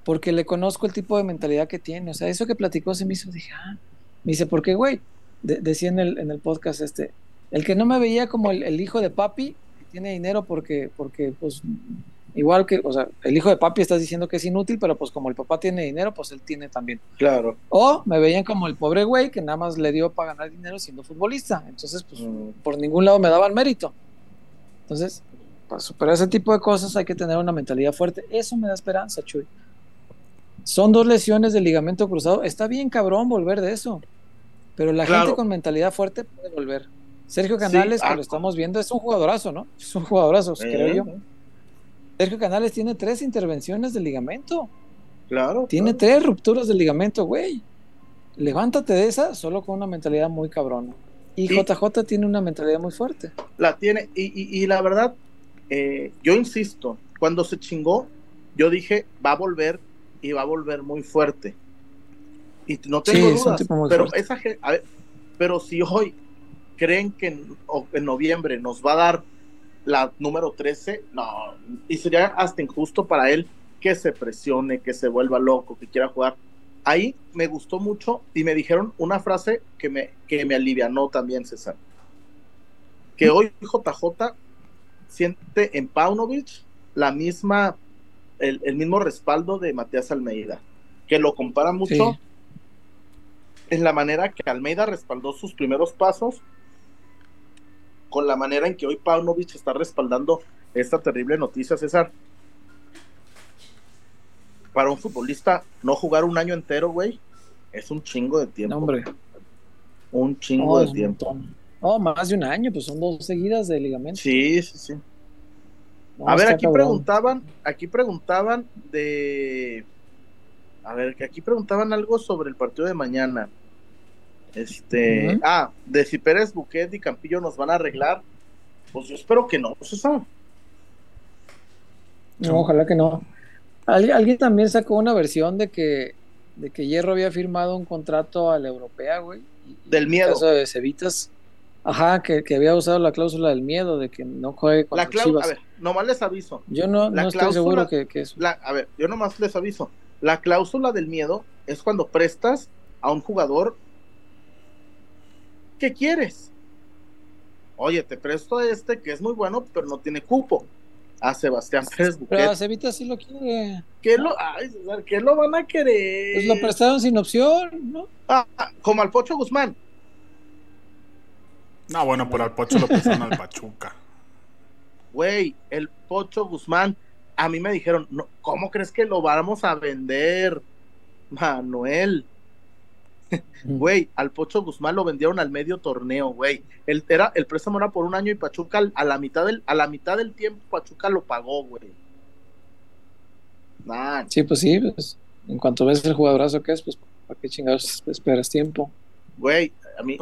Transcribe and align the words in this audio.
porque 0.04 0.32
le 0.32 0.44
conozco 0.44 0.86
el 0.86 0.92
tipo 0.92 1.16
de 1.16 1.24
mentalidad 1.24 1.68
que 1.68 1.78
tiene. 1.78 2.10
O 2.10 2.14
sea, 2.14 2.28
eso 2.28 2.46
que 2.46 2.54
platicó 2.54 2.94
se 2.94 3.04
me 3.04 3.14
hizo, 3.14 3.30
dije, 3.30 3.50
ah, 3.54 3.76
me 4.24 4.32
dice, 4.32 4.46
¿por 4.46 4.62
qué, 4.62 4.74
güey? 4.74 5.00
De- 5.42 5.60
decía 5.60 5.88
en 5.88 5.98
el, 5.98 6.18
en 6.18 6.30
el 6.30 6.38
podcast 6.38 6.80
este, 6.80 7.10
el 7.50 7.64
que 7.64 7.74
no 7.74 7.84
me 7.86 7.98
veía 7.98 8.26
como 8.28 8.50
el, 8.50 8.62
el 8.62 8.80
hijo 8.80 9.00
de 9.00 9.10
papi, 9.10 9.50
que 9.78 9.84
tiene 9.92 10.12
dinero 10.12 10.44
porque, 10.44 10.90
porque, 10.96 11.32
pues, 11.38 11.62
igual 12.34 12.64
que, 12.64 12.80
o 12.84 12.92
sea, 12.92 13.08
el 13.24 13.36
hijo 13.36 13.48
de 13.48 13.56
papi 13.56 13.82
estás 13.82 14.00
diciendo 14.00 14.28
que 14.28 14.36
es 14.36 14.44
inútil, 14.44 14.78
pero 14.78 14.96
pues 14.96 15.10
como 15.10 15.28
el 15.28 15.34
papá 15.34 15.58
tiene 15.58 15.84
dinero, 15.84 16.14
pues 16.14 16.30
él 16.32 16.40
tiene 16.40 16.68
también. 16.68 17.00
Claro. 17.18 17.56
O 17.68 18.02
me 18.06 18.18
veían 18.20 18.44
como 18.44 18.66
el 18.68 18.76
pobre 18.76 19.02
güey 19.04 19.30
que 19.30 19.40
nada 19.42 19.56
más 19.56 19.76
le 19.78 19.90
dio 19.92 20.10
para 20.12 20.34
ganar 20.34 20.50
dinero 20.50 20.78
siendo 20.78 21.02
futbolista. 21.02 21.64
Entonces, 21.68 22.02
pues, 22.04 22.20
Mm. 22.22 22.50
por 22.62 22.78
ningún 22.78 23.04
lado 23.04 23.18
me 23.18 23.28
daban 23.28 23.52
mérito. 23.52 23.92
Entonces, 24.82 25.22
para 25.68 25.80
superar 25.80 26.14
ese 26.14 26.26
tipo 26.28 26.52
de 26.52 26.60
cosas 26.60 26.94
hay 26.96 27.04
que 27.04 27.14
tener 27.14 27.36
una 27.36 27.52
mentalidad 27.52 27.92
fuerte. 27.92 28.24
Eso 28.30 28.56
me 28.56 28.68
da 28.68 28.74
esperanza, 28.74 29.22
Chuy. 29.22 29.46
Son 30.64 30.92
dos 30.92 31.06
lesiones 31.06 31.52
de 31.52 31.60
ligamento 31.60 32.08
cruzado. 32.08 32.42
Está 32.42 32.66
bien 32.68 32.90
cabrón 32.90 33.28
volver 33.28 33.60
de 33.60 33.72
eso. 33.72 34.00
Pero 34.76 34.92
la 34.92 35.04
Claro. 35.06 35.22
gente 35.26 35.36
con 35.36 35.48
mentalidad 35.48 35.92
fuerte 35.92 36.24
puede 36.24 36.50
volver. 36.50 36.86
Sergio 37.26 37.58
Canales, 37.58 38.00
Sí, 38.00 38.06
que 38.06 38.12
ah. 38.12 38.16
lo 38.16 38.22
estamos 38.22 38.56
viendo, 38.56 38.80
es 38.80 38.90
un 38.90 38.98
jugadorazo, 38.98 39.52
¿no? 39.52 39.66
Es 39.78 39.94
un 39.94 40.04
jugadorazo, 40.04 40.54
creo 40.54 40.86
Eh, 40.88 40.96
yo. 40.96 41.04
Sergio 42.18 42.38
Canales 42.38 42.72
tiene 42.72 42.94
tres 42.94 43.22
intervenciones 43.22 43.92
de 43.94 44.00
ligamento. 44.00 44.68
Claro. 45.28 45.66
Tiene 45.68 45.94
claro. 45.96 45.98
tres 45.98 46.26
rupturas 46.26 46.66
del 46.68 46.78
ligamento, 46.78 47.24
güey. 47.24 47.62
Levántate 48.36 48.92
de 48.94 49.06
esa 49.06 49.34
solo 49.34 49.62
con 49.62 49.76
una 49.76 49.86
mentalidad 49.86 50.28
muy 50.28 50.48
cabrona. 50.48 50.92
Y 51.36 51.48
Sí. 51.48 51.54
JJ 51.54 52.04
tiene 52.04 52.26
una 52.26 52.40
mentalidad 52.40 52.80
muy 52.80 52.90
fuerte. 52.92 53.32
La 53.58 53.76
tiene. 53.76 54.08
Y, 54.14 54.24
y- 54.24 54.62
y 54.62 54.66
la 54.66 54.82
verdad, 54.82 55.14
eh, 55.70 56.12
yo 56.22 56.34
insisto, 56.34 56.98
cuando 57.18 57.44
se 57.44 57.58
chingó, 57.58 58.06
yo 58.56 58.68
dije, 58.70 59.06
va 59.24 59.32
a 59.32 59.36
volver 59.36 59.78
y 60.20 60.32
va 60.32 60.42
a 60.42 60.44
volver 60.44 60.82
muy 60.82 61.02
fuerte. 61.02 61.54
Y 62.66 62.78
no 62.86 63.02
tengo 63.02 63.30
Sí, 63.30 63.34
dudas. 63.42 63.66
pero 63.88 64.06
fuerte. 64.06 64.20
esa 64.20 64.36
gen- 64.36 64.58
a 64.62 64.72
ver, 64.72 64.84
pero 65.38 65.60
si 65.60 65.80
hoy 65.82 66.14
creen 66.76 67.12
que 67.12 67.26
en, 67.28 68.04
noviembre 68.04 68.58
nos 68.58 68.84
va 68.84 68.92
a 68.92 68.96
dar 68.96 69.24
la 69.84 70.12
número 70.18 70.52
13, 70.52 71.02
no, 71.12 71.24
y 71.88 71.96
sería 71.98 72.26
hasta 72.26 72.62
injusto 72.62 73.06
para 73.06 73.30
él 73.30 73.48
que 73.80 73.94
se 73.94 74.12
presione, 74.12 74.80
que 74.80 74.92
se 74.94 75.08
vuelva 75.08 75.38
loco, 75.38 75.78
que 75.78 75.86
quiera 75.86 76.08
jugar. 76.08 76.36
Ahí 76.84 77.14
me 77.32 77.46
gustó 77.46 77.78
mucho 77.78 78.22
y 78.34 78.44
me 78.44 78.54
dijeron 78.54 78.92
una 78.98 79.20
frase 79.20 79.62
que 79.78 79.88
me, 79.88 80.10
que 80.26 80.44
me 80.44 80.54
alivianó 80.54 81.08
también, 81.08 81.44
César. 81.44 81.76
Que 83.16 83.30
hoy 83.30 83.52
JJ 83.60 84.34
siente 85.08 85.76
en 85.78 85.88
Paunovic 85.88 86.48
la 86.94 87.12
misma, 87.12 87.76
el, 88.40 88.60
el 88.64 88.76
mismo 88.76 88.98
respaldo 88.98 89.58
de 89.58 89.72
Matías 89.72 90.10
Almeida, 90.10 90.60
que 91.06 91.18
lo 91.18 91.34
compara 91.34 91.72
mucho 91.72 91.94
Sí. 91.94 92.18
en 93.70 93.84
la 93.84 93.92
manera 93.92 94.30
que 94.32 94.48
Almeida 94.50 94.86
respaldó 94.86 95.32
sus 95.32 95.54
primeros 95.54 95.92
pasos 95.92 96.40
con 98.08 98.26
la 98.26 98.34
manera 98.36 98.66
en 98.66 98.76
que 98.76 98.86
hoy 98.86 98.96
Paunovic 98.96 99.54
está 99.54 99.72
respaldando 99.72 100.40
esta 100.74 100.98
terrible 101.00 101.38
noticia, 101.38 101.76
César. 101.76 102.10
Para 104.72 104.90
un 104.90 104.98
futbolista, 104.98 105.62
no 105.82 105.94
jugar 105.96 106.24
un 106.24 106.38
año 106.38 106.54
entero, 106.54 106.90
güey, 106.90 107.18
es 107.72 107.90
un 107.90 108.02
chingo 108.02 108.38
de 108.38 108.46
tiempo. 108.46 108.74
No, 108.74 108.80
hombre. 108.80 109.04
Un 110.12 110.38
chingo 110.38 110.80
No, 110.80 110.86
de 110.86 110.92
tiempo. 110.92 111.36
No, 111.82 111.98
más 111.98 112.28
de 112.28 112.36
un 112.36 112.44
año, 112.44 112.72
pues 112.72 112.84
son 112.86 113.00
dos 113.00 113.24
seguidas 113.24 113.68
de 113.68 113.80
ligamento. 113.80 114.20
Sí, 114.20 114.62
sí, 114.62 114.78
sí. 114.78 114.94
No, 116.20 116.28
a 116.28 116.36
ver, 116.36 116.48
aquí 116.48 116.64
cabrón. 116.66 116.72
preguntaban, 116.74 117.42
aquí 117.64 117.86
preguntaban 117.86 118.66
de, 118.92 119.84
a 120.84 120.94
ver, 120.94 121.14
que 121.16 121.24
aquí 121.24 121.40
preguntaban 121.40 121.92
algo 121.94 122.18
sobre 122.18 122.50
el 122.50 122.56
partido 122.56 122.86
de 122.86 122.94
mañana. 122.94 123.48
Este, 124.54 125.38
ah, 125.42 125.70
de 125.86 126.04
si 126.04 126.18
Pérez, 126.18 126.52
Buquet 126.52 126.92
y 126.92 127.00
Campillo 127.00 127.40
nos 127.40 127.56
van 127.56 127.70
a 127.70 127.74
arreglar. 127.76 128.20
Pues 128.92 129.06
yo 129.08 129.14
espero 129.14 129.46
que 129.46 129.58
no, 129.58 129.76
César. 129.80 130.20
No, 132.38 132.60
ojalá 132.60 132.86
que 132.86 132.94
no. 132.94 133.22
Al- 133.86 134.10
alguien 134.10 134.38
también 134.38 134.68
sacó 134.68 134.96
una 134.96 135.14
versión 135.14 135.56
de 135.58 135.68
que, 135.68 136.14
de 136.56 136.70
que 136.70 136.86
Hierro 136.86 137.12
había 137.12 137.30
firmado 137.30 137.76
un 137.76 137.84
contrato 137.84 138.50
a 138.50 138.58
la 138.58 138.68
europea, 138.68 139.18
güey. 139.20 139.40
Del 139.84 140.04
en 140.04 140.10
miedo. 140.10 140.32
caso 140.32 140.46
de 140.46 140.66
Cevitas. 140.66 141.30
Ajá, 141.82 142.22
que, 142.22 142.44
que 142.44 142.56
había 142.56 142.74
usado 142.74 142.98
la 142.98 143.12
cláusula 143.12 143.48
del 143.48 143.62
miedo, 143.62 143.98
de 143.98 144.10
que 144.10 144.24
no 144.24 144.52
juegue 144.52 144.84
contra 144.84 145.04
La 145.04 145.10
cláusula, 145.10 145.44
a 145.44 145.48
ver, 145.48 145.58
nomás 145.78 146.06
les 146.06 146.20
aviso. 146.20 146.62
Yo 146.66 146.86
no, 146.86 147.10
la 147.10 147.22
no 147.22 147.28
estoy 147.28 147.52
seguro 147.52 147.88
que, 147.88 148.06
que 148.06 148.20
eso. 148.20 148.34
La, 148.38 148.50
a 148.50 148.72
ver, 148.72 148.88
yo 148.98 149.08
nomás 149.08 149.40
les 149.40 149.56
aviso. 149.56 149.90
La 150.20 150.40
cláusula 150.40 150.92
del 150.92 151.06
miedo 151.06 151.44
es 151.66 151.82
cuando 151.82 152.06
prestas 152.06 152.68
a 153.00 153.10
un 153.10 153.22
jugador 153.22 153.76
que 155.78 155.94
quieres. 155.94 156.52
Oye, 157.76 158.02
te 158.02 158.18
presto 158.18 158.58
a 158.58 158.66
este 158.66 159.00
que 159.00 159.10
es 159.10 159.22
muy 159.22 159.32
bueno, 159.32 159.64
pero 159.72 159.86
no 159.86 159.98
tiene 159.98 160.20
cupo. 160.20 160.66
A 161.22 161.34
Sebastián 161.34 161.84
Pérez 161.94 162.18
Pero 162.30 162.50
a. 162.50 162.56
Cevitas 162.56 162.96
sí 162.96 163.04
lo 163.04 163.18
quiere. 163.18 163.82
¿Qué 164.00 164.16
lo, 164.16 164.34
ay, 164.38 164.70
César, 164.70 165.04
¿qué 165.04 165.20
lo 165.20 165.36
van 165.36 165.54
a 165.54 165.66
querer? 165.66 166.34
Pues 166.34 166.46
lo 166.46 166.58
prestaron 166.58 166.98
sin 166.98 167.16
opción, 167.18 167.92
¿no? 167.92 168.06
Ah, 168.26 168.46
ah, 168.56 168.70
como 168.80 169.02
al 169.02 169.10
Pocho 169.10 169.36
Guzmán. 169.36 169.76
No, 171.90 172.04
bueno, 172.06 172.28
pero 172.30 172.44
al 172.44 172.54
Pocho 172.54 172.78
lo 172.78 172.86
pasaron 172.86 173.22
al 173.22 173.36
Pachuca. 173.36 173.94
Güey, 175.12 175.56
el 175.70 175.88
Pocho 175.88 176.44
Guzmán 176.46 176.96
a 177.36 177.48
mí 177.48 177.58
me 177.58 177.72
dijeron, 177.72 178.06
no, 178.10 178.28
¿cómo 178.42 178.70
crees 178.70 178.92
que 178.92 179.04
lo 179.04 179.20
vamos 179.22 179.64
a 179.64 179.74
vender, 179.74 180.62
Manuel? 181.30 182.24
Güey, 183.64 184.08
al 184.14 184.30
Pocho 184.30 184.62
Guzmán 184.62 184.94
lo 184.94 185.04
vendieron 185.04 185.38
al 185.40 185.50
medio 185.50 185.78
torneo, 185.78 186.28
güey. 186.28 186.62
El, 186.86 187.04
era, 187.08 187.32
el 187.34 187.46
préstamo 187.46 187.78
era 187.78 187.90
por 187.90 188.04
un 188.04 188.14
año 188.14 188.30
y 188.30 188.36
Pachuca 188.36 188.82
a 188.94 189.04
la 189.04 189.18
mitad 189.18 189.46
del, 189.46 189.62
a 189.66 189.74
la 189.74 189.86
mitad 189.86 190.16
del 190.16 190.32
tiempo 190.32 190.60
Pachuca 190.70 191.08
lo 191.08 191.22
pagó, 191.22 191.64
güey. 191.64 191.92
Nah, 193.84 194.24
Sí, 194.28 194.42
pues 194.42 194.60
sí, 194.60 194.78
pues, 194.78 195.16
en 195.48 195.58
cuanto 195.58 195.86
ves 195.86 196.04
el 196.04 196.14
jugadorazo 196.14 196.62
que 196.62 196.72
es, 196.72 196.82
pues 196.82 196.98
¿para 197.26 197.40
qué 197.40 197.48
chingados 197.48 198.02
esperas 198.06 198.48
tiempo? 198.48 198.90
Güey, 199.40 199.74
a 199.98 200.02
mí, 200.02 200.18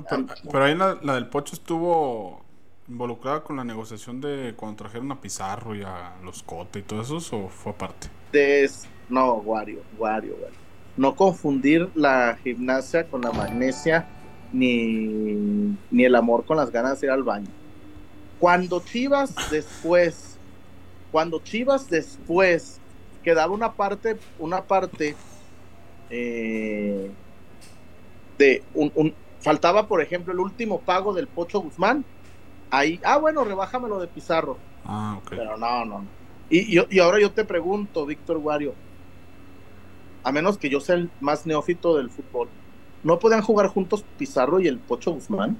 Pero, 0.51 0.65
ahí 0.65 0.75
la, 0.75 0.99
la 1.03 1.15
del 1.15 1.29
Pocho 1.29 1.55
estuvo 1.55 2.47
involucrada 2.87 3.43
con 3.45 3.57
la 3.57 3.65
negociación 3.65 4.21
de 4.21 4.55
cuando 4.57 4.77
trajeron 4.77 5.11
a 5.13 5.21
Pizarro 5.21 5.75
y 5.75 5.83
a 5.83 6.17
los 6.23 6.43
Cote 6.43 6.79
y 6.81 6.83
todo 6.83 7.03
eso, 7.03 7.17
o 7.37 7.49
fue 7.49 7.73
aparte. 7.73 8.09
des- 8.33 8.91
no, 9.09 9.37
Wario, 9.41 9.87
Wario, 9.91 10.37
Wario. 10.37 10.61
No 10.97 11.17
confundir 11.17 11.91
la 11.95 12.39
gimnasia 12.43 13.09
con 13.09 13.23
la 13.23 13.33
magnesia 13.33 14.11
ni, 14.51 15.79
ni 15.91 16.05
el 16.05 16.15
amor 16.15 16.45
con 16.45 16.57
las 16.57 16.71
ganas 16.71 17.01
de 17.01 17.07
ir 17.07 17.11
al 17.13 17.23
baño. 17.25 17.55
Cuando 18.39 18.85
Chivas 18.85 19.45
después, 19.49 20.41
cuando 21.11 21.41
Chivas 21.43 21.89
después 21.89 22.83
quedaba 23.23 23.55
una 23.55 23.77
parte, 23.77 24.23
una 24.37 24.67
parte 24.67 25.23
eh, 26.09 27.17
de 28.39 28.63
un, 28.75 28.93
un- 28.95 29.15
faltaba, 29.41 29.87
por 29.87 30.01
ejemplo, 30.01 30.33
el 30.33 30.41
último 30.41 30.81
pago 30.81 31.13
del 31.13 31.29
Pocho 31.29 31.61
Guzmán. 31.61 32.05
Ahí, 32.71 33.01
ah, 33.05 33.19
bueno, 33.19 33.45
rebájamelo 33.45 33.99
de 33.99 34.09
Pizarro. 34.09 34.59
Ah, 34.85 35.17
ok. 35.19 35.31
Pero 35.31 35.57
no, 35.57 35.85
no. 35.85 35.99
no. 36.01 36.07
Y, 36.51 36.75
yo- 36.75 36.87
y 36.91 36.99
ahora 37.01 37.21
yo 37.21 37.33
te 37.33 37.45
pregunto, 37.45 38.07
Víctor 38.07 38.39
Wario, 38.39 38.75
a 40.23 40.33
menos 40.33 40.59
que 40.59 40.69
yo 40.71 40.81
sea 40.81 40.97
el 40.97 41.11
más 41.21 41.47
neófito 41.47 41.97
del 41.97 42.11
fútbol, 42.11 42.49
¿no 43.03 43.19
podían 43.19 43.43
jugar 43.43 43.69
juntos 43.69 44.05
Pizarro 44.17 44.61
y 44.61 44.67
el 44.69 44.79
Pocho 44.81 45.13
Guzmán? 45.13 45.57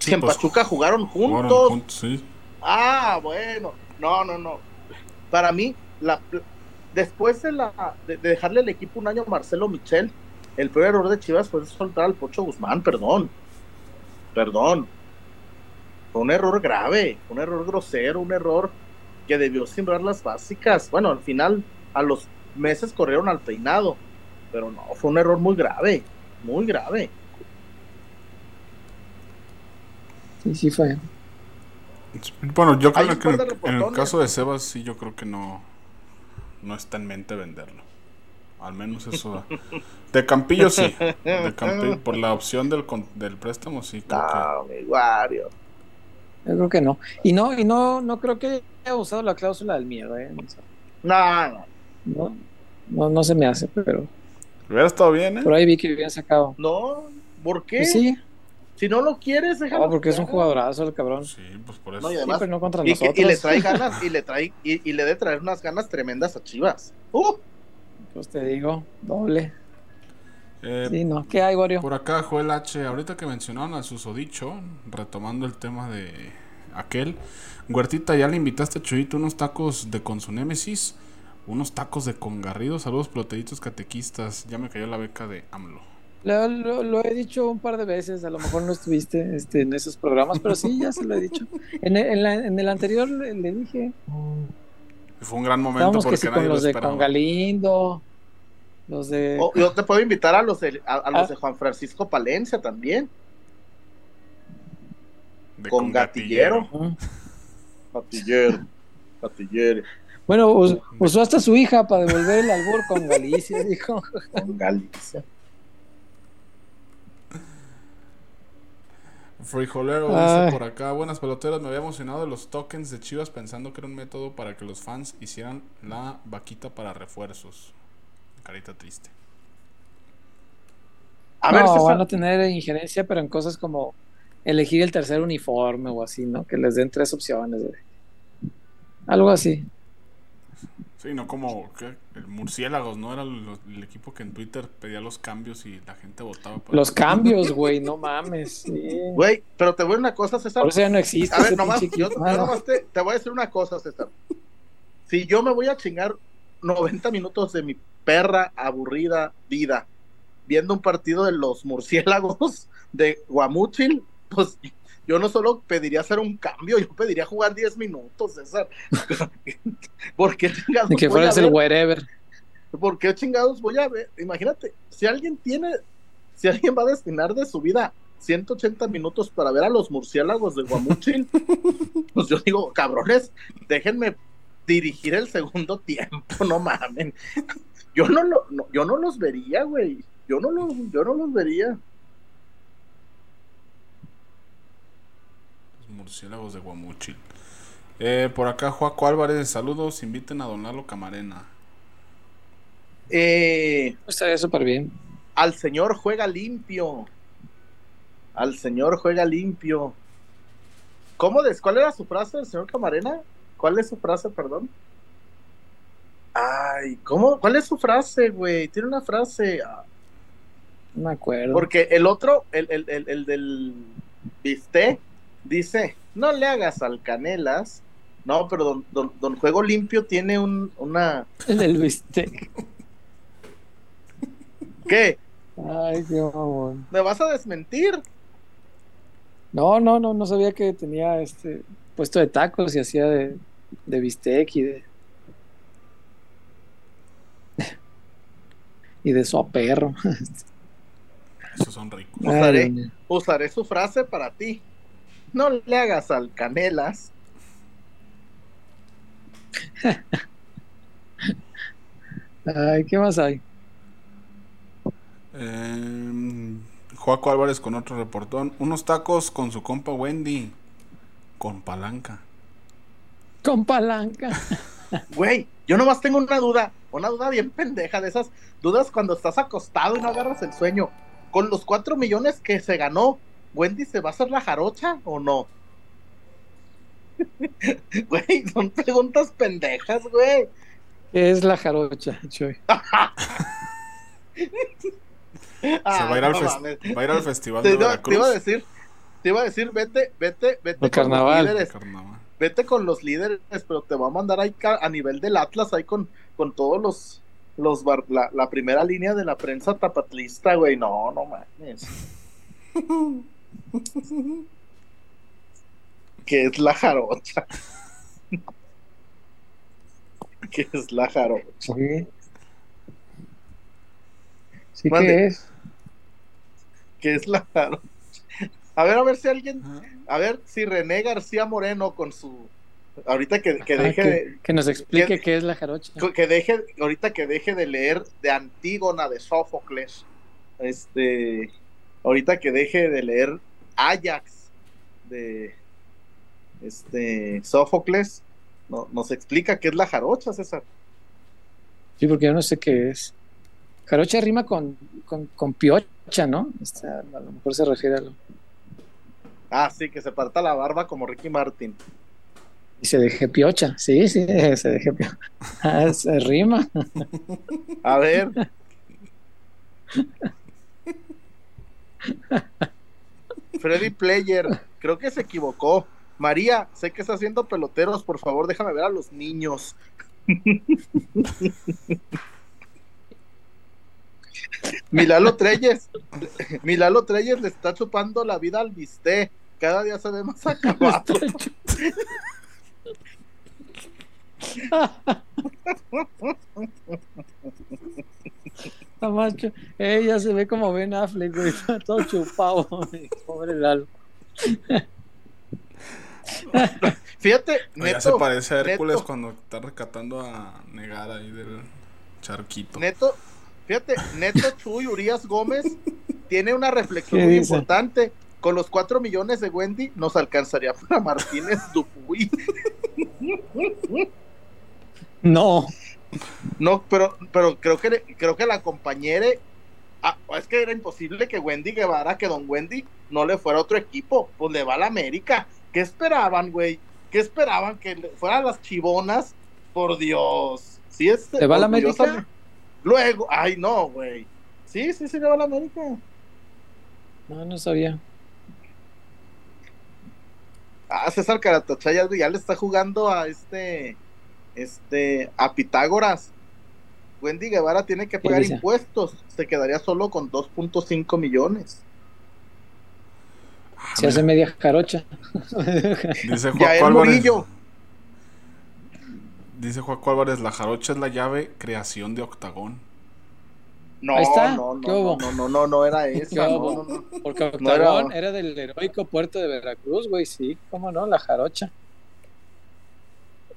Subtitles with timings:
[0.00, 1.68] Sí, Si en pues, Pachuca jugaron jugaron juntos.
[1.68, 2.24] juntos, sí.
[2.60, 3.72] Ah, bueno.
[3.98, 4.60] No, no, no.
[5.30, 6.20] Para mí, la,
[6.92, 7.72] después de, la,
[8.06, 10.12] de, de dejarle el equipo un año a Marcelo Michel,
[10.56, 13.36] el peor error de Chivas fue soltar al Pocho Guzmán, perdón.
[14.32, 14.90] Perdón.
[16.12, 18.76] Fue un error grave, un error grosero, un error
[19.26, 20.88] que debió sembrar las básicas.
[20.90, 24.02] Bueno, al final, a los meses corrieron al peinado,
[24.50, 27.16] pero no, fue un error muy grave, muy grave.
[30.38, 31.00] Sí, sí fue.
[32.42, 33.92] Bueno, yo creo que en, el- en el reportones.
[33.92, 35.62] caso de Sebas, sí, yo creo que no,
[36.62, 37.84] no está en mente venderlo.
[38.66, 39.34] Al menos eso.
[39.34, 39.44] da.
[40.12, 40.94] De Campillo sí.
[41.24, 44.02] De Campillo, por la opción del, con- del préstamo, sí.
[44.02, 45.48] Creo que, No, mi Wario.
[46.46, 46.98] Yo creo que no.
[47.22, 50.30] Y no, y no, no creo que haya usado la cláusula del miedo, ¿eh?
[50.36, 50.62] O sea,
[51.02, 51.66] No, no.
[52.04, 52.36] no,
[52.88, 54.06] no, no se me hace, pero
[54.68, 55.42] hubiera estado bien, ¿eh?
[55.42, 56.54] por ahí vi que habían sacado.
[56.58, 57.04] No,
[57.42, 57.82] ¿por qué?
[57.82, 58.16] Y sí,
[58.76, 59.84] Si no lo quieres, déjalo.
[59.84, 61.24] no, porque es un jugadorazo el cabrón.
[61.24, 62.02] Sí, pues por eso.
[62.02, 63.18] No, y Sí, además- pero no contra Y, nosotros.
[63.18, 66.36] y le trae ganas, y le trae, y, y le de traer unas ganas tremendas
[66.36, 66.92] a Chivas.
[67.12, 67.34] Uh,
[68.14, 69.52] Pues te digo, doble.
[70.62, 71.26] Eh, Sí, no.
[71.28, 71.80] ¿Qué hay, Wario?
[71.80, 72.82] Por acá, Joel H.
[72.84, 74.54] Ahorita que mencionaron a susodicho,
[74.90, 76.10] retomando el tema de
[76.74, 77.16] aquel,
[77.68, 80.94] Huertita, ya le invitaste a Chuyito unos tacos de con su némesis,
[81.46, 82.78] unos tacos de con Garrido.
[82.78, 84.46] Saludos, peloteritos catequistas.
[84.48, 85.80] Ya me cayó la beca de AMLO.
[86.24, 89.60] Lo, lo- lo he dicho un par de veces, a lo mejor no estuviste este,
[89.60, 91.46] en esos programas, pero sí, ya se lo he dicho.
[91.82, 93.92] En el, en la- en el anterior le, le dije,
[95.24, 98.02] Fue un gran momento que porque sí nadie con lo los de con Galindo,
[98.88, 99.38] los de...
[99.40, 101.26] oh, yo te puedo invitar a los de, a, a los Ah.
[101.26, 103.08] de Juan Francisco Palencia también.
[105.56, 106.68] De con gatillero.
[107.92, 108.66] Gatillero.
[109.22, 109.82] Gatillero.
[110.26, 114.02] Bueno, us- usó hasta su hija para devolver el albur con Galicia, dijo.
[114.32, 115.22] Con Galicia.
[119.44, 123.72] Frijolero dice por acá, buenas peloteras, me había emocionado de los tokens de Chivas pensando
[123.72, 127.72] que era un método para que los fans hicieran la vaquita para refuerzos.
[128.42, 129.10] Carita triste.
[131.40, 133.94] A ver, no, César, van a tener injerencia, pero en cosas como
[134.44, 136.46] elegir el tercer uniforme o así, ¿no?
[136.46, 137.62] Que les den tres opciones.
[137.62, 137.80] güey.
[139.06, 139.64] Algo así.
[140.98, 141.96] Sí, no como ¿qué?
[142.14, 143.12] el Murciélagos, ¿no?
[143.12, 146.56] Era lo- el equipo que en Twitter pedía los cambios y la gente votaba.
[146.58, 148.62] por- Los cambios, güey, no mames.
[148.62, 148.72] sí.
[149.12, 150.62] güey, pero te voy a decir una cosa, César.
[150.62, 151.36] Por eso ya no existe.
[151.36, 154.08] A ver, nomás, yo, yo nomás te, te voy a decir una cosa, César.
[155.06, 156.14] Si yo me voy a chingar
[156.62, 159.86] 90 minutos de mi perra aburrida vida
[160.46, 164.58] viendo un partido de los murciélagos de Guamúchil, pues
[165.06, 168.68] yo no solo pediría hacer un cambio, yo pediría jugar 10 minutos, César.
[170.16, 171.52] ¿Por qué chingados Ni que fueras el ver?
[171.52, 172.06] wherever.
[172.78, 174.10] ¿Por qué chingados voy a ver?
[174.18, 175.70] Imagínate, si alguien tiene,
[176.34, 180.54] si alguien va a destinar de su vida 180 minutos para ver a los murciélagos
[180.56, 181.28] de Guamúchil,
[182.14, 183.30] pues yo digo, cabrones,
[183.68, 184.16] déjenme
[184.66, 187.12] dirigir el segundo tiempo, no mamen.
[187.94, 190.02] Yo no, lo, no- yo no los vería, güey.
[190.26, 191.78] Yo no los, yo no los vería.
[195.94, 197.16] Murciélagos de Guamuchil.
[198.00, 200.02] Eh, por acá, Joaco Álvarez, saludos.
[200.02, 201.44] Inviten a Donalo Camarena.
[203.10, 204.90] Eh, Estaría súper bien.
[205.34, 207.06] al señor juega limpio.
[208.34, 209.94] Al señor juega limpio.
[211.16, 211.60] ¿Cómo des?
[211.60, 213.20] ¿Cuál era su frase del señor Camarena?
[213.56, 214.68] ¿Cuál es su frase, perdón?
[216.32, 217.38] Ay, ¿cómo?
[217.38, 218.66] ¿Cuál es su frase, güey?
[218.68, 219.60] Tiene una frase.
[220.94, 221.52] No me acuerdo.
[221.52, 223.74] Porque el otro, el, el, el, el del
[224.42, 224.98] Viste,
[225.44, 227.82] dice, no le hagas al Canelas
[228.24, 231.26] No, pero don, don, don Juego Limpio tiene un, una...
[231.48, 232.50] El del bistec.
[234.88, 235.18] ¿Qué?
[235.56, 236.86] Ay, qué mamón.
[236.90, 238.00] ¿Me vas a desmentir?
[239.52, 241.62] No, no, no, no sabía que tenía este
[241.94, 243.36] puesto de tacos y hacía de,
[243.86, 244.84] de bistec y de.
[249.04, 249.94] y de perro.
[251.54, 252.20] Esos son ricos.
[252.20, 252.72] Usaré,
[253.06, 254.60] usaré su frase para ti.
[255.34, 257.10] No le hagas al canelas.
[262.46, 263.40] Ay, ¿qué más hay?
[265.34, 266.54] Eh,
[266.96, 268.52] Joaco Álvarez con otro reportón.
[268.60, 270.52] Unos tacos con su compa Wendy.
[271.36, 272.20] Con palanca.
[273.42, 274.30] Con palanca.
[275.16, 276.70] Güey, yo nomás tengo una duda.
[276.92, 278.30] Una duda bien pendeja de esas
[278.62, 280.90] dudas cuando estás acostado y no agarras el sueño.
[281.32, 283.18] Con los cuatro millones que se ganó,
[283.54, 285.46] ¿Wendy se va a hacer la jarocha o no?
[288.08, 290.48] Güey, son preguntas pendejas, güey.
[291.12, 292.56] ¿Qué es la jarocha, Choy?
[295.60, 296.40] Se va, a ir al no
[296.94, 298.12] va a ir al festival Te, de iba- Veracruz.
[298.12, 298.64] te iba a decir,
[299.22, 301.44] te iba a decir, vete, vete, vete El con carnaval.
[301.44, 302.18] los líderes, Carnaval.
[302.38, 305.84] vete con los líderes, pero te va a mandar ahí a nivel del Atlas, ahí
[305.84, 307.22] con, con todos los,
[307.56, 310.76] los bar- la, la primera línea de la prensa tapatlista, güey.
[310.76, 311.86] No, no mames.
[316.26, 317.46] ¿Qué es la jarocha?
[320.50, 321.46] ¿Qué es la jarocha?
[321.58, 322.06] Sí.
[324.72, 325.46] Sí que es.
[327.00, 327.82] ¿Qué es la jarocha?
[328.76, 329.62] A ver, a ver si alguien,
[330.08, 332.48] a ver si René García Moreno con su,
[333.06, 335.92] ahorita que, que Ah, deje que, de, que nos explique que- qué es la jarocha.
[336.14, 340.04] que deje, ahorita que deje de leer de Antígona de Sófocles,
[340.58, 341.50] este,
[342.04, 343.38] ahorita que deje de leer
[343.76, 344.22] Ajax
[345.10, 345.54] de
[346.62, 348.22] este Sófocles,
[348.68, 350.62] no- nos explica qué es la jarocha, César.
[351.98, 353.12] Sí, porque yo no sé qué es.
[353.86, 356.48] Jarocha rima con, con, con piocha, ¿no?
[356.84, 358.12] A lo mejor se refiere a lo.
[359.50, 361.74] Ah, sí, que se parta la barba como Ricky Martin.
[362.80, 363.74] Y se deje piocha.
[363.78, 364.26] Sí, sí,
[364.56, 365.18] se deje piocha.
[365.62, 366.68] Ah, se rima.
[367.82, 368.30] A ver.
[373.60, 374.46] Freddy Player,
[374.78, 375.86] creo que se equivocó.
[376.18, 379.74] María, sé que está haciendo peloteros, por favor, déjame ver a los niños.
[384.90, 385.90] Milalo Treyes,
[386.62, 389.30] Milalo Treyes le está chupando la vida al bisté.
[389.58, 391.14] Cada día se ve más acabado.
[399.00, 399.52] Macho.
[399.78, 401.48] Ella se ve como Ben Affleck, güey.
[401.48, 402.64] está Todo chupado.
[402.90, 403.08] güey.
[403.26, 403.86] Pobre Lalo.
[407.18, 409.06] Fíjate, O ya se neto, parece a Hércules neto.
[409.06, 411.60] cuando está rescatando a Negar ahí del
[412.20, 412.78] charquito.
[412.78, 413.14] Neto,
[413.66, 415.64] fíjate, Neto Chuy Urias Gómez
[416.28, 417.52] tiene una reflexión ¿Qué muy dice?
[417.54, 418.12] importante.
[418.40, 422.30] Con los 4 millones de Wendy nos alcanzaría para Martínez Dupuy.
[425.22, 425.66] No.
[426.58, 429.26] No, pero, pero creo que creo que la compañera
[430.02, 433.62] ah, es que era imposible que Wendy Guevara, que don Wendy no le fuera a
[433.62, 435.46] otro equipo, pues le va a la América.
[435.72, 436.78] ¿Qué esperaban, güey?
[437.10, 437.78] ¿Qué esperaban?
[437.78, 439.34] Que le fueran las chivonas,
[439.74, 440.80] por Dios.
[440.88, 442.24] Sí, este, ¿Le va a la América?
[442.84, 444.26] Luego, ay no, güey.
[444.64, 445.80] Sí, sí, sí le va a la América.
[447.28, 447.98] No, no sabía.
[450.88, 453.96] Ah, César Caratachaya ya le está jugando a este,
[454.54, 456.30] este, a Pitágoras.
[457.20, 459.14] Wendy Guevara tiene que pagar impuestos.
[459.34, 461.80] Se quedaría solo con 2.5 millones.
[463.78, 465.04] Ah, Se hace media jarocha.
[466.28, 466.90] Dice el Álvarez.
[466.90, 467.46] Murillo.
[469.58, 472.78] Dice Juaco Álvarez, la jarocha es la llave creación de octagón.
[474.02, 474.54] No, Ahí está.
[474.54, 476.46] no, ¿Qué no, no, no, no, no era ¿Qué esa.
[476.48, 477.04] No, no, no.
[477.22, 478.32] Porque No era- Octagón era...
[478.32, 480.26] del heroico puerto de Veracruz, güey.
[480.26, 481.70] Sí, cómo no, la jarocha.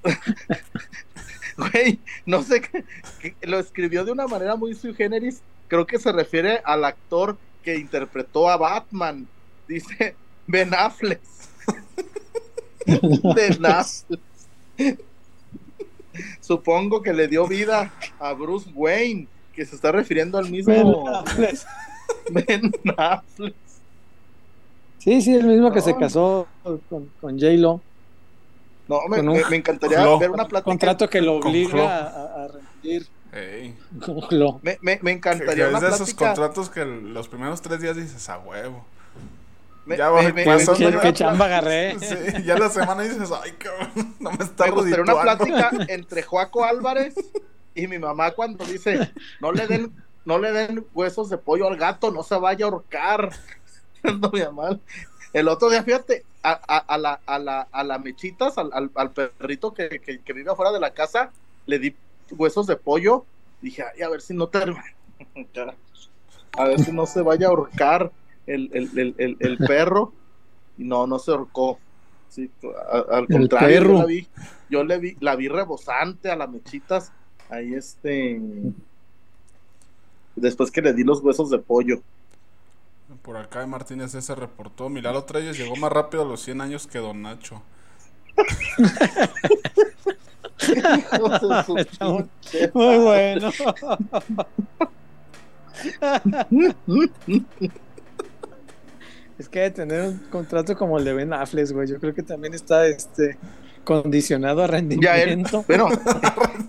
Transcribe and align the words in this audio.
Güey, 1.58 2.00
no 2.28 2.44
sé 2.44 2.62
qué, 2.62 2.84
qué- 3.20 3.36
lo 3.48 3.58
escribió 3.60 4.06
de 4.06 4.12
una 4.12 4.28
manera 4.28 4.56
muy 4.56 4.76
sui 4.76 4.94
generis. 4.94 5.42
Creo 5.68 5.88
que 5.88 5.98
se 5.98 6.12
refiere 6.12 6.62
al 6.64 6.86
actor 6.86 7.36
que 7.64 7.78
interpretó 7.78 8.48
a 8.50 8.58
Batman. 8.58 9.28
Dice 9.68 10.16
Ben 10.48 10.74
Affleck. 10.74 11.20
Ben 13.36 13.66
Affleck. 13.66 14.22
Supongo 16.42 17.02
que 17.02 17.14
le 17.14 17.28
dio 17.28 17.48
vida 17.48 17.92
a 18.20 18.34
Bruce 18.34 18.70
Wayne, 18.74 19.28
que 19.54 19.66
se 19.66 19.76
está 19.76 19.92
refiriendo 19.92 20.38
al 20.38 20.50
mismo 20.50 20.74
Ben 22.30 22.72
Affleck. 22.98 23.56
Sí, 25.00 25.22
sí, 25.22 25.34
el 25.36 25.46
mismo 25.48 25.72
que 25.72 25.82
se 25.82 25.96
casó 25.98 26.48
con, 26.64 27.10
con 27.22 27.40
J-Lo. 27.40 27.82
No, 28.88 29.02
me, 29.10 29.20
un- 29.20 29.28
me- 29.28 29.46
me 29.50 29.56
encantaría 29.58 30.02
Flo. 30.02 30.20
ver 30.20 30.32
una 30.32 30.48
plática. 30.48 30.70
Contrato 30.72 31.10
que 31.10 31.22
lo 31.22 31.36
obliga 31.36 32.08
a, 32.08 32.44
a- 32.46 32.48
rendir 32.48 33.08
Ey. 33.34 33.76
con 34.06 34.22
Flo. 34.24 34.60
Me, 34.64 34.78
me, 34.82 34.92
me 34.92 34.98
Que- 34.98 35.02
que 35.04 35.12
encantaría 35.12 35.66
es 35.66 35.70
una 35.72 35.80
de 35.82 35.88
esos 35.88 35.98
plática. 36.14 36.26
contratos 36.28 36.70
que 36.70 36.86
los 36.86 37.28
primeros 37.28 37.62
tres 37.62 37.82
días 37.82 37.96
dices 37.96 38.30
a 38.30 38.38
huevo. 38.40 38.86
Me- 39.86 39.98
Ya 39.98 40.10
va, 40.10 40.22
me- 40.22 40.44
pasó, 40.46 40.72
me 40.74 40.78
¿Qué, 40.78 40.86
¿verdad? 40.86 40.92
gustaría 40.96 41.00
qué 41.02 41.08
una 41.08 41.14
chamba 41.14 41.46
agarré? 41.46 41.96
Sí, 42.00 42.44
ya 42.44 42.58
la 42.58 42.70
semana 42.70 43.04
dices, 43.04 43.30
ay, 43.42 43.52
cabrón, 43.54 44.16
no 44.20 44.32
me 44.32 44.44
está 44.44 44.66
Me 44.66 44.72
gustaría 44.72 45.02
una 45.04 45.14
redituando". 45.14 45.46
plática 45.46 45.86
entre 45.94 46.22
Joaco 46.24 46.66
Álvarez 46.66 47.16
y 47.76 47.88
mi 47.88 47.98
mamá 48.00 48.32
cuando 48.32 48.66
dice, 48.66 49.12
no 49.40 49.52
le 49.52 49.68
den, 49.68 49.94
no 50.26 50.40
le 50.40 50.52
den 50.52 50.86
huesos 50.94 51.30
de 51.30 51.38
pollo 51.38 51.68
al 51.68 51.78
gato, 51.78 52.12
no 52.12 52.24
se 52.24 52.36
vaya 52.36 52.66
a 52.66 52.70
ahorcar. 52.70 53.32
No 54.04 54.30
me 54.32 54.50
mal. 54.52 54.80
El 55.34 55.48
otro 55.48 55.70
día, 55.70 55.84
fíjate, 55.84 56.24
a, 56.44 56.52
a- 56.52 56.78
a 56.94 56.98
la, 56.98 57.20
a, 57.26 57.40
la, 57.40 57.62
a 57.72 57.84
la 57.84 58.00
mechitas, 58.00 58.58
al, 58.58 58.70
al- 58.74 58.92
al 58.96 59.12
perrito 59.12 59.74
que, 59.74 59.90
que, 60.00 60.20
que 60.22 60.34
vive 60.34 60.52
afuera 60.52 60.72
de 60.72 60.80
la 60.80 60.94
casa, 60.94 61.32
le 61.66 61.80
di 61.80 61.96
huesos 62.32 62.68
de 62.68 62.76
pollo. 62.76 63.26
Dije, 63.62 63.84
ay, 63.84 64.02
a 64.04 64.10
ver 64.10 64.22
si 64.22 64.34
no 64.34 64.48
te... 64.48 64.60
A 66.58 66.64
ver 66.64 66.80
si 66.80 66.92
no 66.92 67.06
se 67.06 67.22
vaya 67.22 67.48
a 67.48 67.50
ahorcar 67.50 68.12
el, 68.48 68.70
el, 68.74 69.16
el, 69.18 69.38
el, 69.40 69.58
perro. 69.68 70.12
Y 70.78 70.84
no, 70.84 71.06
no 71.06 71.20
se 71.20 71.32
ahorcó. 71.32 71.80
Sí, 72.30 72.50
al 73.10 73.24
El 73.24 73.28
contrario, 73.28 73.82
yo 73.84 73.94
la 73.94 74.06
vi, 74.06 74.28
yo 74.70 74.84
le 74.84 74.98
vi, 74.98 75.18
la 75.20 75.36
vi 75.36 75.48
rebosante 75.48 76.32
a 76.32 76.36
las 76.36 76.50
mechitas. 76.50 77.12
Ahí 77.50 77.74
este. 77.74 78.42
Después 80.36 80.72
que 80.72 80.82
le 80.82 80.94
di 80.94 81.04
los 81.04 81.22
huesos 81.22 81.50
de 81.50 81.60
pollo. 81.60 82.02
Por 83.28 83.36
acá 83.36 83.68
Martínez 83.68 84.12
se 84.12 84.36
reportó, 84.36 84.88
Milalo 84.88 85.26
Treyes 85.26 85.58
llegó 85.58 85.76
más 85.76 85.92
rápido 85.92 86.24
a 86.24 86.26
los 86.26 86.40
100 86.44 86.62
años 86.62 86.88
que 86.88 87.00
Don 87.00 87.22
Nacho. 87.22 87.62
De 90.64 91.04
muy- 92.74 92.98
bueno. 92.98 93.52
Es 99.38 99.50
que 99.50 99.60
que 99.60 99.72
tener 99.72 100.08
un 100.08 100.20
contrato 100.32 100.78
como 100.78 100.98
el 100.98 101.04
de 101.04 101.14
Ben 101.14 101.34
Affleck, 101.34 101.70
güey. 101.72 101.90
Yo 101.90 102.00
creo 102.00 102.16
que 102.16 102.24
también 102.24 102.54
está 102.54 102.88
este 102.88 103.38
condicionado 103.88 104.64
a 104.64 104.68
Ya 104.68 104.78
él, 104.78 104.82
rendimiento. 104.82 105.64
bueno, 105.68 105.88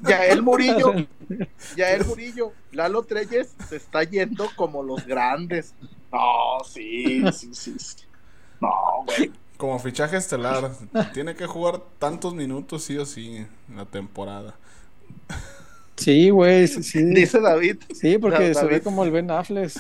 ya 0.09 0.25
el 0.27 0.43
Murillo, 0.43 0.95
ya 1.77 1.91
el 1.93 2.05
Murillo, 2.07 2.53
Lalo 2.73 3.03
Treyes 3.03 3.49
se 3.69 3.77
está 3.77 4.05
yendo 4.05 4.49
como 4.57 4.83
los 4.85 5.05
grandes. 5.05 5.75
No, 6.13 6.65
sí, 6.65 7.23
sí, 7.33 7.51
sí. 7.53 7.75
sí. 7.79 7.97
No, 8.61 8.71
güey. 9.05 9.33
Como 9.57 9.79
fichaje 9.81 10.17
estelar, 10.17 10.71
tiene 11.13 11.35
que 11.35 11.47
jugar 11.47 11.81
tantos 11.99 12.33
minutos 12.35 12.85
sí 12.85 12.97
o 12.97 13.05
sí 13.05 13.37
en 13.69 13.77
la 13.77 13.85
temporada. 13.85 14.55
Sí, 15.97 16.31
güey, 16.31 16.69
sí, 16.69 16.83
sí. 16.85 17.03
Dice 17.03 17.41
David, 17.41 17.79
Sí, 17.93 18.19
porque 18.19 18.51
Da- 18.51 18.55
se 18.55 18.65
ve 18.67 18.71
David. 18.75 18.85
como 18.85 19.03
el 19.03 19.11
Ben 19.11 19.31
Affleck. 19.33 19.73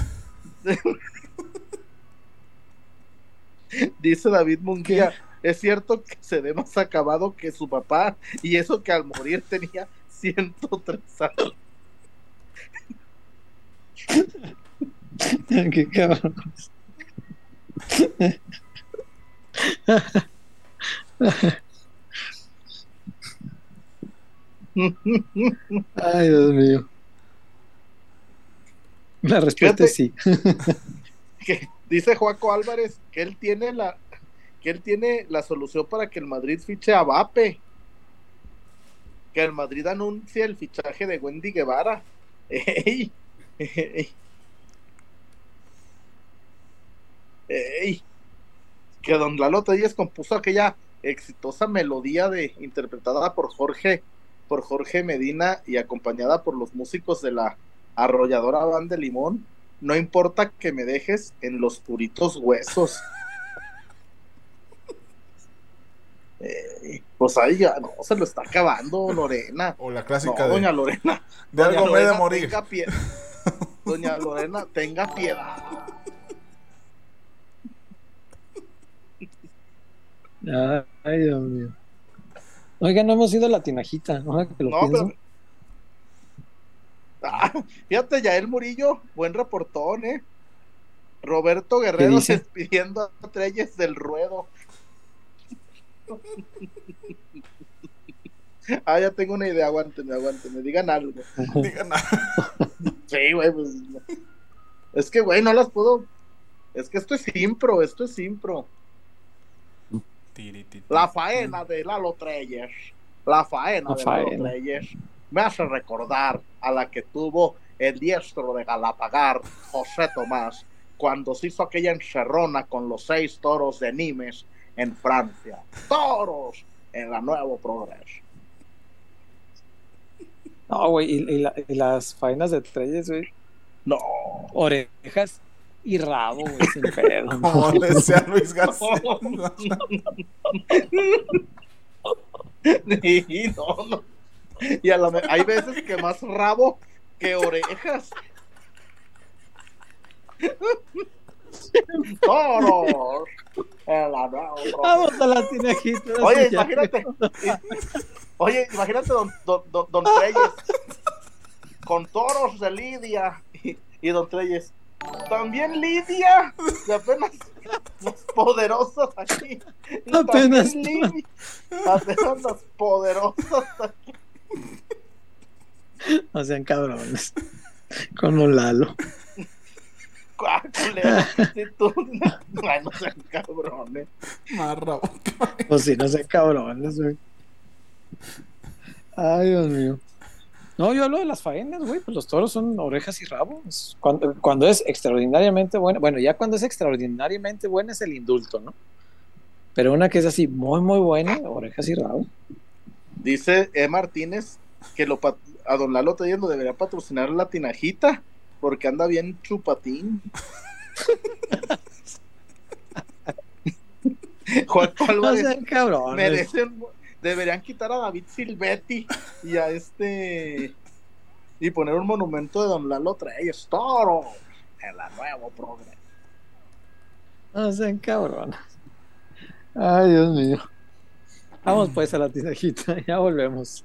dice 4.00 4.30
David 4.30 4.58
Munguía, 4.62 5.12
es 5.42 5.60
cierto 5.60 6.02
que 6.02 6.16
se 6.20 6.40
ve 6.40 6.54
más 6.54 6.76
acabado 6.76 7.34
que 7.36 7.52
su 7.52 7.68
papá, 7.68 8.16
y 8.42 8.56
eso 8.56 8.82
que 8.82 8.92
al 8.92 9.04
morir 9.04 9.42
tenía 9.48 9.88
103 10.10 11.00
años. 11.20 11.54
Qué 15.48 15.88
cabrón. 15.88 16.34
Ay, 25.96 26.28
Dios 26.28 26.52
mío. 26.52 26.88
La 29.22 29.40
respuesta 29.40 29.84
es 29.84 29.94
sí. 29.94 30.12
que 31.44 31.68
dice 31.90 32.14
Joaco 32.14 32.52
Álvarez 32.52 32.98
que 33.10 33.22
él 33.22 33.36
tiene 33.36 33.72
la 33.72 33.96
que 34.62 34.70
él 34.70 34.80
tiene 34.80 35.26
la 35.28 35.42
solución 35.42 35.86
para 35.86 36.08
que 36.08 36.18
el 36.18 36.26
Madrid 36.26 36.60
fiche 36.60 36.92
a 36.92 37.02
Vape. 37.02 37.60
Que 39.32 39.42
el 39.42 39.52
Madrid 39.52 39.86
anuncie 39.86 40.44
el 40.44 40.56
fichaje 40.56 41.06
de 41.06 41.18
Wendy 41.18 41.52
Guevara. 41.52 42.02
Ey, 42.48 43.12
ey. 43.58 44.08
Ey. 47.48 48.02
Que 49.02 49.14
Don 49.14 49.36
Lalo 49.36 49.64
compuso 49.94 50.34
aquella 50.34 50.76
exitosa 51.02 51.66
melodía 51.66 52.28
de 52.28 52.54
interpretada 52.58 53.34
por 53.34 53.52
Jorge 53.54 54.02
por 54.48 54.62
Jorge 54.62 55.04
Medina 55.04 55.62
y 55.66 55.76
acompañada 55.76 56.42
por 56.42 56.56
los 56.56 56.74
músicos 56.74 57.20
de 57.20 57.32
la 57.32 57.58
arrolladora 57.94 58.64
Banda 58.64 58.96
de 58.96 59.02
Limón. 59.02 59.44
No 59.80 59.94
importa 59.94 60.50
que 60.50 60.72
me 60.72 60.84
dejes 60.84 61.34
en 61.42 61.60
los 61.60 61.78
puritos 61.78 62.36
huesos. 62.36 62.98
Eh, 66.40 67.02
pues 67.16 67.36
ahí 67.36 67.58
ya 67.58 67.78
no 67.80 67.90
se 68.02 68.14
lo 68.14 68.22
está 68.24 68.42
acabando 68.42 69.12
Lorena. 69.12 69.74
O 69.78 69.90
la 69.90 70.00
No, 70.00 70.06
clásica 70.06 70.46
doña 70.46 70.68
de, 70.68 70.74
Lorena. 70.74 71.22
de 71.52 71.62
doña 71.64 71.78
algo 71.80 71.92
me 71.92 71.98
he 71.98 72.02
de 72.02 72.04
Lorena, 72.06 72.18
morir. 72.18 72.42
tenga 72.42 72.64
pie- 72.64 72.86
Doña 73.84 74.18
Lorena, 74.18 74.66
tenga 74.72 75.14
piedad. 75.14 75.56
Ay, 81.04 81.18
Dios 81.18 81.40
mío. 81.42 81.68
Oiga, 82.78 83.02
no 83.02 83.14
hemos 83.14 83.34
ido 83.34 83.46
a 83.46 83.48
la 83.50 83.62
tinajita, 83.62 84.22
ahora 84.26 84.46
que 84.46 84.62
lo 84.64 84.70
No, 84.70 84.88
pero. 84.90 85.12
Ah, 87.22 87.52
fíjate, 87.88 88.22
Yael 88.22 88.46
Murillo, 88.46 89.00
buen 89.16 89.34
reportón, 89.34 90.04
¿eh? 90.04 90.22
Roberto 91.22 91.80
Guerrero 91.80 92.14
dice? 92.14 92.34
despidiendo 92.38 93.10
a 93.22 93.28
Treyes 93.28 93.76
del 93.76 93.96
ruedo. 93.96 94.46
Ah, 98.84 99.00
ya 99.00 99.10
tengo 99.10 99.34
una 99.34 99.48
idea, 99.48 99.66
aguántenme, 99.66 100.14
aguántenme, 100.14 100.62
digan 100.62 100.90
algo. 100.90 101.12
Digan, 101.54 101.90
Sí, 103.06 103.32
güey, 103.32 103.52
pues. 103.52 103.76
Es 104.92 105.10
que, 105.10 105.20
güey, 105.20 105.42
no 105.42 105.52
las 105.52 105.70
puedo. 105.70 106.04
Es 106.74 106.88
que 106.88 106.98
esto 106.98 107.14
es 107.14 107.24
impro, 107.34 107.82
esto 107.82 108.04
es 108.04 108.18
impro. 108.18 108.66
La 110.88 111.08
faena 111.08 111.64
de 111.64 111.84
Lalo 111.84 112.12
Treyes, 112.12 112.70
la 113.26 113.44
faena 113.44 113.90
La 113.90 113.96
de 113.96 114.04
Lalo. 114.04 114.44
Treyes, 114.44 114.88
me 115.30 115.40
hace 115.40 115.64
recordar 115.64 116.40
a 116.60 116.70
la 116.70 116.90
que 116.90 117.02
tuvo 117.02 117.56
el 117.78 117.98
diestro 117.98 118.54
de 118.54 118.64
Galapagar, 118.64 119.40
José 119.70 120.08
Tomás, 120.14 120.64
cuando 120.96 121.34
se 121.34 121.48
hizo 121.48 121.62
aquella 121.62 121.92
encerrona 121.92 122.64
con 122.64 122.88
los 122.88 123.04
seis 123.04 123.38
toros 123.40 123.80
de 123.80 123.92
Nimes 123.92 124.44
en 124.78 124.96
Francia. 124.96 125.58
¡Toros! 125.88 126.64
En 126.92 127.10
la 127.10 127.20
Nuevo 127.20 127.58
Progreso. 127.58 128.22
No, 130.70 130.88
güey, 130.90 131.10
y, 131.10 131.16
y 131.34 131.38
la- 131.38 131.54
y 131.68 131.74
las 131.74 132.14
faenas 132.14 132.50
de 132.50 132.60
Treyes, 132.62 133.08
güey. 133.10 133.28
No. 133.84 133.98
Orejas 134.52 135.40
y 135.84 135.98
rabo, 135.98 136.40
güey, 136.42 136.66
sin 136.72 136.82
pedo. 136.94 137.28
Como 137.40 137.72
decía 137.72 138.24
Luis 138.28 138.52
García. 138.54 138.88
Sí, 143.02 143.52
no, 143.56 143.86
no. 143.88 144.02
Y 144.82 144.90
a 144.90 144.98
la 144.98 145.22
hay 145.28 145.44
veces 145.44 145.82
que 145.82 145.96
más 145.96 146.20
rabo 146.22 146.78
que 147.18 147.34
orejas. 147.36 148.10
Toros. 152.20 153.28
Vamos 154.82 155.20
a 155.20 155.26
la 155.26 155.36
ahora 155.36 155.48
Oye, 156.22 156.48
imagínate. 156.52 157.04
Oye, 158.36 158.68
imagínate 158.72 159.08
don, 159.08 159.30
don, 159.44 159.62
don, 159.70 159.86
don 159.90 160.04
Treyes 160.04 160.52
con 161.88 162.04
toros 162.04 162.60
de 162.60 162.70
Lidia 162.70 163.42
y, 163.62 163.78
y 164.02 164.08
don 164.10 164.28
Treyes. 164.28 164.72
También 165.30 165.80
Lidia, 165.80 166.54
de 166.86 166.94
apenas 166.94 167.30
los 168.02 168.14
poderosos 168.34 169.08
aquí. 169.16 169.58
Y 170.04 170.14
Apenas 170.14 170.72
también 170.74 170.82
Lidia, 170.82 171.24
apenas 171.86 172.42
los 172.42 172.62
poderosos 172.76 173.64
aquí. 173.78 174.12
No 176.34 176.44
sean 176.44 176.64
cabrones. 176.64 177.32
Con 178.20 178.38
un 178.38 178.54
Lalo. 178.54 178.94
Ah, 180.46 180.62
culero, 180.62 181.72
tú, 181.76 181.92
Ay, 182.62 182.80
no 182.84 182.90
sean 182.92 183.16
cabrones. 183.30 184.08
Marra. 184.52 184.98
Pues 185.68 185.82
sí, 185.84 185.96
no 185.96 186.08
sean 186.08 186.26
cabrones, 186.26 186.98
güey. 186.98 187.16
Ay, 189.16 189.50
Dios 189.50 189.68
mío. 189.68 189.98
No, 190.78 190.94
yo 190.94 191.04
hablo 191.04 191.18
de 191.18 191.24
las 191.24 191.42
faenas, 191.42 191.82
güey. 191.82 192.00
Pues 192.00 192.14
los 192.14 192.26
toros 192.26 192.52
son 192.52 192.78
orejas 192.78 193.20
y 193.20 193.24
rabos. 193.24 193.96
Cuando, 193.98 194.34
cuando 194.40 194.68
es 194.68 194.82
extraordinariamente 194.86 195.76
buena, 195.76 195.98
bueno, 195.98 196.18
ya 196.20 196.34
cuando 196.34 196.56
es 196.56 196.62
extraordinariamente 196.62 197.66
buena 197.66 197.92
es 197.92 198.00
el 198.00 198.12
indulto, 198.14 198.60
¿no? 198.60 198.74
Pero 199.74 199.92
una 199.92 200.08
que 200.08 200.18
es 200.18 200.26
así 200.26 200.46
muy, 200.46 200.80
muy 200.80 201.00
buena, 201.00 201.38
orejas 201.44 201.88
y 201.88 201.94
rabos. 201.94 202.26
Dice 203.16 203.70
E. 203.74 203.88
Martínez 203.88 204.58
que 204.94 205.06
lo 205.06 205.18
a 205.66 205.76
don 205.76 205.92
Lalo 205.92 206.14
Telles 206.14 206.38
lo 206.38 206.48
debería 206.48 206.72
patrocinar 206.72 207.30
la 207.30 207.48
tinajita 207.48 208.22
porque 208.60 208.88
anda 208.88 209.06
bien 209.06 209.40
chupatín. 209.42 210.22
Juanjo 214.66 215.06
No 215.06 215.12
Álvarez 215.12 215.40
sean 215.40 215.64
cabrones. 215.64 216.16
merecen, 216.16 216.82
deberían 217.22 217.60
quitar 217.60 217.92
a 217.92 217.98
David 217.98 218.24
Silvetti 218.28 219.06
y 219.42 219.56
a 219.56 219.68
este 219.70 220.74
y 221.60 221.70
poner 221.70 221.94
un 221.94 222.06
monumento 222.06 222.62
de 222.62 222.68
Don 222.68 222.88
Lalo 222.88 223.14
Treyes, 223.14 223.66
toro, 223.68 224.24
en 224.80 224.96
la 224.96 225.10
nuevo 225.10 225.50
programa. 225.50 225.92
No 227.52 227.72
sean 227.72 227.98
cabrones. 227.98 228.58
Ay, 229.74 230.10
Dios 230.10 230.34
mío. 230.34 230.58
Vamos 231.64 231.90
pues 231.92 232.14
a 232.14 232.18
la 232.18 232.28
tinajita, 232.28 232.96
ya 233.06 233.18
volvemos. 233.18 233.84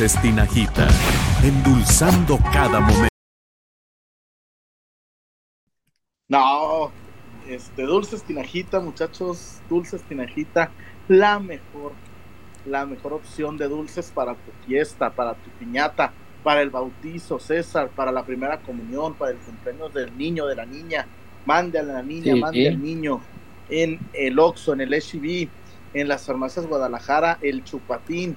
Dulces 0.00 0.22
Tinajita, 0.22 0.88
endulzando 1.44 2.38
cada 2.54 2.80
momento. 2.80 3.08
No, 6.26 6.90
este, 7.46 7.82
Dulces 7.82 8.22
Tinajita, 8.22 8.80
muchachos, 8.80 9.60
Dulces 9.68 10.02
Tinajita, 10.04 10.70
la 11.06 11.38
mejor, 11.38 11.92
la 12.64 12.86
mejor 12.86 13.12
opción 13.12 13.58
de 13.58 13.68
dulces 13.68 14.10
para 14.10 14.36
tu 14.36 14.50
fiesta, 14.66 15.10
para 15.10 15.34
tu 15.34 15.50
piñata, 15.58 16.14
para 16.42 16.62
el 16.62 16.70
bautizo, 16.70 17.38
César, 17.38 17.90
para 17.90 18.10
la 18.10 18.24
primera 18.24 18.58
comunión, 18.62 19.12
para 19.12 19.32
el 19.32 19.36
cumpleaños 19.36 19.92
del 19.92 20.16
niño, 20.16 20.46
de 20.46 20.56
la 20.56 20.64
niña. 20.64 21.06
Mande 21.44 21.78
a 21.78 21.82
la 21.82 22.02
niña, 22.02 22.32
Sí. 22.32 22.40
mande 22.40 22.68
al 22.68 22.82
niño 22.82 23.20
en 23.68 23.98
el 24.14 24.38
Oxxo, 24.38 24.72
en 24.72 24.80
el 24.80 24.94
HB, 24.94 25.50
en 25.92 26.08
las 26.08 26.24
farmacias 26.24 26.66
Guadalajara, 26.66 27.36
el 27.42 27.62
Chupatín, 27.64 28.34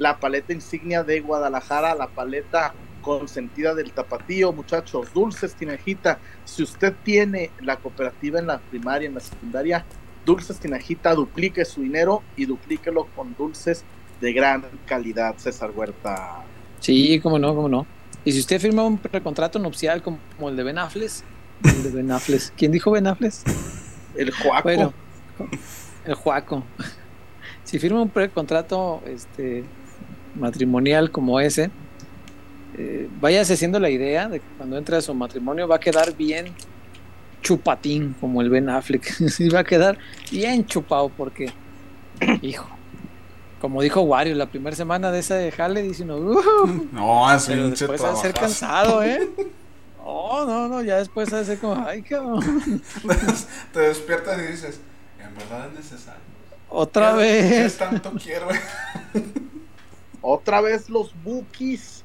la 0.00 0.18
paleta 0.18 0.52
insignia 0.52 1.04
de 1.04 1.20
Guadalajara, 1.20 1.94
la 1.94 2.08
paleta 2.08 2.74
consentida 3.02 3.74
del 3.74 3.92
tapatío, 3.92 4.52
muchachos, 4.52 5.12
dulces 5.12 5.54
tinajita. 5.54 6.18
Si 6.44 6.62
usted 6.62 6.94
tiene 7.04 7.50
la 7.60 7.76
cooperativa 7.76 8.40
en 8.40 8.46
la 8.46 8.58
primaria, 8.58 9.08
en 9.08 9.14
la 9.14 9.20
secundaria, 9.20 9.84
dulces 10.24 10.58
tinajita, 10.58 11.14
duplique 11.14 11.64
su 11.66 11.82
dinero 11.82 12.22
y 12.34 12.46
duplíquelo 12.46 13.08
con 13.14 13.36
dulces 13.36 13.84
de 14.22 14.32
gran 14.32 14.64
calidad, 14.86 15.36
César 15.36 15.70
Huerta. 15.74 16.44
Sí, 16.80 17.20
cómo 17.22 17.38
no, 17.38 17.54
cómo 17.54 17.68
no. 17.68 17.86
Y 18.24 18.32
si 18.32 18.40
usted 18.40 18.58
firma 18.58 18.84
un 18.84 18.96
precontrato 18.96 19.58
nupcial 19.58 20.02
como, 20.02 20.18
el 20.48 20.56
de 20.56 20.62
Ben 20.62 20.78
el 20.78 21.82
de 21.82 21.90
Ben. 21.90 22.10
¿Quién 22.56 22.72
dijo 22.72 22.90
Ben? 22.90 23.06
El 24.16 24.30
Juaco. 24.30 24.62
Bueno, 24.62 24.94
el 26.06 26.14
Juaco. 26.14 26.64
Si 27.64 27.78
firma 27.78 28.02
un 28.02 28.08
precontrato 28.08 29.02
este, 29.06 29.64
matrimonial 30.34 31.10
como 31.10 31.40
ese, 31.40 31.70
eh, 32.76 33.08
váyase 33.20 33.54
haciendo 33.54 33.78
la 33.80 33.90
idea 33.90 34.28
de 34.28 34.40
que 34.40 34.46
cuando 34.56 34.76
entre 34.78 34.96
a 34.96 35.00
su 35.02 35.14
matrimonio 35.14 35.66
va 35.68 35.76
a 35.76 35.80
quedar 35.80 36.14
bien 36.16 36.54
chupatín, 37.42 38.14
como 38.20 38.40
el 38.42 38.50
Ben 38.50 38.68
Affleck. 38.68 39.04
Sí, 39.30 39.48
va 39.48 39.60
a 39.60 39.64
quedar 39.64 39.98
bien 40.30 40.64
chupado 40.66 41.08
porque, 41.08 41.52
hijo, 42.42 42.68
como 43.60 43.82
dijo 43.82 44.00
Wario, 44.02 44.34
la 44.34 44.46
primera 44.46 44.74
semana 44.76 45.10
de 45.10 45.18
ese 45.20 45.50
jale 45.52 45.82
dice 45.82 46.02
uno, 46.04 46.16
"Uh", 46.16 46.88
No, 46.92 47.34
es 47.34 47.44
pero 47.46 47.68
después 47.70 48.02
va 48.02 48.12
a 48.12 48.16
ser 48.16 48.32
cansado, 48.34 49.02
¿eh? 49.02 49.28
No, 50.02 50.44
no, 50.46 50.66
no, 50.68 50.82
ya 50.82 50.96
después 50.96 51.32
va 51.32 51.40
a 51.40 51.44
ser 51.44 51.58
como, 51.58 51.86
ay, 51.86 52.02
cabrón, 52.02 52.42
Te 53.72 53.80
despiertas 53.80 54.38
y 54.40 54.50
dices, 54.52 54.80
en 55.22 55.34
verdad 55.36 55.68
es 55.68 55.74
necesario. 55.74 56.20
otra 56.68 57.12
¿Qué- 57.12 57.18
vez. 57.18 57.72
¿Qué 57.74 57.78
tanto 57.84 58.12
quiero? 58.12 58.48
Otra 60.20 60.60
vez 60.60 60.88
los 60.90 61.14
bookies. 61.22 62.04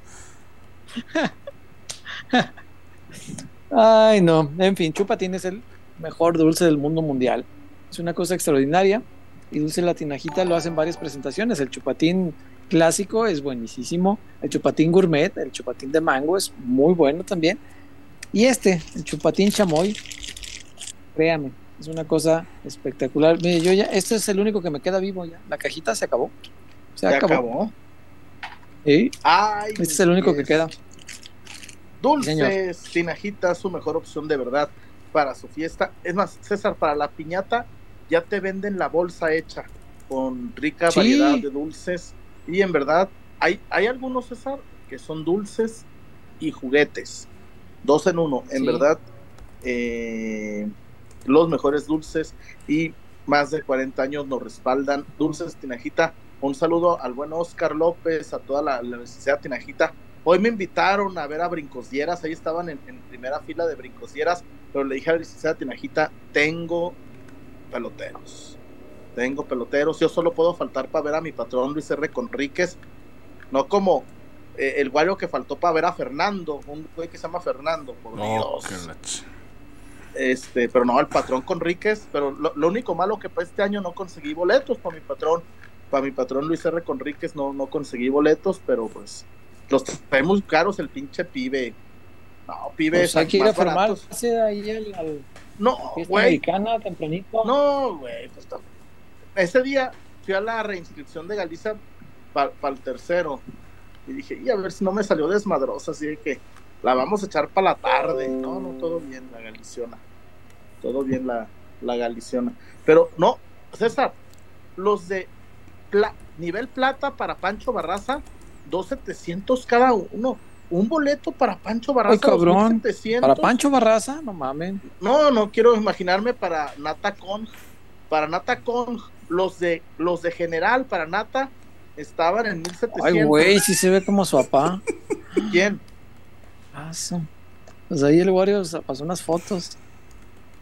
Ay, 3.69 4.21
no. 4.21 4.51
En 4.59 4.75
fin, 4.75 4.93
Chupatín 4.93 5.33
es 5.35 5.45
el 5.45 5.63
mejor 5.97 6.37
dulce 6.37 6.65
del 6.65 6.77
mundo 6.77 7.01
mundial. 7.01 7.45
Es 7.89 7.99
una 7.99 8.13
cosa 8.13 8.35
extraordinaria. 8.35 9.03
Y 9.51 9.59
Dulce 9.59 9.81
Latinajita 9.81 10.43
lo 10.45 10.55
hacen 10.55 10.75
varias 10.75 10.97
presentaciones. 10.97 11.59
El 11.59 11.69
Chupatín 11.69 12.35
clásico 12.69 13.27
es 13.27 13.41
buenísimo. 13.41 14.19
El 14.41 14.49
Chupatín 14.49 14.91
gourmet, 14.91 15.35
el 15.37 15.51
Chupatín 15.51 15.91
de 15.91 16.01
mango 16.01 16.37
es 16.37 16.53
muy 16.57 16.93
bueno 16.93 17.23
también. 17.23 17.59
Y 18.31 18.45
este, 18.45 18.81
el 18.95 19.03
Chupatín 19.03 19.51
chamoy, 19.51 19.95
créame, 21.15 21.53
es 21.79 21.87
una 21.87 22.05
cosa 22.05 22.49
espectacular. 22.63 23.37
Mire, 23.41 23.61
yo 23.61 23.71
ya, 23.73 23.85
este 23.85 24.15
es 24.15 24.27
el 24.29 24.39
único 24.39 24.61
que 24.61 24.69
me 24.71 24.81
queda 24.81 24.99
vivo 24.99 25.25
ya. 25.25 25.39
La 25.47 25.57
cajita 25.57 25.95
se 25.95 26.05
acabó. 26.05 26.33
Se 26.95 27.07
Se 27.07 27.15
acabó. 27.15 27.33
acabó. 27.33 27.75
Ay, 29.23 29.71
este 29.71 29.83
es 29.83 29.99
el 29.99 30.09
único 30.11 30.35
que 30.35 30.43
queda. 30.43 30.67
Dulces, 32.01 32.83
Tinajita, 32.93 33.55
su 33.55 33.69
mejor 33.71 33.97
opción 33.97 34.27
de 34.27 34.37
verdad 34.37 34.69
para 35.11 35.33
su 35.33 35.47
fiesta. 35.47 35.91
Es 36.03 36.13
más, 36.13 36.37
César, 36.41 36.75
para 36.75 36.95
la 36.95 37.09
piñata 37.09 37.65
ya 38.09 38.21
te 38.21 38.39
venden 38.39 38.77
la 38.77 38.89
bolsa 38.89 39.33
hecha 39.33 39.65
con 40.07 40.55
rica 40.55 40.91
Sí. 40.91 40.99
variedad 40.99 41.37
de 41.39 41.49
dulces. 41.49 42.13
Y 42.47 42.61
en 42.61 42.71
verdad, 42.71 43.09
hay, 43.39 43.59
hay 43.71 43.87
algunos, 43.87 44.27
César, 44.27 44.59
que 44.87 44.99
son 44.99 45.25
dulces 45.25 45.85
y 46.39 46.51
juguetes. 46.51 47.27
Dos 47.83 48.05
en 48.07 48.19
uno. 48.19 48.43
En 48.51 48.59
Sí. 48.59 48.65
verdad, 48.67 48.99
eh, 49.63 50.69
los 51.25 51.49
mejores 51.49 51.87
dulces 51.87 52.35
y 52.67 52.93
más 53.25 53.49
de 53.49 53.63
40 53.63 54.03
años 54.03 54.27
nos 54.27 54.43
respaldan. 54.43 55.05
Dulces 55.17 55.55
Tinajita. 55.55 56.13
Un 56.45 56.53
saludo 56.53 57.01
al 57.01 57.13
buen 57.13 57.33
Oscar 57.33 57.75
López, 57.75 58.31
a 58.31 58.37
toda 58.37 58.61
la, 58.61 58.75
la 58.83 58.97
Universidad 58.97 59.39
Tinajita. 59.39 59.93
Hoy 60.23 60.37
me 60.37 60.49
invitaron 60.49 61.17
a 61.17 61.25
ver 61.25 61.41
a 61.41 61.47
Brincosieras, 61.47 62.23
ahí 62.23 62.33
estaban 62.33 62.69
en, 62.69 62.79
en 62.85 62.99
primera 63.01 63.39
fila 63.39 63.65
de 63.65 63.73
Brincosieras, 63.73 64.43
pero 64.71 64.85
le 64.85 64.93
dije 64.93 65.09
a 65.09 65.13
la 65.13 65.19
licenciada 65.19 65.55
Tinajita, 65.55 66.11
tengo 66.31 66.93
peloteros, 67.71 68.59
tengo 69.15 69.43
peloteros, 69.45 69.99
yo 69.99 70.07
solo 70.07 70.33
puedo 70.33 70.53
faltar 70.53 70.87
para 70.87 71.05
ver 71.05 71.15
a 71.15 71.21
mi 71.21 71.31
patrón 71.31 71.73
Luis 71.73 71.89
R. 71.89 72.09
Conríquez, 72.09 72.77
no 73.51 73.67
como 73.67 74.03
eh, 74.55 74.75
el 74.77 74.91
guario 74.91 75.17
que 75.17 75.27
faltó 75.27 75.55
para 75.55 75.73
ver 75.73 75.85
a 75.85 75.93
Fernando, 75.93 76.59
un 76.67 76.87
güey 76.95 77.09
que 77.09 77.17
se 77.17 77.23
llama 77.23 77.41
Fernando, 77.41 77.95
por 77.95 78.13
No, 78.13 78.23
Dios. 78.23 79.25
Este, 80.13 80.69
pero 80.69 80.85
no, 80.85 80.99
el 80.99 81.07
patrón 81.07 81.41
Conríquez, 81.41 82.07
pero 82.11 82.29
lo, 82.29 82.53
lo 82.55 82.67
único 82.67 82.93
malo 82.93 83.17
que 83.17 83.29
para 83.29 83.47
este 83.47 83.63
año 83.63 83.81
no 83.81 83.93
conseguí 83.93 84.35
boletos 84.35 84.77
para 84.77 84.95
mi 84.95 85.01
patrón, 85.01 85.41
para 85.95 86.03
mi 86.07 86.11
patrón 86.11 86.45
Luis 86.45 86.65
R. 86.65 86.81
Conríquez 86.81 87.37
no, 87.37 87.53
no 87.53 87.67
conseguí 87.67 88.09
boletos, 88.09 88.61
pero 88.67 88.89
pues 88.89 89.25
los 89.69 89.81
trae 89.85 90.23
muy 90.23 90.41
caros 90.41 90.77
el 90.79 90.89
pinche 90.89 91.23
pibe. 91.23 91.73
No, 92.45 92.73
pibes. 92.75 93.13
Pues 93.13 93.15
hay 93.15 93.27
que 93.27 93.37
ir 93.37 93.43
a 93.45 93.53
formarse 93.53 94.41
ahí 94.41 94.71
al, 94.71 94.93
al 94.93 95.21
No, 95.57 95.77
güey. 96.05 96.25
americana 96.25 96.77
tempranito. 96.81 97.45
No, 97.45 97.97
güey. 97.99 98.27
pues, 98.27 98.45
ese 99.37 99.63
día 99.63 99.93
fui 100.25 100.33
a 100.33 100.41
la 100.41 100.63
reinscripción 100.63 101.29
de 101.29 101.37
Galicia 101.37 101.77
para 102.33 102.51
el 102.63 102.79
tercero. 102.81 103.39
Y 104.05 104.11
dije, 104.11 104.37
y 104.43 104.49
a 104.49 104.57
ver 104.57 104.73
si 104.73 104.83
no 104.83 104.91
me 104.91 105.01
salió 105.01 105.29
desmadrosa, 105.29 105.91
así 105.91 106.07
de 106.07 106.17
que 106.17 106.39
la 106.83 106.93
vamos 106.93 107.23
a 107.23 107.27
echar 107.27 107.47
para 107.47 107.69
la 107.69 107.75
tarde. 107.75 108.27
No, 108.27 108.59
no, 108.59 108.71
todo 108.71 108.99
bien, 108.99 109.29
la 109.31 109.39
galiciona. 109.39 109.97
Todo 110.81 111.03
bien, 111.05 111.25
la, 111.25 111.47
la 111.79 111.95
galiciona. 111.95 112.51
Pero 112.83 113.11
no, 113.17 113.37
César, 113.71 114.11
los 114.75 115.07
de 115.07 115.29
pla- 115.89 116.13
nivel 116.37 116.67
plata 116.67 117.11
para 117.11 117.35
Pancho 117.35 117.71
Barraza, 117.73 118.21
2,700 118.69 119.65
cada 119.65 119.93
uno. 119.93 120.37
Un 120.69 120.87
boleto 120.89 121.31
para 121.31 121.57
Pancho 121.57 121.93
Barraza, 121.93 122.13
Ay, 122.13 122.19
cabrón. 122.19 122.81
2,700. 122.81 123.21
Para 123.21 123.35
Pancho 123.35 123.69
Barraza, 123.69 124.21
no 124.23 124.33
mames. 124.33 124.75
No, 124.99 125.29
no 125.31 125.51
quiero 125.51 125.75
imaginarme 125.75 126.33
para 126.33 126.73
Nata 126.79 127.13
Kong. 127.13 127.47
Para 128.09 128.27
Nata 128.27 128.59
Kong, 128.61 128.99
los 129.29 129.59
de 129.59 129.81
los 129.97 130.21
de 130.23 130.31
general 130.31 130.85
para 130.85 131.05
Nata 131.05 131.49
estaban 131.97 132.45
en 132.47 132.57
1700. 132.57 133.05
Ay, 133.05 133.23
güey, 133.23 133.59
sí 133.59 133.75
se 133.75 133.89
ve 133.89 134.03
como 134.03 134.25
su 134.25 134.37
papá. 134.37 134.81
¿Quién? 135.51 135.79
Ah. 136.73 136.91
Pues 137.87 138.03
ahí 138.03 138.19
el 138.19 138.29
Wario 138.31 138.63
pasó 138.85 139.03
unas 139.03 139.21
fotos. 139.21 139.77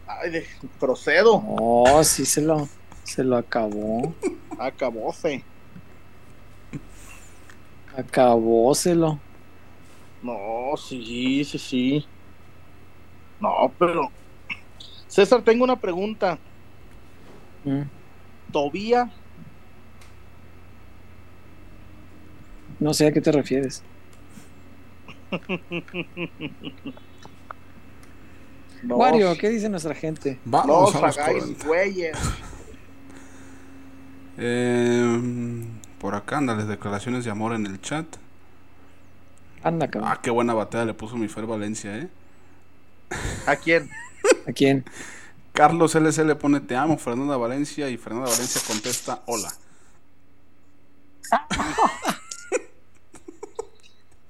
Ay, 0.06 0.30
de 0.30 0.46
Procedo. 0.78 1.42
Oh, 1.46 2.04
sí 2.04 2.24
se 2.26 2.42
lo, 2.42 2.68
se 3.04 3.22
lo 3.22 3.36
acabó. 3.36 4.14
Acabóse. 4.58 5.44
Acabóselo. 7.96 9.20
No, 10.22 10.76
sí, 10.76 11.44
sí, 11.44 11.58
sí. 11.58 12.06
No, 13.40 13.70
pero. 13.78 14.10
César, 15.06 15.42
tengo 15.42 15.64
una 15.64 15.76
pregunta. 15.76 16.38
Mm. 17.64 17.82
¿Tobía? 18.50 19.10
No 22.80 22.92
sé 22.92 23.06
a 23.06 23.12
qué 23.12 23.20
te 23.20 23.30
refieres. 23.30 23.82
No, 28.84 28.96
Wario, 28.96 29.34
¿qué 29.38 29.48
dice 29.48 29.70
nuestra 29.70 29.94
gente? 29.94 30.38
Vamos 30.44 30.90
os 30.90 30.94
a 30.96 31.06
los 31.06 31.18
hagáis 31.18 31.42
40. 31.42 31.66
güeyes. 31.66 32.18
Eh, 34.38 35.64
por 36.00 36.14
acá 36.14 36.38
andan 36.38 36.58
las 36.58 36.68
declaraciones 36.68 37.24
de 37.24 37.30
amor 37.30 37.54
en 37.54 37.66
el 37.66 37.80
chat. 37.80 38.06
Anda, 39.62 39.88
cabrón. 39.88 40.10
Ah, 40.12 40.20
qué 40.22 40.30
buena 40.30 40.54
batalla 40.54 40.84
le 40.84 40.94
puso 40.94 41.16
mi 41.16 41.28
Fer 41.28 41.46
Valencia, 41.46 41.96
¿eh? 41.96 42.08
¿A 43.46 43.56
quién? 43.56 43.88
¿A 44.46 44.52
quién? 44.52 44.84
Carlos 45.52 45.94
LC 45.94 46.24
le 46.24 46.34
pone 46.34 46.60
te 46.60 46.76
amo, 46.76 46.98
Fernanda 46.98 47.36
Valencia, 47.36 47.88
y 47.88 47.96
Fernanda 47.96 48.28
Valencia 48.30 48.60
contesta 48.66 49.22
hola. 49.26 49.52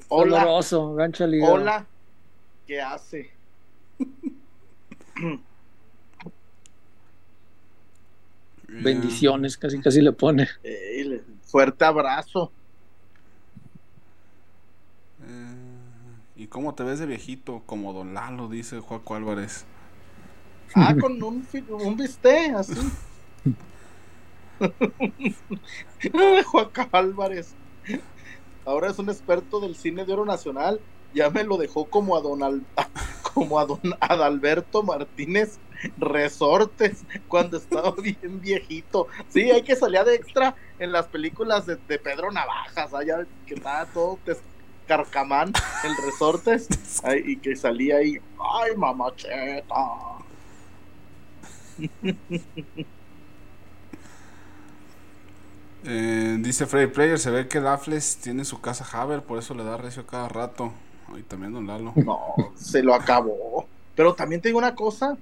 Hola. 0.08 0.38
Doloroso, 0.38 0.94
gancho. 0.94 1.24
Hola. 1.24 1.86
¿Qué 2.66 2.80
hace? 2.80 3.32
Bendiciones, 8.82 9.56
casi 9.56 9.80
casi 9.80 10.00
le 10.00 10.12
pone. 10.12 10.48
Fuerte 11.42 11.84
abrazo. 11.84 12.50
Eh, 15.26 15.54
¿Y 16.36 16.46
cómo 16.48 16.74
te 16.74 16.82
ves 16.82 16.98
de 16.98 17.06
viejito? 17.06 17.62
Como 17.66 17.92
Don 17.92 18.14
Lalo, 18.14 18.48
dice 18.48 18.80
Juaco 18.80 19.14
Álvarez. 19.14 19.64
Ah, 20.74 20.94
con 20.98 21.22
un, 21.22 21.46
un 21.68 21.96
bistec, 21.96 22.54
así. 22.54 22.74
Juan 26.46 26.68
Álvarez. 26.92 27.54
Ahora 28.64 28.90
es 28.90 28.98
un 28.98 29.08
experto 29.10 29.60
del 29.60 29.76
cine 29.76 30.04
de 30.04 30.12
oro 30.12 30.24
nacional. 30.24 30.80
Ya 31.12 31.30
me 31.30 31.44
lo 31.44 31.56
dejó 31.58 31.84
como 31.86 32.16
a 32.16 32.20
don, 32.20 32.42
Al- 32.42 32.64
como 33.34 33.58
a 33.58 33.66
don 33.66 33.80
Adalberto 34.00 34.82
Martínez 34.82 35.58
Resortes 35.98 37.04
cuando 37.28 37.56
estaba 37.56 37.92
bien 38.02 38.40
viejito. 38.40 39.08
Sí, 39.28 39.50
hay 39.50 39.62
que 39.62 39.76
salir 39.76 40.04
de 40.04 40.14
extra 40.14 40.54
en 40.78 40.92
las 40.92 41.06
películas 41.06 41.66
de, 41.66 41.76
de 41.76 41.98
Pedro 41.98 42.30
Navajas, 42.30 42.92
allá 42.94 43.26
que 43.46 43.54
estaba 43.54 43.86
todo 43.86 44.18
carcamán 44.86 45.52
el 45.82 45.96
Resortes 46.04 46.68
ay, 47.04 47.22
y 47.24 47.36
que 47.38 47.56
salía 47.56 47.96
ahí, 47.96 48.20
ay 48.38 48.76
mamacheta. 48.76 49.74
Eh, 55.86 56.38
dice 56.40 56.64
Freddy 56.64 56.86
Player, 56.86 57.18
se 57.18 57.30
ve 57.30 57.46
que 57.46 57.60
Dafles 57.60 58.16
tiene 58.16 58.46
su 58.46 58.58
casa 58.62 58.86
Haber, 58.90 59.22
por 59.22 59.38
eso 59.38 59.52
le 59.52 59.64
da 59.64 59.76
recio 59.76 60.06
cada 60.06 60.30
rato. 60.30 60.72
Y 61.14 61.22
también 61.22 61.52
Don 61.52 61.66
Lalo. 61.66 61.92
No, 61.96 62.34
se 62.56 62.82
lo 62.82 62.94
acabó. 62.94 63.66
Pero 63.94 64.14
también 64.14 64.40
te 64.40 64.48
digo 64.48 64.58
una 64.58 64.74
cosa. 64.74 65.16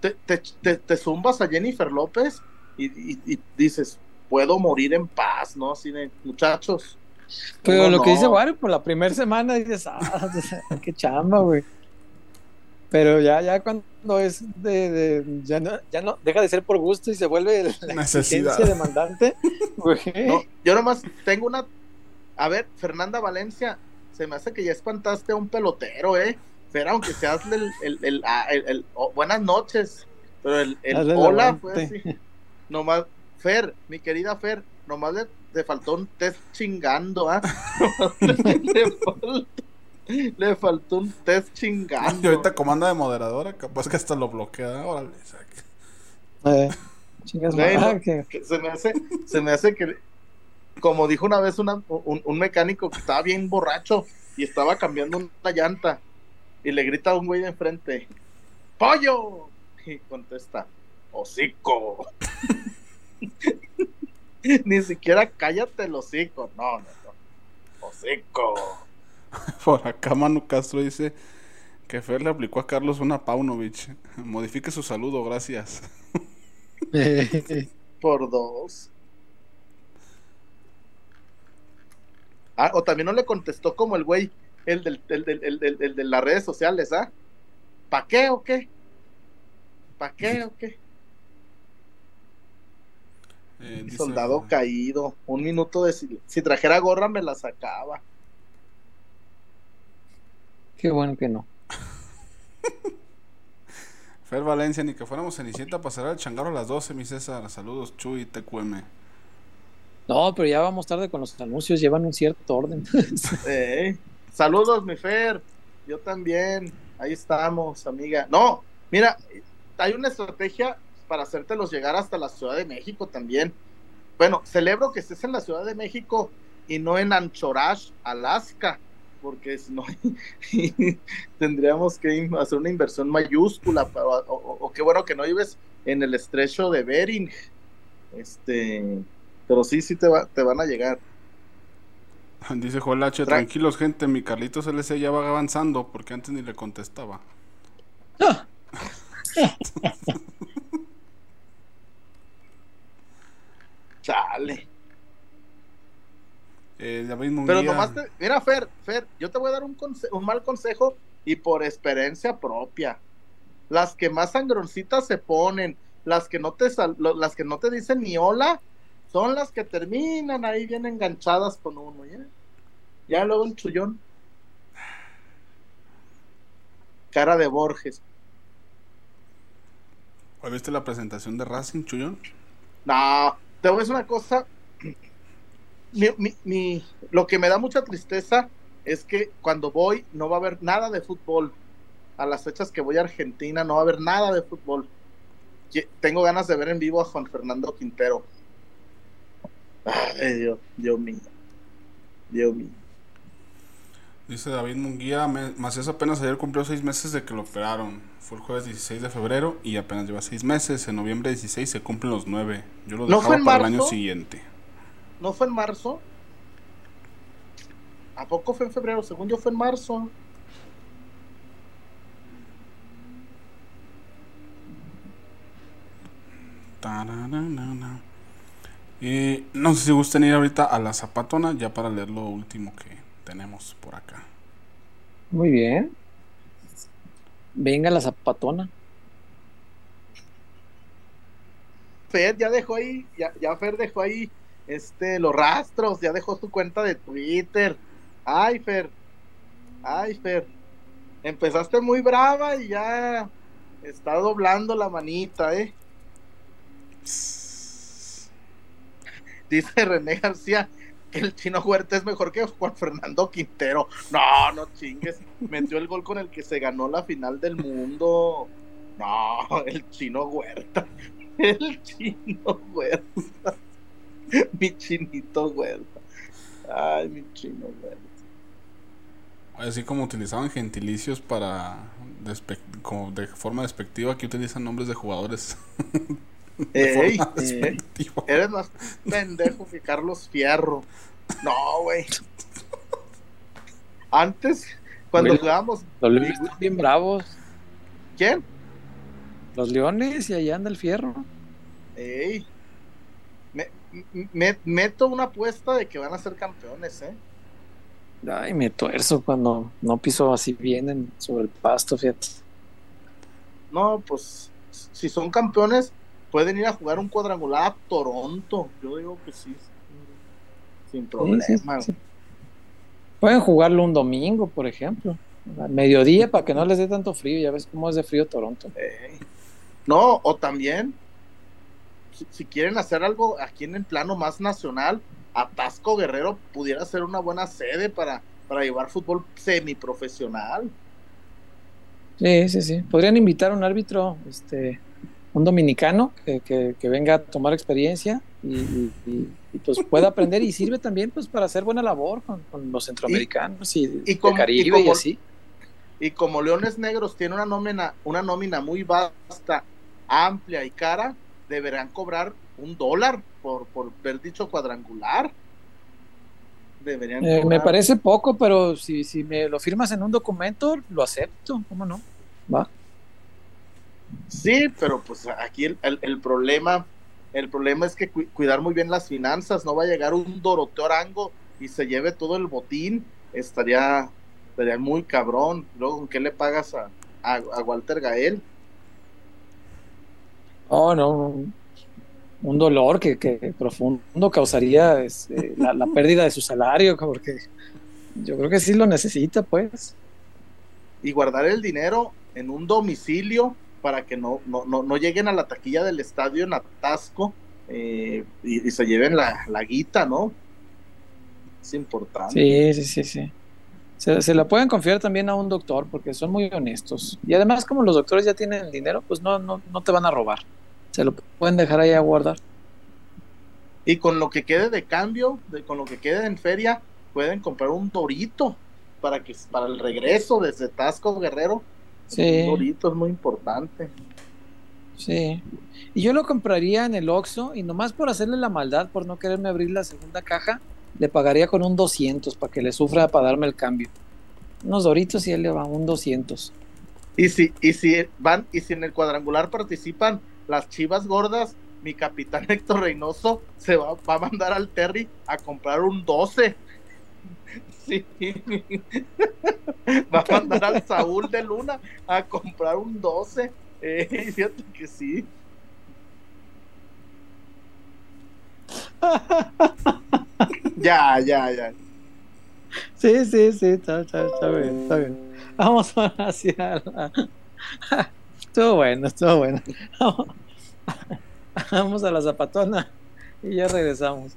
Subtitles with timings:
[0.00, 2.40] Te, te, te, te zumbas a Jennifer López
[2.76, 3.98] y, y- y dices,
[4.28, 5.72] puedo morir en paz, ¿no?
[5.72, 6.96] Así de, muchachos.
[7.62, 10.00] Pero ¿cómo lo que dice Wario, por la primera semana dices, ah,
[10.82, 11.62] qué chamba, güey.
[12.90, 13.84] Pero ya, ya cuando
[14.18, 17.72] es de, de- ya no, ya no, deja de ser por gusto y se vuelve
[17.82, 18.58] la Necesidad.
[18.58, 19.36] demandante.
[20.26, 21.64] No, yo nomás tengo una.
[22.36, 23.78] A ver, Fernanda Valencia,
[24.12, 26.36] se me hace que ya espantaste a un pelotero, ¿eh?
[26.72, 27.70] Fer, aunque se hazle el.
[27.82, 30.06] el, el- ah, el- el- oh, buenas noches.
[30.42, 30.78] Pero el,
[31.16, 32.02] hola fue así.
[32.68, 33.04] Nomás,
[33.38, 37.42] Fer, mi querida Fer, nomás le, le faltó un test chingando, ¿ah?
[38.20, 38.34] le,
[39.04, 39.46] faltó,
[40.06, 42.28] le faltó un test Y chingando.
[42.28, 44.86] ahorita comanda de moderadora, capaz que hasta lo bloquea.
[44.86, 45.44] Órale, saca.
[46.44, 46.70] Eh,
[47.24, 48.92] chingas Güey, madre, no, que- que se me hace,
[49.26, 49.96] se me hace que,
[50.80, 54.06] como dijo una vez una- un, un mecánico que estaba bien borracho
[54.36, 56.00] y estaba cambiando una llanta
[56.64, 58.06] y le grita a un güey de enfrente,
[58.78, 59.48] ¡Pollo!
[59.86, 60.66] Y contesta,
[61.12, 62.06] ¡Hocico!
[64.64, 67.86] Ni siquiera cállate el hocico, no, no, no.
[67.86, 68.54] ¡Hocico!
[69.64, 71.12] Por acá Manu Castro dice
[71.88, 73.94] que Fer le aplicó a Carlos una Paunovic.
[74.16, 75.82] Modifique su saludo, gracias.
[78.00, 78.90] Por dos.
[82.56, 84.30] Ah, o también no le contestó como el güey,
[84.66, 87.10] el, del, el, del- el del- el de las redes sociales, ¿ah?
[87.88, 88.68] ¿Pa' qué o qué?
[89.98, 90.78] ¿Pa' qué o qué?
[93.60, 95.14] Eh, dice- Soldado caído.
[95.26, 95.92] Un minuto de...
[95.92, 98.00] sil- Si trajera gorra me la sacaba.
[100.78, 101.44] Qué bueno que no.
[104.24, 107.48] Fer Valencia, ni que fuéramos Cenicienta pasará el changarro a las 12, mi César.
[107.50, 108.80] Saludos, Chuy, TQM.
[110.08, 112.84] No, pero ya vamos tarde con los anuncios, llevan un cierto orden.
[113.46, 113.96] Eh,
[114.32, 115.42] Saludos, mi Fer.
[115.86, 116.72] Yo también.
[116.98, 118.26] Ahí estamos, amiga.
[118.30, 119.16] No, mira,
[119.78, 120.76] hay una estrategia
[121.08, 123.52] para hacértelos llegar hasta la Ciudad de México también.
[124.18, 126.30] Bueno, celebro que estés en la Ciudad de México
[126.68, 128.78] y no en Anchorage, Alaska.
[129.20, 129.84] porque si no
[131.38, 136.14] tendríamos que hacer una inversión mayúscula, o- o qué bueno que no vives en el
[136.14, 137.30] estrecho de Bering,
[138.12, 139.04] este,
[139.46, 140.98] pero sí, sí te, va- te van a llegar.
[142.56, 142.80] Dice.
[142.80, 144.06] Tra- Tranquilos, gente.
[144.08, 147.20] Mi Carlitos LC ya va avanzando porque antes ni le contestaba.
[154.02, 154.68] Chale.
[156.78, 157.32] Eh, David.
[157.46, 159.76] Pero nomás, te- mira, Fer, Fer, yo te voy a dar un,
[160.12, 163.02] un mal consejo y por experiencia propia.
[163.68, 166.68] Las que más sangroncitas se ponen, las que no te
[166.98, 168.62] las que no te dicen ni hola,
[169.12, 172.18] son las que terminan ahí bien enganchadas con uno, ¿ya?
[173.08, 174.04] Ya luego el chullón.
[177.10, 178.02] Cara de Borges.
[180.40, 182.18] ¿Hoy ¿Viste la presentación de Racing, Chuyón?
[182.84, 184.48] No, te voy a decir una cosa.
[185.92, 188.52] Mi- mi- mi- lo que me da mucha tristeza
[188.84, 191.56] es que cuando voy no va a haber nada de fútbol.
[192.16, 194.92] A las fechas que voy a Argentina no va a haber nada de fútbol.
[196.00, 198.28] Tengo ganas de ver en vivo a Juan Fernando Quintero.
[200.20, 201.18] Ay, Dios, Dios mío.
[202.30, 202.68] Dios mío.
[204.28, 208.00] Dice David Munguía, Macías apenas ayer cumplió seis meses de que lo operaron.
[208.20, 210.86] Fue el jueves 16 de febrero y apenas lleva seis meses.
[210.86, 212.62] En noviembre 16 se cumplen los nueve.
[212.86, 214.40] Yo lo ¿No dejaba fue en para el año siguiente.
[215.20, 216.00] ¿No fue en marzo?
[218.14, 219.02] ¿A poco fue en febrero?
[219.02, 220.08] Según yo fue en marzo.
[226.80, 228.09] Tarararara.
[229.00, 232.74] Y no sé si gustan ir ahorita a la zapatona ya para leer lo último
[232.76, 234.24] que tenemos por acá.
[235.30, 235.96] Muy bien.
[237.54, 238.68] Venga la zapatona.
[242.08, 244.30] Fer ya dejó ahí, ya, ya Fer dejó ahí
[244.66, 247.78] este los rastros, ya dejó su cuenta de Twitter.
[248.24, 248.90] Ay, Fer.
[249.82, 250.46] Ay, Fer.
[251.22, 253.30] Empezaste muy brava y ya
[253.82, 255.74] está doblando la manita, ¿eh?
[259.50, 260.68] Dice René García
[261.10, 263.88] que el chino Huerta es mejor que Juan Fernando Quintero.
[264.12, 265.18] No, no chingues.
[265.40, 268.48] Metió el gol con el que se ganó la final del mundo.
[268.96, 270.86] No, el chino Huerta.
[271.38, 273.54] El chino Huerta.
[274.60, 276.00] Mi chinito Huerta.
[276.68, 277.98] Ay, mi chino Huerta.
[279.56, 281.78] Así como utilizaban gentilicios para
[282.82, 285.56] como de forma despectiva, aquí utilizan nombres de jugadores.
[286.74, 287.76] Ey, eh,
[288.26, 288.70] eres más
[289.08, 290.82] pendejo que Carlos Fierro.
[291.42, 292.04] No, güey.
[294.10, 294.66] Antes,
[295.10, 295.38] cuando Güey.
[295.40, 295.80] jugábamos.
[296.00, 297.24] Los leones están bien bravos.
[298.16, 298.42] ¿Quién?
[299.56, 301.14] Los leones y allá anda el fierro.
[301.96, 302.46] Ey.
[303.52, 303.68] Me,
[304.32, 307.14] me- meto una apuesta de que van a ser campeones, ¿eh?
[308.30, 312.28] Ay, me tuerzo cuando no piso así bien en- sobre el pasto, fíjate.
[313.72, 314.50] No, pues
[314.92, 315.92] si son campeones,
[316.30, 318.68] pueden ir a jugar un cuadrangular a Toronto.
[318.82, 319.54] Yo digo que sí.
[320.90, 321.42] Sin problema.
[321.42, 321.94] Sí, sí, sí.
[323.20, 325.16] Pueden jugarlo un domingo, por ejemplo.
[325.58, 327.40] A mediodía para que no les dé tanto frío.
[327.40, 328.70] Ya ves cómo es de frío Toronto.
[329.86, 330.94] No, o también,
[332.12, 335.00] si, si quieren hacer algo aquí en el plano más nacional,
[335.34, 340.70] Atasco Guerrero pudiera ser una buena sede para, para llevar fútbol semiprofesional.
[342.18, 342.82] Sí, sí, sí.
[342.82, 344.78] Podrían invitar a un árbitro, este,
[345.32, 350.08] un dominicano que, que- que venga a tomar experiencia y, y- y- y, pues pueda
[350.08, 354.36] aprender y sirve también pues para hacer buena labor con, con los centroamericanos y, como-
[354.36, 355.18] Caribe y, así.
[356.00, 359.62] Y como Leones Negros tiene una nómina, una nómina muy vasta,
[360.08, 361.14] amplia y cara,
[361.48, 365.30] deberán cobrar un dólar por, por haber dicho cuadrangular.
[366.84, 371.02] Deberían Eh, me parece poco, pero si, si me lo firmas en un documento, lo
[371.02, 372.00] acepto, ¿cómo no?
[372.52, 372.68] Va.
[374.26, 376.90] Sí, pero pues aquí el, el- el problema,
[377.32, 380.40] el problema es que cu- cuidar muy bien las finanzas, no va a llegar un
[380.42, 384.14] Doroteo Arango y se lleve todo el botín, estaría,
[384.50, 385.70] estaría muy cabrón.
[385.74, 388.48] Luego, ¿con qué le pagas a, a, a Walter Gael?
[390.66, 391.50] Oh, no,
[392.40, 397.36] un- dolor que, que profundo causaría este, la, la pérdida de su salario, porque
[398.14, 399.98] yo creo que sí lo necesita, pues.
[401.02, 405.32] y guardar el dinero en un domicilio para que no, no, no, no lleguen a
[405.32, 407.34] la taquilla del estadio en atasco
[407.68, 410.36] eh, y, y se lleven la, la guita, ¿no?
[411.62, 412.34] Es importante.
[412.34, 413.32] Sí, sí, sí, sí.
[413.96, 417.18] Se, se la pueden confiar también a un doctor porque son muy honestos.
[417.26, 420.06] Y además, como los doctores ya tienen el dinero, pues no, no, no te van
[420.06, 420.40] a robar.
[420.92, 422.38] Se lo pueden dejar ahí a guardar.
[423.84, 426.82] Y con lo que quede de cambio, de, con lo que quede en feria,
[427.12, 428.56] pueden comprar un dorito
[429.00, 431.62] para que para el regreso desde Tasco Guerrero.
[432.10, 432.42] Sí.
[432.42, 433.88] Un dorito es muy importante.
[434.96, 435.42] Sí.
[435.94, 439.18] Y yo lo compraría en el Oxxo y nomás por hacerle la maldad, por no
[439.18, 440.60] quererme abrir la segunda caja,
[440.98, 443.88] le pagaría con un 200 para que le sufra para darme el cambio.
[444.64, 446.52] Unos doritos y él le va un 200.
[447.16, 451.94] Y si, y si van, y si en el cuadrangular participan las chivas gordas, mi
[451.94, 456.56] capitán Héctor Reynoso se va, va a mandar al Terry a comprar un 12.
[457.90, 458.04] Sí.
[460.14, 463.50] Va a mandar al Saúl de Luna a comprar un 12.
[463.82, 465.26] Eh, fíjate que sí.
[470.76, 471.72] ya, ya, ya.
[472.94, 475.18] Sí, sí, sí, está, bien, está bien.
[475.56, 477.10] Vamos hacia la...
[478.40, 479.60] Estuvo bueno, estuvo bueno.
[481.72, 482.88] Vamos a la zapatona
[483.42, 484.36] y ya regresamos.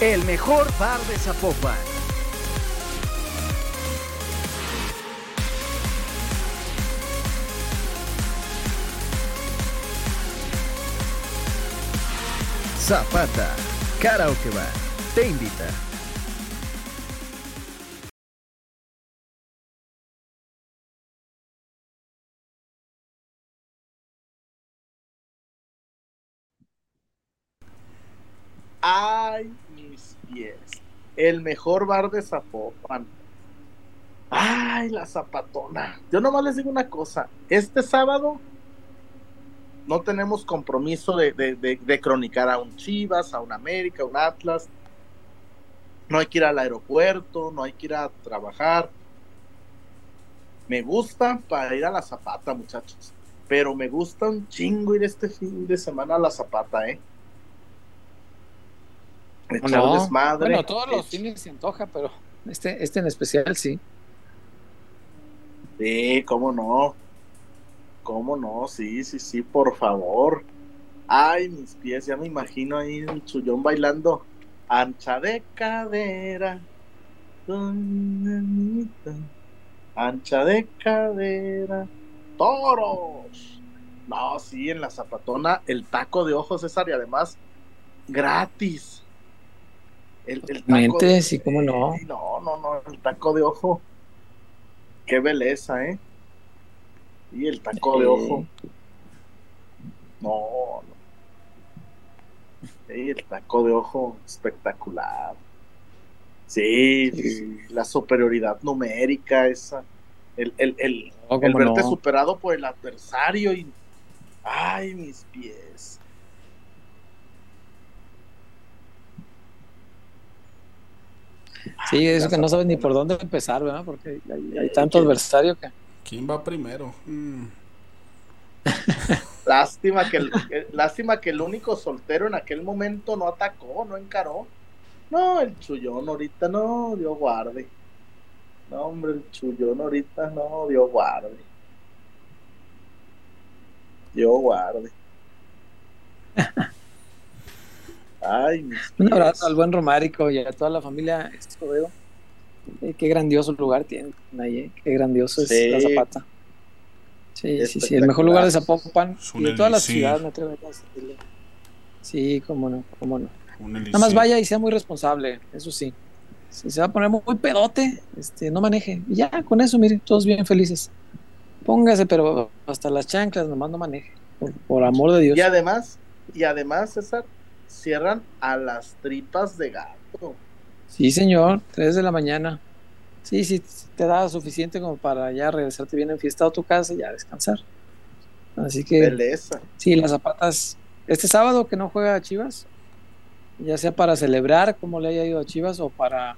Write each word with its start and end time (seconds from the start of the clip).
El 0.00 0.22
mejor 0.24 0.66
bar 0.78 1.00
de 1.06 1.16
Zapopan. 1.16 1.74
Zapata, 12.78 13.56
Karaoke 14.02 14.50
Bar, 14.50 14.70
te 15.14 15.28
invita. 15.28 15.66
Ay, 28.82 29.50
El 31.16 31.42
mejor 31.42 31.86
bar 31.86 32.10
de 32.10 32.22
Zapopan. 32.22 33.06
Ay, 34.30 34.90
la 34.90 35.06
zapatona. 35.06 36.00
Yo 36.10 36.20
nomás 36.20 36.44
les 36.44 36.56
digo 36.56 36.70
una 36.70 36.88
cosa. 36.88 37.28
Este 37.48 37.82
sábado 37.82 38.40
no 39.86 40.00
tenemos 40.00 40.44
compromiso 40.44 41.16
de, 41.16 41.32
de 41.32 42.00
cronicar 42.00 42.48
a 42.48 42.58
un 42.58 42.74
Chivas, 42.76 43.32
a 43.32 43.40
un 43.40 43.52
América, 43.52 44.02
a 44.02 44.06
un 44.06 44.16
Atlas. 44.16 44.68
No 46.08 46.18
hay 46.18 46.26
que 46.26 46.38
ir 46.38 46.44
al 46.44 46.58
aeropuerto, 46.58 47.50
no 47.52 47.62
hay 47.62 47.72
que 47.72 47.86
ir 47.86 47.94
a 47.94 48.10
trabajar. 48.22 48.90
Me 50.68 50.82
gusta 50.82 51.40
para 51.48 51.74
ir 51.74 51.84
a 51.84 51.90
la 51.90 52.02
Zapata, 52.02 52.52
muchachos. 52.54 53.14
Pero 53.48 53.74
me 53.74 53.88
gusta 53.88 54.28
un 54.28 54.48
chingo 54.48 54.94
ir 54.96 55.04
este 55.04 55.28
fin 55.28 55.66
de 55.66 55.76
semana 55.76 56.16
a 56.16 56.18
la 56.18 56.30
Zapata, 56.30 56.88
¿eh? 56.88 57.00
Echar 59.48 59.70
No, 59.70 60.00
desmadre. 60.00 60.48
Bueno, 60.48 60.64
todos 60.64 60.88
los 60.88 61.06
fines 61.06 61.40
se 61.40 61.50
antoja, 61.50 61.86
pero 61.86 62.10
este, 62.48 62.82
este 62.82 63.00
en 63.00 63.06
especial 63.06 63.56
sí. 63.56 63.78
Sí, 65.78 66.22
cómo 66.24 66.52
no. 66.52 66.94
Cómo 68.02 68.36
no, 68.36 68.68
sí, 68.68 69.04
sí, 69.04 69.18
sí, 69.18 69.42
por 69.42 69.76
favor. 69.76 70.44
Ay, 71.08 71.48
mis 71.48 71.74
pies, 71.74 72.06
ya 72.06 72.16
me 72.16 72.26
imagino 72.26 72.78
ahí 72.78 72.98
el 72.98 73.24
chullón 73.24 73.62
bailando. 73.62 74.24
Ancha 74.68 75.20
de 75.20 75.44
cadera. 75.54 76.60
Ancha 79.94 80.44
de 80.44 80.68
cadera. 80.82 81.88
Toros. 82.36 83.62
No, 84.06 84.38
sí, 84.38 84.70
en 84.70 84.80
la 84.80 84.90
zapatona, 84.90 85.62
el 85.66 85.84
taco 85.86 86.24
de 86.24 86.34
ojos, 86.34 86.60
César, 86.60 86.88
y 86.88 86.92
además, 86.92 87.38
gratis. 88.06 89.05
El, 90.26 90.42
el 90.48 90.64
taco 90.64 90.98
de- 90.98 91.22
sí, 91.22 91.38
cómo 91.38 91.62
no. 91.62 91.94
No, 92.06 92.40
no, 92.40 92.56
no, 92.56 92.82
el 92.90 92.98
taco 92.98 93.32
de 93.32 93.42
ojo. 93.42 93.80
Qué 95.06 95.20
belleza, 95.20 95.84
¿eh? 95.86 95.98
Y 97.32 97.46
el 97.46 97.60
taco 97.60 97.98
de 98.00 98.06
ojo. 98.06 98.44
No, 100.20 100.82
no. 100.82 100.96
Sí, 102.88 103.10
el 103.10 103.24
taco 103.24 103.62
de 103.64 103.72
ojo 103.72 104.16
espectacular. 104.26 105.34
Sí, 106.46 107.58
la 107.70 107.84
superioridad 107.84 108.60
numérica, 108.62 109.48
esa. 109.48 109.84
El, 110.36 110.52
el, 110.58 110.74
el, 110.78 111.12
No, 111.30 111.40
el 111.40 111.54
verte 111.54 111.80
no. 111.82 111.88
superado 111.90 112.38
por 112.38 112.54
el 112.54 112.64
adversario 112.64 113.52
y. 113.52 113.66
Ay, 114.42 114.94
mis 114.94 115.24
pies. 115.32 115.98
Sí, 121.90 122.06
eso 122.06 122.28
que 122.28 122.38
no 122.38 122.48
sabes 122.48 122.66
ni 122.66 122.76
por 122.76 122.92
dónde 122.92 123.18
empezar, 123.20 123.62
¿verdad? 123.62 123.82
Porque 123.84 124.20
hay, 124.32 124.58
hay 124.58 124.72
tanto 124.72 124.98
adversario 124.98 125.56
que. 125.56 125.70
¿Quién 126.04 126.28
va 126.28 126.42
primero? 126.42 126.94
Mm, 127.06 127.46
Lástima 129.46 130.08
que, 130.10 130.16
el, 130.16 130.32
eh, 130.50 130.68
lástima 130.72 131.20
que 131.20 131.30
el 131.30 131.40
único 131.40 131.76
soltero 131.76 132.26
en 132.26 132.34
aquel 132.34 132.62
momento 132.62 133.16
no 133.16 133.28
atacó, 133.28 133.84
no 133.88 133.96
encaró. 133.96 134.46
No, 135.10 135.40
el 135.40 135.58
chullón 135.60 136.08
ahorita 136.08 136.48
no, 136.48 136.96
Dios 136.96 137.16
guarde. 137.16 137.68
No, 138.70 138.82
hombre, 138.82 139.12
el 139.12 139.30
chullón 139.30 139.80
ahorita 139.80 140.30
no, 140.30 140.66
Dios 140.68 140.90
guarde. 140.90 141.36
Dios 144.12 144.32
guarde. 144.40 144.90
Ay, 148.28 148.68
Un 148.98 149.12
abrazo 149.12 149.46
al 149.46 149.54
buen 149.54 149.72
Romárico 149.72 150.30
y 150.30 150.38
a 150.38 150.50
toda 150.52 150.70
la 150.70 150.80
familia 150.82 151.30
Escobedo. 151.38 151.90
Eh, 152.82 152.94
qué 152.98 153.08
grandioso 153.08 153.52
lugar 153.52 153.84
tienen 153.84 154.12
ahí, 154.38 154.58
eh, 154.58 154.70
qué 154.82 154.92
grandioso 154.92 155.42
es 155.42 155.48
Sí. 155.48 155.68
la 155.68 155.80
Zapata. 155.80 156.24
Sí, 157.34 157.66
sí, 157.66 157.80
sí, 157.80 157.94
el 157.94 158.06
mejor 158.06 158.24
lugar 158.24 158.44
de 158.44 158.50
Zapopan 158.50 159.16
y 159.34 159.42
de 159.44 159.52
toda 159.54 159.68
la 159.70 159.78
ciudad, 159.78 160.20
me 160.20 160.28
atrevo 160.28 160.50
a 160.62 160.66
decirle. 160.66 161.16
Sí, 162.00 162.42
cómo 162.46 162.70
no, 162.70 162.82
cómo 162.98 163.18
no. 163.18 163.28
Nada 163.60 163.98
más 163.98 164.14
vaya 164.14 164.38
y 164.38 164.44
sea 164.44 164.58
muy 164.58 164.70
responsable, 164.70 165.40
eso 165.52 165.70
sí. 165.70 165.92
Si 166.50 166.70
se 166.70 166.80
va 166.80 166.86
a 166.86 166.92
poner 166.92 167.10
muy 167.10 167.34
pedote, 167.36 168.00
este, 168.18 168.50
no 168.50 168.60
maneje. 168.60 169.02
Y 169.08 169.16
ya, 169.16 169.30
con 169.42 169.60
eso, 169.60 169.78
miren, 169.78 170.00
todos 170.00 170.24
bien 170.24 170.46
felices. 170.46 170.90
Póngase, 171.64 172.06
pero 172.06 172.50
hasta 172.66 172.88
las 172.88 173.06
chanclas, 173.06 173.46
nomás 173.48 173.70
no 173.70 173.78
maneje. 173.78 174.12
Por, 174.38 174.52
por 174.52 174.84
amor 174.84 175.12
de 175.12 175.20
Dios. 175.20 175.36
Y 175.38 175.40
además, 175.42 175.98
y 176.32 176.44
además, 176.44 176.94
César, 176.94 177.24
cierran 177.68 178.22
a 178.40 178.56
las 178.56 178.94
tripas 179.02 179.56
de 179.58 179.70
gato. 179.70 180.34
Sí, 180.88 181.10
señor, 181.10 181.60
3 181.72 181.96
de 181.96 182.02
la 182.02 182.10
mañana. 182.12 182.60
Sí, 183.22 183.44
sí, 183.44 183.62
te 183.96 184.06
da 184.06 184.28
suficiente 184.28 184.80
como 184.80 184.96
para 184.96 185.32
ya 185.32 185.50
regresarte 185.50 185.96
bien 185.96 186.10
enfiestado 186.10 186.50
a 186.50 186.52
tu 186.52 186.62
casa 186.62 186.94
y 186.94 186.98
ya 186.98 187.10
descansar. 187.12 187.58
Así 188.56 188.84
que, 188.84 189.00
Belleza. 189.00 189.60
sí, 189.76 189.96
las 189.96 190.12
zapatas. 190.12 190.76
Este 191.06 191.28
sábado 191.28 191.66
que 191.66 191.76
no 191.76 191.88
juega 191.88 192.20
Chivas, 192.20 192.66
ya 193.58 193.76
sea 193.78 193.92
para 193.92 194.16
celebrar 194.16 194.76
cómo 194.76 195.00
le 195.00 195.08
haya 195.08 195.24
ido 195.24 195.40
a 195.40 195.44
Chivas 195.44 195.80
o 195.80 195.88
para 195.88 196.30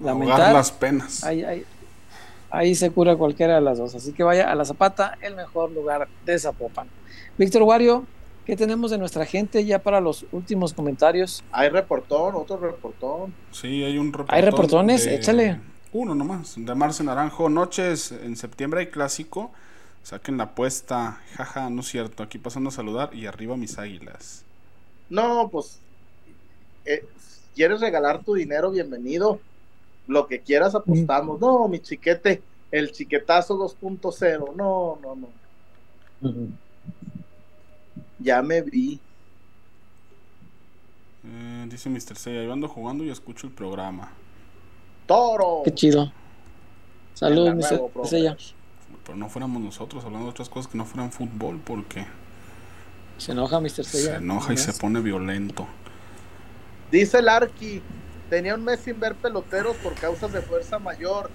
Ahogar 0.00 0.16
lamentar. 0.18 0.52
las 0.52 0.70
penas. 0.72 1.24
Hay, 1.24 1.44
hay, 1.44 1.64
ahí 2.50 2.74
se 2.74 2.90
cura 2.90 3.16
cualquiera 3.16 3.54
de 3.54 3.60
las 3.62 3.78
dos. 3.78 3.94
Así 3.94 4.12
que 4.12 4.22
vaya 4.22 4.50
a 4.50 4.54
la 4.54 4.64
Zapata, 4.64 5.16
el 5.22 5.34
mejor 5.36 5.70
lugar 5.70 6.08
de 6.24 6.38
Zapopan. 6.38 6.88
Víctor 7.38 7.62
Wario, 7.62 8.04
¿qué 8.46 8.56
tenemos 8.56 8.90
de 8.90 8.98
nuestra 8.98 9.26
gente 9.26 9.64
ya 9.64 9.80
para 9.80 10.00
los 10.00 10.24
últimos 10.32 10.72
comentarios? 10.72 11.44
Hay 11.52 11.68
reportón, 11.68 12.34
otro 12.36 12.56
reportón. 12.56 13.34
Sí, 13.50 13.84
hay 13.84 13.98
un 13.98 14.12
reportón. 14.12 14.34
¿Hay 14.34 14.42
reportones? 14.42 15.04
de- 15.04 15.16
Échale. 15.16 15.60
Uno 15.92 16.14
nomás, 16.14 16.54
de 16.56 16.74
Marce 16.74 17.04
Naranjo. 17.04 17.48
Noches, 17.48 18.12
en 18.12 18.36
septiembre 18.36 18.80
hay 18.80 18.86
clásico. 18.88 19.50
Saquen 20.02 20.36
la 20.36 20.44
apuesta. 20.44 21.20
Jaja, 21.36 21.68
no 21.70 21.80
es 21.80 21.88
cierto. 21.88 22.22
Aquí 22.22 22.38
pasando 22.38 22.68
a 22.68 22.72
saludar 22.72 23.14
y 23.14 23.26
arriba 23.26 23.56
mis 23.56 23.78
águilas. 23.78 24.44
No, 25.08 25.48
pues, 25.50 25.78
eh, 26.84 27.04
¿quieres 27.54 27.80
regalar 27.80 28.22
tu 28.22 28.34
dinero? 28.34 28.70
Bienvenido. 28.70 29.40
Lo 30.06 30.26
que 30.28 30.40
quieras 30.40 30.74
apostamos. 30.74 31.40
No, 31.40 31.66
mi 31.66 31.80
chiquete, 31.80 32.42
el 32.70 32.92
chiquetazo 32.92 33.56
2.0. 33.56 34.54
No, 34.54 34.98
no, 35.02 35.16
no. 35.16 35.28
Ya 38.18 38.42
me 38.42 38.62
vi. 38.62 39.00
Eh, 41.24 41.66
dice 41.68 41.88
Mr. 41.90 42.16
Seiya, 42.16 42.42
yo 42.44 42.52
ando 42.52 42.68
jugando 42.68 43.04
y 43.04 43.10
escucho 43.10 43.46
el 43.46 43.52
programa. 43.52 44.10
Toro. 45.06 45.62
Qué 45.64 45.74
chido. 45.74 46.12
Saludos, 47.14 47.54
Mr. 47.54 48.06
Sella. 48.06 48.36
Pero 49.04 49.16
no 49.16 49.28
fuéramos 49.28 49.62
nosotros 49.62 50.04
hablando 50.04 50.26
de 50.26 50.30
otras 50.32 50.48
cosas 50.48 50.70
que 50.70 50.76
no 50.76 50.84
fueran 50.84 51.10
fútbol 51.12 51.60
porque 51.64 52.04
Se 53.18 53.32
enoja 53.32 53.60
Mr. 53.60 53.70
se 53.70 53.84
Sella. 53.84 54.16
enoja 54.16 54.52
y 54.52 54.56
se 54.56 54.72
pone 54.74 55.00
violento. 55.00 55.66
Dice 56.90 57.18
el 57.18 57.28
Arqui, 57.28 57.82
tenía 58.30 58.54
un 58.54 58.64
mes 58.64 58.80
sin 58.80 58.98
ver 59.00 59.14
peloteros 59.14 59.76
por 59.76 59.94
causas 59.94 60.32
de 60.32 60.42
fuerza 60.42 60.78
mayor. 60.78 61.30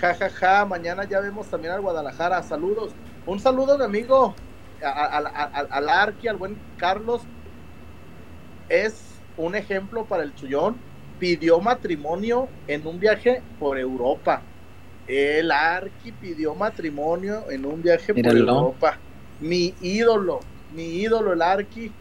Ja, 0.00 0.14
ja, 0.14 0.30
ja, 0.30 0.64
mañana 0.64 1.04
ya 1.04 1.20
vemos 1.20 1.46
también 1.46 1.74
al 1.74 1.80
Guadalajara. 1.80 2.42
Saludos. 2.42 2.92
Un 3.26 3.38
saludo, 3.38 3.76
mi 3.78 3.84
amigo, 3.84 4.34
a- 4.82 4.90
a- 4.90 5.18
a- 5.18 5.50
a- 5.60 5.68
al 5.70 5.88
Arqui, 5.88 6.28
al 6.28 6.36
buen 6.36 6.62
Carlos. 6.76 7.22
Es 8.68 9.22
un 9.36 9.54
ejemplo 9.54 10.06
para 10.06 10.22
el 10.22 10.34
Chullón. 10.34 10.82
Pidió 11.18 11.60
matrimonio 11.60 12.50
en 12.66 12.86
un 12.86 12.98
viaje 12.98 13.44
por 13.58 13.78
Europa. 13.78 14.46
El 15.06 15.50
Arqui 15.50 16.12
pidió 16.12 16.54
matrimonio 16.54 17.50
en 17.50 17.66
un 17.66 17.82
viaje 17.82 18.14
Míralo. 18.14 18.46
por 18.46 18.54
Europa. 18.56 19.02
Mi 19.38 19.74
ídolo, 19.80 20.40
mi 20.68 20.84
ídolo, 21.02 21.32
el 21.32 21.42
Arqui. 21.42 21.94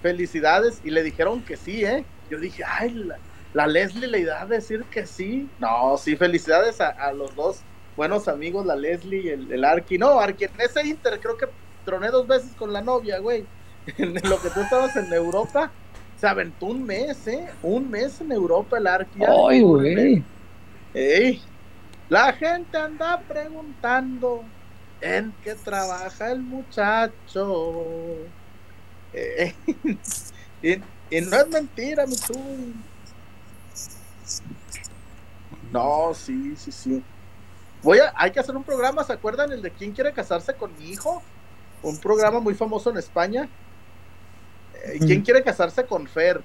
Felicidades. 0.00 0.80
Y 0.82 0.90
le 0.90 1.02
dijeron 1.02 1.44
que 1.44 1.56
sí, 1.56 1.84
¿eh? 1.84 2.06
Yo 2.30 2.38
dije, 2.38 2.62
ay, 2.66 2.94
la, 2.94 3.20
la 3.52 3.66
Leslie 3.66 4.08
le 4.08 4.20
iba 4.20 4.40
a 4.40 4.46
decir 4.46 4.88
que 4.90 5.06
sí. 5.06 5.50
No, 5.58 5.96
sí, 5.98 6.16
felicidades 6.16 6.80
a, 6.80 6.88
a 6.88 7.12
los 7.12 7.34
dos 7.34 7.66
buenos 7.94 8.26
amigos, 8.28 8.64
la 8.64 8.74
Leslie 8.76 9.20
y 9.22 9.28
el, 9.28 9.52
el 9.52 9.64
Arqui. 9.64 9.98
No, 9.98 10.18
Arqui, 10.18 10.44
en 10.44 10.60
ese 10.60 10.86
Inter 10.86 11.20
creo 11.20 11.36
que 11.36 11.46
troné 11.84 12.08
dos 12.08 12.26
veces 12.26 12.52
con 12.56 12.72
la 12.72 12.82
novia, 12.82 13.18
güey. 13.18 13.44
En 13.98 14.14
lo 14.14 14.40
que 14.40 14.50
tú 14.50 14.60
estabas 14.60 14.94
en 14.96 15.12
Europa, 15.12 15.70
se 16.16 16.28
aventó 16.28 16.66
un 16.66 16.84
mes, 16.84 17.26
¿eh? 17.26 17.48
Un 17.62 17.90
mes 17.90 18.20
en 18.20 18.30
Europa 18.30 18.78
el 18.78 18.86
Arqui. 18.86 19.20
Ay, 19.24 19.60
güey. 19.62 20.24
Ey, 20.94 21.42
la 22.08 22.32
gente 22.32 22.78
anda 22.78 23.20
preguntando 23.26 24.44
en 25.00 25.34
qué 25.42 25.54
trabaja 25.56 26.30
el 26.30 26.42
muchacho. 26.42 27.74
Eh, 29.12 29.52
y, 30.62 30.74
y 31.10 31.20
no 31.22 31.36
es 31.36 31.48
mentira, 31.48 32.06
mi 32.06 32.16
tú. 32.16 32.34
No, 35.72 36.12
sí, 36.14 36.54
sí, 36.56 36.70
sí. 36.70 37.02
Voy 37.82 37.98
a, 37.98 38.12
hay 38.14 38.30
que 38.30 38.40
hacer 38.40 38.56
un 38.56 38.62
programa, 38.62 39.02
¿se 39.02 39.12
acuerdan? 39.12 39.52
El 39.52 39.62
de 39.62 39.72
quién 39.72 39.92
quiere 39.92 40.12
casarse 40.12 40.54
con 40.54 40.76
mi 40.78 40.90
hijo. 40.90 41.22
Un 41.82 41.98
programa 41.98 42.40
muy 42.40 42.54
famoso 42.54 42.90
en 42.90 42.96
España. 42.98 43.48
Eh, 44.84 44.98
¿Quién 45.00 45.20
Mm. 45.20 45.24
quiere 45.24 45.42
casarse 45.42 45.84
con 45.84 46.06
Fer? 46.06 46.40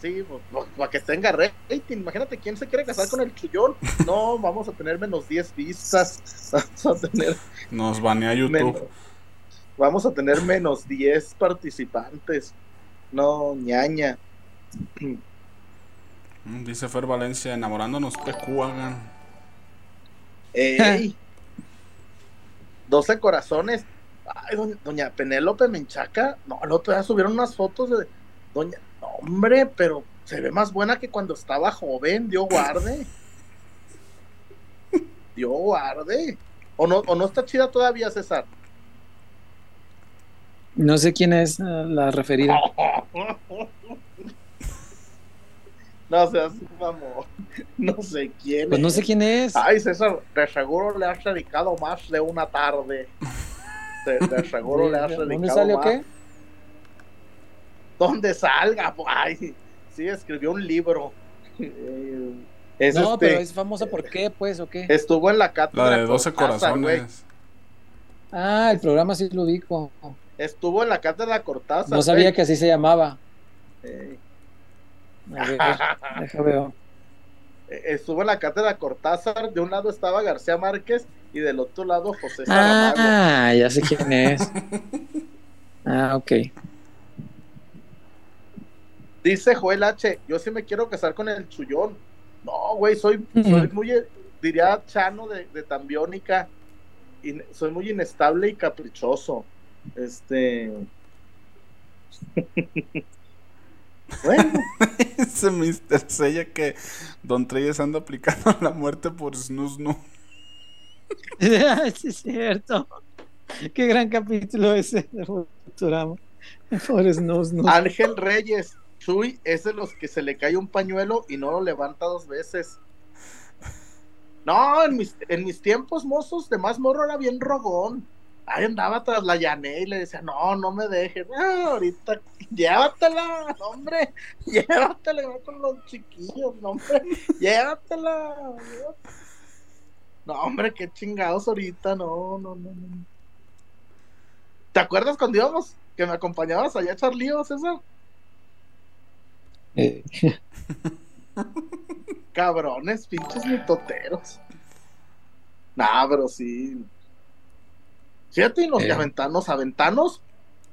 Sí, 0.00 0.22
pues, 0.28 0.42
para 0.76 0.90
que 0.90 1.00
tenga 1.00 1.32
rating. 1.32 1.96
Imagínate 1.98 2.36
quién 2.36 2.56
se 2.56 2.66
quiere 2.66 2.84
casar 2.84 3.08
con 3.08 3.20
el 3.20 3.34
chullón. 3.34 3.74
No, 4.06 4.38
vamos 4.38 4.68
a 4.68 4.72
tener 4.72 4.98
menos 4.98 5.26
10 5.28 5.54
vistas. 5.56 6.20
Vamos 6.52 7.04
a 7.04 7.08
tener, 7.08 7.36
Nos 7.70 8.00
banea 8.00 8.32
YouTube. 8.34 8.52
menos, 8.52 8.82
vamos 9.76 10.06
a 10.06 10.12
tener 10.12 10.40
menos 10.42 10.86
10 10.86 11.34
participantes. 11.34 12.54
No, 13.12 13.54
ñaña. 13.56 14.16
Mm, 15.00 16.64
Dice 16.64 16.88
Fer 16.88 17.06
Valencia, 17.06 17.54
enamorándonos 17.54 18.16
PQ 18.18 18.62
hagan. 18.62 19.02
Ey. 20.52 21.16
12 22.88 23.18
corazones. 23.18 23.84
Ay, 24.34 24.56
doña, 24.56 24.76
doña 24.84 25.10
Penélope 25.10 25.68
Menchaca. 25.68 26.38
No, 26.46 26.60
el 26.62 26.72
otro 26.72 26.92
día 26.92 27.02
subieron 27.02 27.32
unas 27.32 27.54
fotos 27.54 27.90
de 27.90 28.06
doña. 28.54 28.78
no, 29.00 29.06
hombre, 29.08 29.66
pero 29.66 30.04
se 30.24 30.40
ve 30.40 30.50
más 30.50 30.72
buena 30.72 30.98
que 30.98 31.08
cuando 31.08 31.34
estaba 31.34 31.70
joven. 31.70 32.28
Dio 32.28 32.44
guarde. 32.44 33.06
Dio 35.36 35.50
guarde. 35.50 36.36
¿O 36.76 36.86
no, 36.86 36.98
¿O 37.06 37.14
no 37.14 37.26
está 37.26 37.44
chida 37.44 37.70
todavía, 37.70 38.10
César? 38.10 38.44
No 40.74 40.98
sé 40.98 41.12
quién 41.12 41.32
es 41.32 41.58
eh, 41.58 41.62
la 41.64 42.10
referida. 42.10 42.58
No 46.08 46.30
seas 46.30 46.52
mamón. 46.78 47.24
No 47.76 48.00
sé 48.00 48.30
quién. 48.40 48.68
Pues 48.68 48.80
no 48.80 48.90
sé 48.90 49.02
quién 49.02 49.22
es. 49.22 49.56
Ay, 49.56 49.80
César, 49.80 50.20
de 50.34 50.46
seguro 50.46 50.96
le 50.96 51.04
has 51.04 51.22
dedicado 51.24 51.76
más 51.78 52.08
de 52.08 52.20
una 52.20 52.46
tarde. 52.46 53.08
De, 54.06 54.18
de 54.26 54.44
seguro 54.48 54.90
le 54.90 54.98
has 54.98 55.08
dedicado 55.10 55.28
¿Dónde 55.28 55.48
sale 55.50 55.74
o 55.74 55.78
más. 55.78 55.86
qué? 55.86 56.02
Donde 57.98 58.34
salga, 58.34 58.94
ay, 59.06 59.54
sí, 59.94 60.06
escribió 60.08 60.52
un 60.52 60.66
libro. 60.66 61.12
Es 62.78 62.94
No, 62.94 63.14
este, 63.14 63.26
pero 63.26 63.40
es 63.40 63.52
famosa 63.52 63.86
por 63.86 64.04
qué, 64.04 64.30
pues, 64.30 64.60
o 64.60 64.68
qué. 64.68 64.86
Estuvo 64.88 65.30
en 65.30 65.38
la 65.38 65.46
La 65.46 65.52
cátedra. 65.52 65.90
de 65.96 66.02
12 66.06 66.32
Cortázar, 66.34 66.72
güey. 66.78 66.96
corazones. 66.98 67.24
Ah, 68.32 68.70
el 68.72 68.80
programa 68.80 69.14
sí 69.14 69.28
lo 69.30 69.42
ubico. 69.44 69.90
Estuvo 70.36 70.82
en 70.82 70.90
la 70.90 71.00
cátedra 71.00 71.42
Cortázar. 71.42 71.90
No 71.96 72.02
sabía 72.02 72.32
que 72.32 72.42
así 72.42 72.54
se 72.56 72.66
llamaba. 72.66 73.16
Eh, 73.82 74.18
A 75.34 75.44
ver, 75.46 75.58
deja 76.20 76.42
veo. 76.42 76.72
Estuvo 77.68 78.20
en 78.20 78.28
la 78.28 78.38
cátedra 78.38 78.76
Cortázar. 78.78 79.52
De 79.52 79.60
un 79.60 79.70
lado 79.70 79.90
estaba 79.90 80.22
García 80.22 80.56
Márquez 80.56 81.06
y 81.32 81.40
del 81.40 81.58
otro 81.60 81.84
lado 81.84 82.12
José 82.20 82.46
Saramago. 82.46 82.94
Ah, 82.98 83.54
ya 83.54 83.68
sé 83.70 83.80
quién 83.82 84.12
es. 84.12 84.50
Ah, 85.88 86.16
ok. 86.16 86.32
Dice 89.22 89.54
Joel 89.54 89.82
H. 89.84 90.18
Yo 90.28 90.38
sí 90.40 90.50
me 90.50 90.64
quiero 90.64 90.88
casar 90.88 91.14
con 91.14 91.28
el 91.28 91.48
chullón. 91.48 91.96
No, 92.44 92.74
güey, 92.76 92.96
soy, 92.96 93.24
soy 93.34 93.68
muy, 93.72 93.92
eh, 93.92 94.04
diría 94.42 94.82
Chano 94.86 95.28
de, 95.28 95.46
de 95.52 95.62
Tambiónica. 95.62 96.48
in- 97.22 97.44
soy 97.52 97.70
muy 97.70 97.88
inestable 97.90 98.48
y 98.48 98.54
caprichoso. 98.54 99.44
Este. 99.94 100.72
bueno, 104.24 104.60
Dice 105.18 105.50
Mr. 105.50 106.10
Sella 106.10 106.44
que 106.44 106.74
Don 107.22 107.46
Treyes 107.48 107.80
anda 107.80 107.98
aplicando 107.98 108.56
la 108.60 108.70
muerte 108.70 109.10
por 109.10 109.36
snus 109.36 109.78
no. 109.78 109.98
sí, 111.94 112.08
es 112.08 112.16
cierto. 112.16 112.86
Qué 113.74 113.86
gran 113.86 114.08
capítulo 114.08 114.74
ese 114.74 115.08
de 115.12 115.24
Futurama. 115.24 116.16
Pobres 116.86 117.20
nos, 117.20 117.52
nos. 117.52 117.66
Ángel 117.66 118.16
Reyes. 118.16 118.76
Chuy 118.98 119.38
es 119.44 119.64
de 119.64 119.72
los 119.72 119.92
que 119.92 120.08
se 120.08 120.22
le 120.22 120.36
cae 120.36 120.56
un 120.56 120.66
pañuelo 120.66 121.26
y 121.28 121.36
no 121.36 121.52
lo 121.52 121.60
levanta 121.60 122.06
dos 122.06 122.26
veces. 122.26 122.78
No, 124.44 124.84
en 124.84 124.96
mis, 124.96 125.16
en 125.28 125.44
mis 125.44 125.60
tiempos 125.60 126.04
mozos 126.04 126.48
de 126.48 126.58
más 126.58 126.78
morro 126.78 127.04
era 127.04 127.16
bien 127.16 127.40
rogón. 127.40 128.06
Ahí 128.46 128.64
andaba 128.64 129.02
tras 129.02 129.24
la 129.24 129.34
llané 129.34 129.80
y 129.80 129.86
le 129.86 129.98
decía, 129.98 130.22
no, 130.22 130.54
no 130.54 130.70
me 130.70 130.86
dejes. 130.86 131.26
Ah, 131.36 131.70
ahorita, 131.72 132.20
llévatela, 132.48 133.56
hombre, 133.58 134.14
llévatela, 134.46 135.28
va 135.28 135.40
con 135.40 135.60
los 135.60 135.84
chiquillos, 135.86 136.54
no, 136.62 136.70
hombre, 136.70 137.02
llévatela. 137.40 138.36
No, 140.24 140.34
hombre, 140.34 140.72
qué 140.72 140.88
chingados 140.92 141.48
ahorita, 141.48 141.96
no, 141.96 142.38
no, 142.38 142.54
no, 142.54 142.70
no. 142.70 143.04
¿Te 144.72 144.80
acuerdas 144.80 145.16
cuando 145.16 145.38
íbamos, 145.38 145.74
que 145.96 146.06
me 146.06 146.12
acompañabas 146.12 146.76
allá 146.76 146.92
a 146.92 146.94
echar 146.94 147.12
César? 147.44 147.80
Eh, 149.74 150.04
Cabrones, 152.32 153.08
pinches 153.08 153.44
mitoteros. 153.44 154.38
Nah, 155.74 156.06
pero 156.08 156.28
sí. 156.28 156.86
Fíjate, 158.36 158.64
y 158.64 158.68
nos 158.68 158.82
Eh. 158.82 158.92
aventanos, 158.92 159.48
aventanos, 159.48 160.20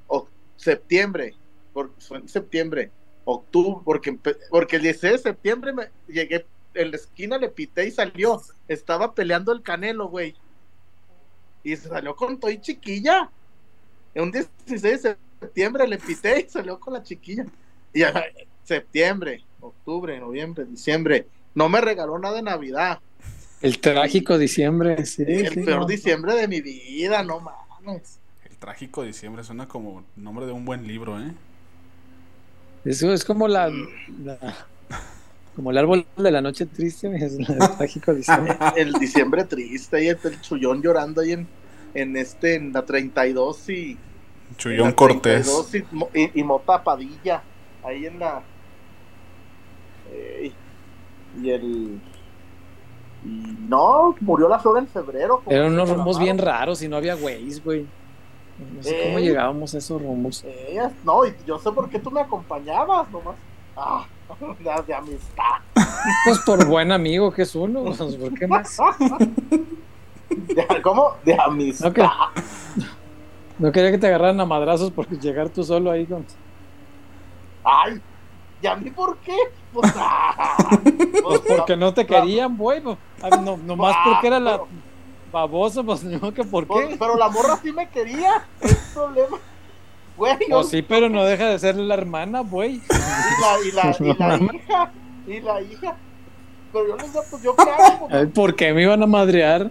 o 0.07 0.27
septiembre, 0.57 1.33
por, 1.71 1.91
fue 1.97 2.17
en 2.17 2.27
septiembre, 2.27 2.91
octubre, 3.23 3.81
porque, 3.85 4.19
porque 4.49 4.75
el 4.75 4.81
16 4.81 5.13
de 5.13 5.19
septiembre 5.19 5.71
me 5.71 5.89
llegué 6.09 6.45
en 6.73 6.91
la 6.91 6.97
esquina 6.97 7.37
le 7.37 7.47
pité 7.47 7.87
y 7.87 7.91
salió. 7.91 8.41
Estaba 8.67 9.13
peleando 9.13 9.53
el 9.53 9.61
canelo, 9.61 10.09
güey. 10.09 10.35
Y 11.63 11.77
se 11.77 11.87
salió 11.87 12.17
con 12.17 12.37
todo 12.37 12.51
y 12.51 12.59
chiquilla. 12.59 13.29
En 14.13 14.23
un 14.23 14.31
16 14.31 14.81
de 14.81 15.17
septiembre 15.39 15.87
le 15.87 15.97
pité 15.99 16.41
y 16.41 16.49
salió 16.49 16.77
con 16.79 16.93
la 16.93 17.03
chiquilla. 17.03 17.45
Y 17.93 17.99
ya, 17.99 18.25
septiembre, 18.63 19.45
octubre, 19.61 20.19
noviembre, 20.19 20.65
diciembre. 20.65 21.27
No 21.55 21.69
me 21.69 21.79
regaló 21.79 22.19
nada 22.19 22.35
de 22.35 22.41
Navidad. 22.41 22.99
El 23.63 23.79
trágico 23.79 24.37
diciembre, 24.37 25.05
sí. 25.07 25.23
el 25.27 25.49
sí, 25.49 25.63
peor 25.63 25.79
no. 25.81 25.85
diciembre 25.87 26.35
de 26.35 26.47
mi 26.47 26.61
vida, 26.61 27.23
no 27.23 27.39
mames. 27.39 28.19
El 28.49 28.57
trágico 28.57 29.03
diciembre 29.03 29.43
suena 29.43 29.67
como 29.67 30.03
nombre 30.15 30.45
de 30.45 30.51
un 30.51 30.65
buen 30.65 30.85
libro, 30.87 31.19
¿eh? 31.19 31.33
Eso 32.85 33.13
es 33.13 33.23
como 33.25 33.47
la, 33.47 33.69
la- 34.23 34.67
como 35.55 35.71
el 35.71 35.77
árbol 35.77 36.05
de 36.17 36.31
la 36.31 36.41
noche 36.41 36.65
triste, 36.65 37.15
es 37.15 37.33
el 37.39 37.47
trágico 37.77 38.13
diciembre. 38.13 38.57
El 38.75 38.93
diciembre 38.93 39.45
triste, 39.45 39.97
ahí 39.97 40.07
está 40.09 40.27
el 40.29 40.41
chullón 40.41 40.81
llorando 40.81 41.21
ahí 41.21 41.31
en, 41.33 41.47
en 41.93 42.17
este, 42.17 42.55
en 42.55 42.73
la 42.73 42.85
32 42.85 43.69
y. 43.69 43.97
Chullón 44.57 44.91
Cortés. 44.93 45.45
32 45.47 45.75
Y, 46.13 46.19
y, 46.21 46.39
y 46.41 46.43
Mota 46.43 46.83
Padilla, 46.83 47.43
ahí 47.83 48.05
en 48.07 48.19
la. 48.19 48.43
Y 51.41 51.49
el. 51.49 52.01
Y 53.25 53.55
no, 53.69 54.15
murió 54.21 54.49
la 54.49 54.59
flor 54.59 54.77
en 54.79 54.87
febrero. 54.87 55.41
Eran 55.47 55.73
unos 55.73 55.89
rumbos 55.89 56.19
bien 56.19 56.37
raros 56.37 56.81
y 56.81 56.87
no 56.87 56.97
había 56.97 57.15
güeyes, 57.15 57.63
güey. 57.63 57.85
No 58.75 58.83
sé 58.83 59.01
cómo 59.05 59.19
Ey. 59.19 59.25
llegábamos 59.25 59.73
a 59.73 59.77
esos 59.77 60.01
rumbos. 60.01 60.43
Ellas, 60.43 60.91
no, 61.03 61.25
y 61.25 61.33
yo 61.45 61.57
sé 61.59 61.71
por 61.71 61.89
qué 61.89 61.99
tú 61.99 62.11
me 62.11 62.21
acompañabas, 62.21 63.09
nomás. 63.11 63.35
Ah, 63.75 64.05
de, 64.87 64.93
amistad. 64.93 65.43
Pues 66.25 66.39
por 66.45 66.65
buen 66.67 66.91
amigo 66.91 67.31
que 67.31 67.43
es 67.43 67.55
uno, 67.55 67.83
pues, 67.83 68.15
¿por 68.15 68.33
qué 68.33 68.47
más? 68.47 68.77
De- 70.29 70.81
¿Cómo? 70.81 71.13
De 71.23 71.35
amistad. 71.39 71.93
No 73.59 73.71
quería 73.71 73.91
que 73.91 73.97
te 73.97 74.07
agarraran 74.07 74.39
a 74.39 74.45
madrazos 74.45 74.91
por 74.91 75.07
llegar 75.07 75.49
tú 75.49 75.63
solo 75.63 75.91
ahí 75.91 76.05
con... 76.05 76.25
Ay, 77.63 78.01
¿y 78.63 78.67
a 78.67 78.75
mí 78.75 78.89
por 78.91 79.17
qué? 79.17 79.35
Pues, 79.73 79.91
ah, 79.97 80.79
Pues 81.23 81.41
porque 81.41 81.75
no 81.75 81.93
te 81.93 82.05
querían, 82.05 82.55
güey. 82.57 82.81
pues, 82.81 82.97
No, 83.41 83.57
nomás 83.57 83.95
Ah, 83.97 84.03
porque 84.05 84.27
era 84.27 84.39
la 84.39 84.51
pero- 84.53 84.67
babosa, 85.31 85.83
pues 85.83 86.03
no 86.03 86.33
que 86.33 86.43
por 86.43 86.65
Pues, 86.67 86.87
qué. 86.89 86.95
pero 86.97 87.17
la 87.17 87.27
morra 87.29 87.57
sí 87.61 87.71
me 87.71 87.89
quería. 87.89 88.45
Es 88.61 88.75
problema. 88.93 89.37
Güey, 90.15 90.37
yo- 90.47 90.57
Pues 90.57 90.69
sí, 90.69 90.81
pero 90.83 91.09
no 91.09 91.23
deja 91.25 91.45
de 91.49 91.59
ser 91.59 91.75
la 91.75 91.95
hermana, 91.95 92.41
güey. 92.41 92.75
y 92.75 92.81
la, 93.41 93.57
y 93.65 93.71
la, 93.71 93.97
y 93.99 94.13
la 94.17 94.37
No, 94.37 94.53
hija. 94.53 94.91
Y 95.27 95.39
la 95.41 95.61
hija. 95.61 95.95
Pero 96.71 96.87
yo 96.87 96.95
les 96.97 97.07
digo, 97.11 97.23
pues 97.29 97.43
yo 97.43 97.55
qué 97.55 97.69
hago, 97.69 98.07
pues, 98.09 98.27
¿Por 98.33 98.55
qué 98.55 98.73
me 98.73 98.83
iban 98.83 99.01
a 99.03 99.07
madrear? 99.07 99.69